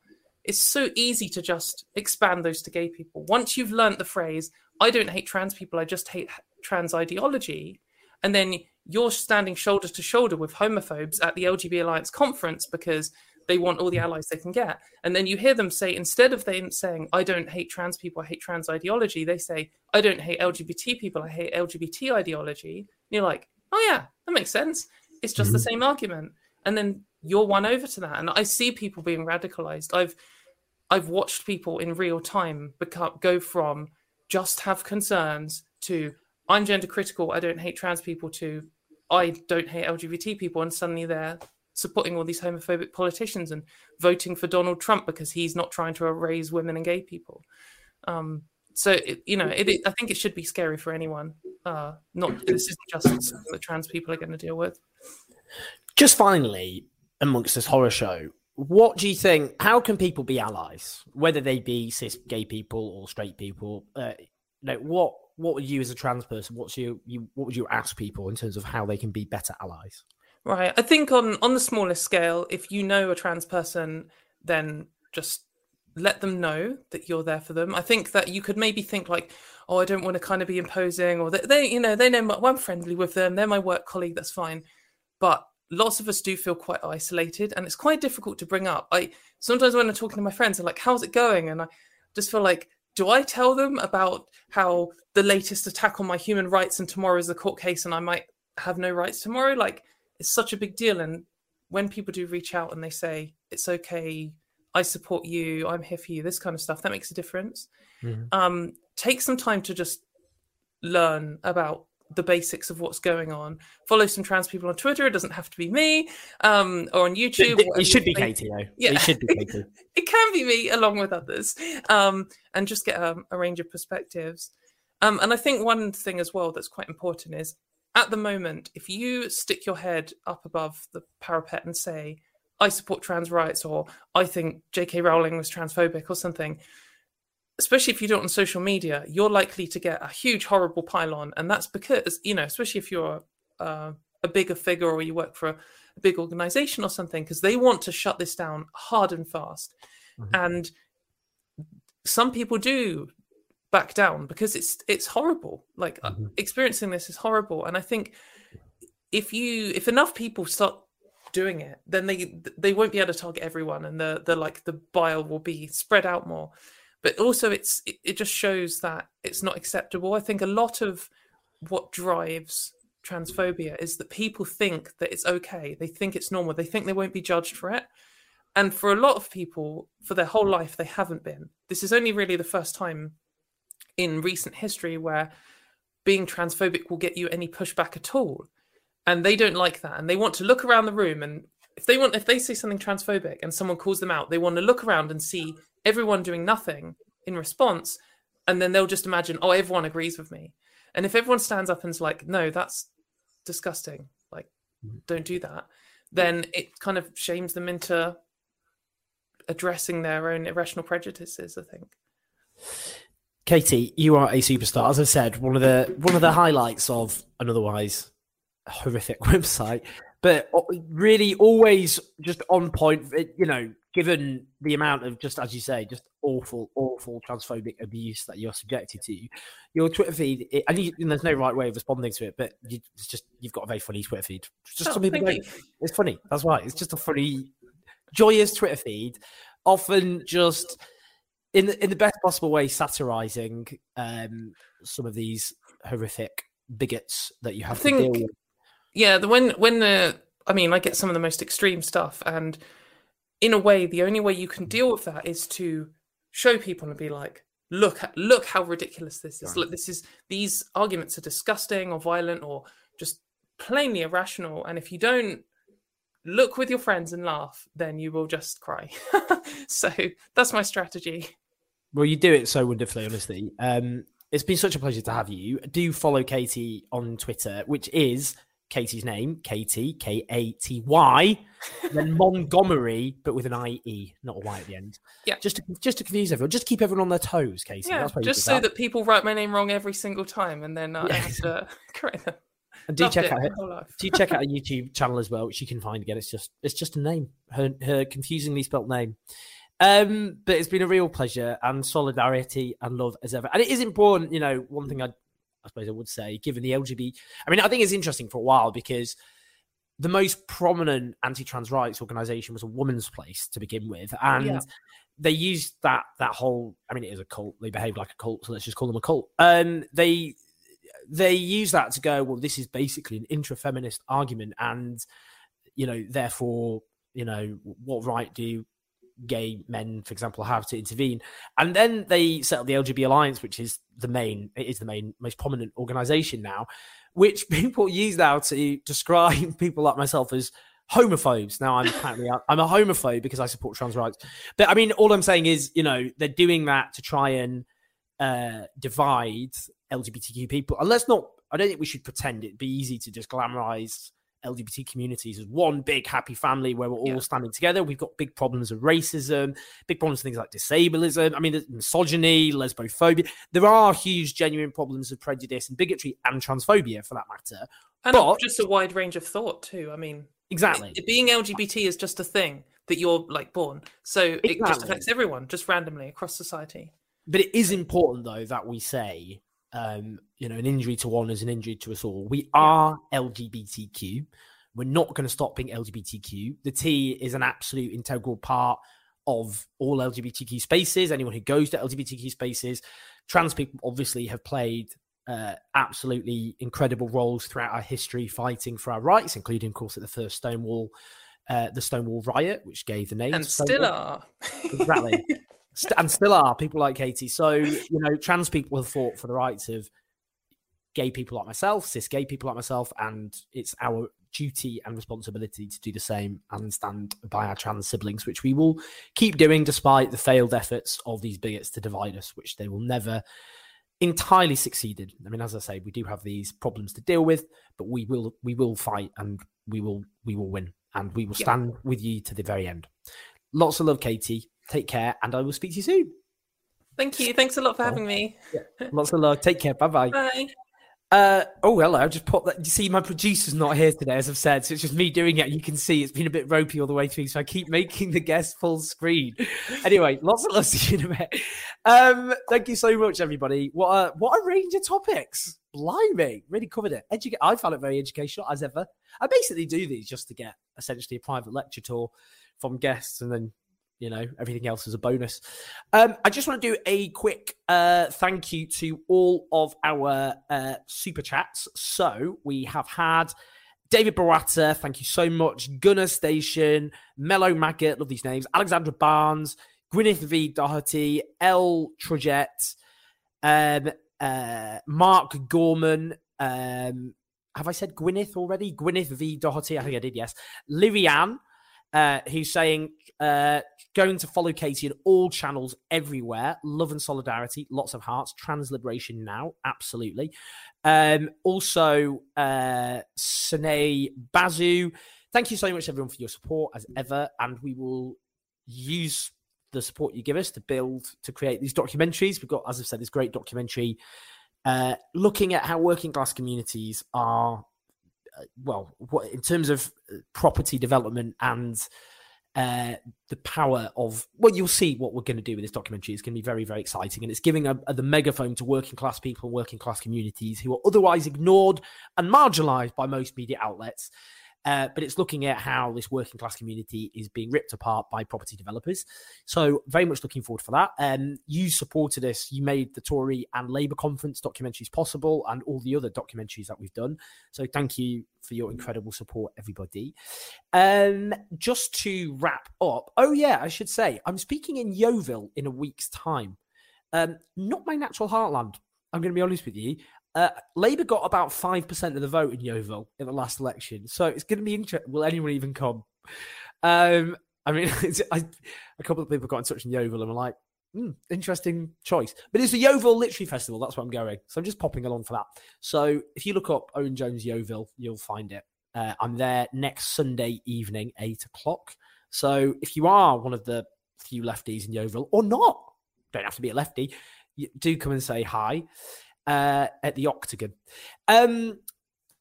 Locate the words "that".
24.26-24.34, 28.02-28.20, 53.52-53.62, 76.90-77.08, 78.14-78.28, 106.82-106.92, 168.82-169.08, 173.96-174.10, 175.00-175.14, 189.80-189.98, 205.40-205.66, 228.26-228.38, 247.42-247.56, 255.06-255.28, 288.56-288.64, 288.64-288.76, 315.82-316.04, 316.20-316.36, 321.72-321.92, 346.66-346.94, 367.16-367.26, 372.88-373.00, 378.46-378.66, 442.48-442.60, 540.72-540.90, 546.68-546.82, 575.34-575.46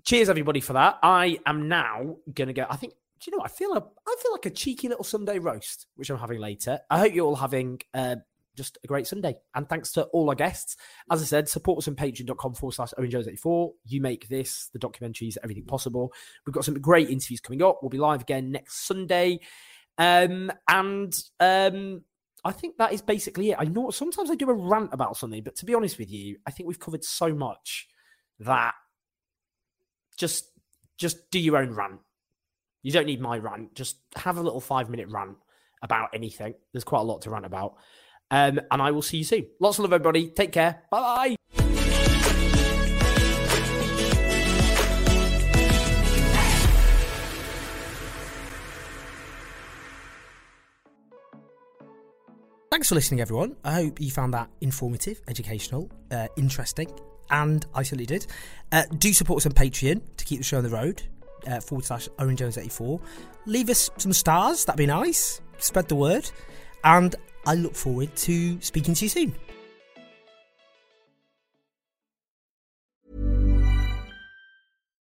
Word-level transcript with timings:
cheers, 0.05 0.29
everybody, 0.29 0.61
for 0.61 0.75
that. 0.75 0.99
I 1.03 1.39
am 1.47 1.69
now 1.69 2.17
going 2.33 2.49
to 2.49 2.55
go. 2.55 2.67
I 2.69 2.77
think. 2.77 2.95
Do 3.19 3.31
you 3.31 3.39
know? 3.39 3.45
I 3.45 3.49
feel 3.49 3.73
a, 3.73 3.79
I 3.79 4.17
feel 4.23 4.33
like 4.33 4.45
a 4.45 4.51
cheeky 4.51 4.89
little 4.89 5.05
Sunday 5.05 5.39
roast, 5.39 5.87
which 5.95 6.11
I'm 6.11 6.19
having 6.19 6.39
later. 6.39 6.81
I 6.91 6.99
hope 6.99 7.15
you're 7.15 7.25
all 7.25 7.37
having 7.37 7.81
uh, 7.95 8.17
just 8.57 8.79
a 8.83 8.87
great 8.87 9.07
Sunday. 9.07 9.37
And 9.55 9.69
thanks 9.69 9.93
to 9.93 10.05
all 10.07 10.29
our 10.29 10.35
guests. 10.35 10.77
As 11.11 11.23
I 11.23 11.25
said, 11.25 11.49
support 11.49 11.79
us 11.79 11.89
on 11.89 11.95
patreon.com 11.95 12.55
forward 12.55 12.73
slash 12.73 12.93
Owen 12.99 13.11
Jones 13.11 13.29
84. 13.29 13.73
You 13.85 14.01
make 14.01 14.29
this, 14.29 14.69
the 14.73 14.79
documentaries, 14.79 15.37
everything 15.43 15.65
possible. 15.65 16.13
We've 16.45 16.55
got 16.55 16.65
some 16.65 16.81
great 16.81 17.11
interviews 17.11 17.41
coming 17.41 17.63
up. 17.63 17.79
We'll 17.83 17.91
be 17.91 17.99
live 17.99 18.23
again 18.23 18.51
next 18.51 18.87
Sunday. 18.87 19.41
Um, 19.99 20.51
and 20.69 21.19
um, 21.41 22.03
I 22.47 22.53
think 22.53 22.77
that 22.79 22.93
is 22.93 23.03
basically 23.03 23.51
it. 23.51 23.57
I 23.59 23.65
know 23.65 23.91
sometimes 23.91 24.31
I 24.31 24.37
do 24.37 24.49
a 24.49 24.55
rant 24.55 24.91
about 24.93 25.17
something, 25.17 25.43
but 25.43 25.57
to 25.57 25.65
be 25.65 25.75
honest 25.75 25.99
with 25.99 26.11
you, 26.13 26.37
I 26.47 26.53
think 26.53 26.69
we've 26.69 26.79
covered 26.79 27.03
so 27.03 27.35
much 27.35 27.89
that 28.39 28.73
just 30.17 30.45
just 30.97 31.29
do 31.33 31.41
your 31.41 31.57
own 31.57 31.73
rant. 31.73 32.01
You 32.85 32.93
don't 32.93 33.07
need 33.07 33.21
my 33.21 33.37
rant. 33.39 33.75
Just 33.75 33.97
have 34.15 34.39
a 34.39 34.43
little 34.43 34.61
five 34.61 34.89
minute 34.89 35.09
rant 35.09 35.37
about 35.83 36.11
anything. 36.15 36.55
There's 36.73 36.85
quite 36.85 37.01
a 37.01 37.05
lot 37.05 37.23
to 37.23 37.31
rant 37.31 37.47
about. 37.47 37.75
Um, 38.31 38.61
and 38.71 38.81
I 38.81 38.93
will 38.93 39.03
see 39.03 39.19
you 39.19 39.25
soon. 39.25 39.47
Lots 39.61 39.79
of 39.79 39.83
love, 39.83 39.93
everybody. 39.93 40.29
Take 40.29 40.53
care. 40.53 40.85
Bye 40.91 41.01
bye. 41.01 41.36
Thanks 52.77 52.91
for 52.91 52.95
listening, 52.95 53.23
everyone. 53.23 53.57
I 53.65 53.73
hope 53.73 54.03
you 54.03 54.11
found 54.11 54.35
that 54.35 54.51
informative, 54.61 55.23
educational, 55.29 55.91
uh, 56.11 56.27
interesting, 56.37 56.91
and 57.31 57.65
I 57.75 57.83
certainly 57.83 58.05
did. 58.05 58.27
Uh, 58.71 58.83
do 58.99 59.15
support 59.15 59.39
us 59.39 59.47
on 59.47 59.53
Patreon 59.53 60.03
to 60.19 60.25
keep 60.27 60.41
the 60.41 60.45
show 60.45 60.59
on 60.59 60.63
the 60.63 60.69
road, 60.69 61.03
uh, 61.47 61.61
forward 61.61 61.87
slash 61.87 62.07
Owen 62.19 62.37
Jones 62.37 62.59
84. 62.59 63.01
Leave 63.47 63.71
us 63.71 63.89
some 63.97 64.13
stars, 64.13 64.67
that'd 64.67 64.77
be 64.77 64.85
nice. 64.85 65.41
Spread 65.57 65.89
the 65.89 65.95
word. 65.95 66.31
And 66.85 67.17
I 67.47 67.55
look 67.55 67.75
forward 67.75 68.15
to 68.15 68.61
speaking 68.61 68.93
to 68.93 69.07
you 69.07 69.09
soon. 69.09 69.35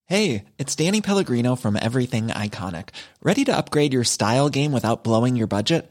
Hey, 0.06 0.46
it's 0.56 0.74
Danny 0.74 1.02
Pellegrino 1.02 1.56
from 1.56 1.76
Everything 1.76 2.28
Iconic. 2.28 2.88
Ready 3.22 3.44
to 3.44 3.54
upgrade 3.54 3.92
your 3.92 4.04
style 4.04 4.48
game 4.48 4.72
without 4.72 5.04
blowing 5.04 5.36
your 5.36 5.46
budget? 5.46 5.90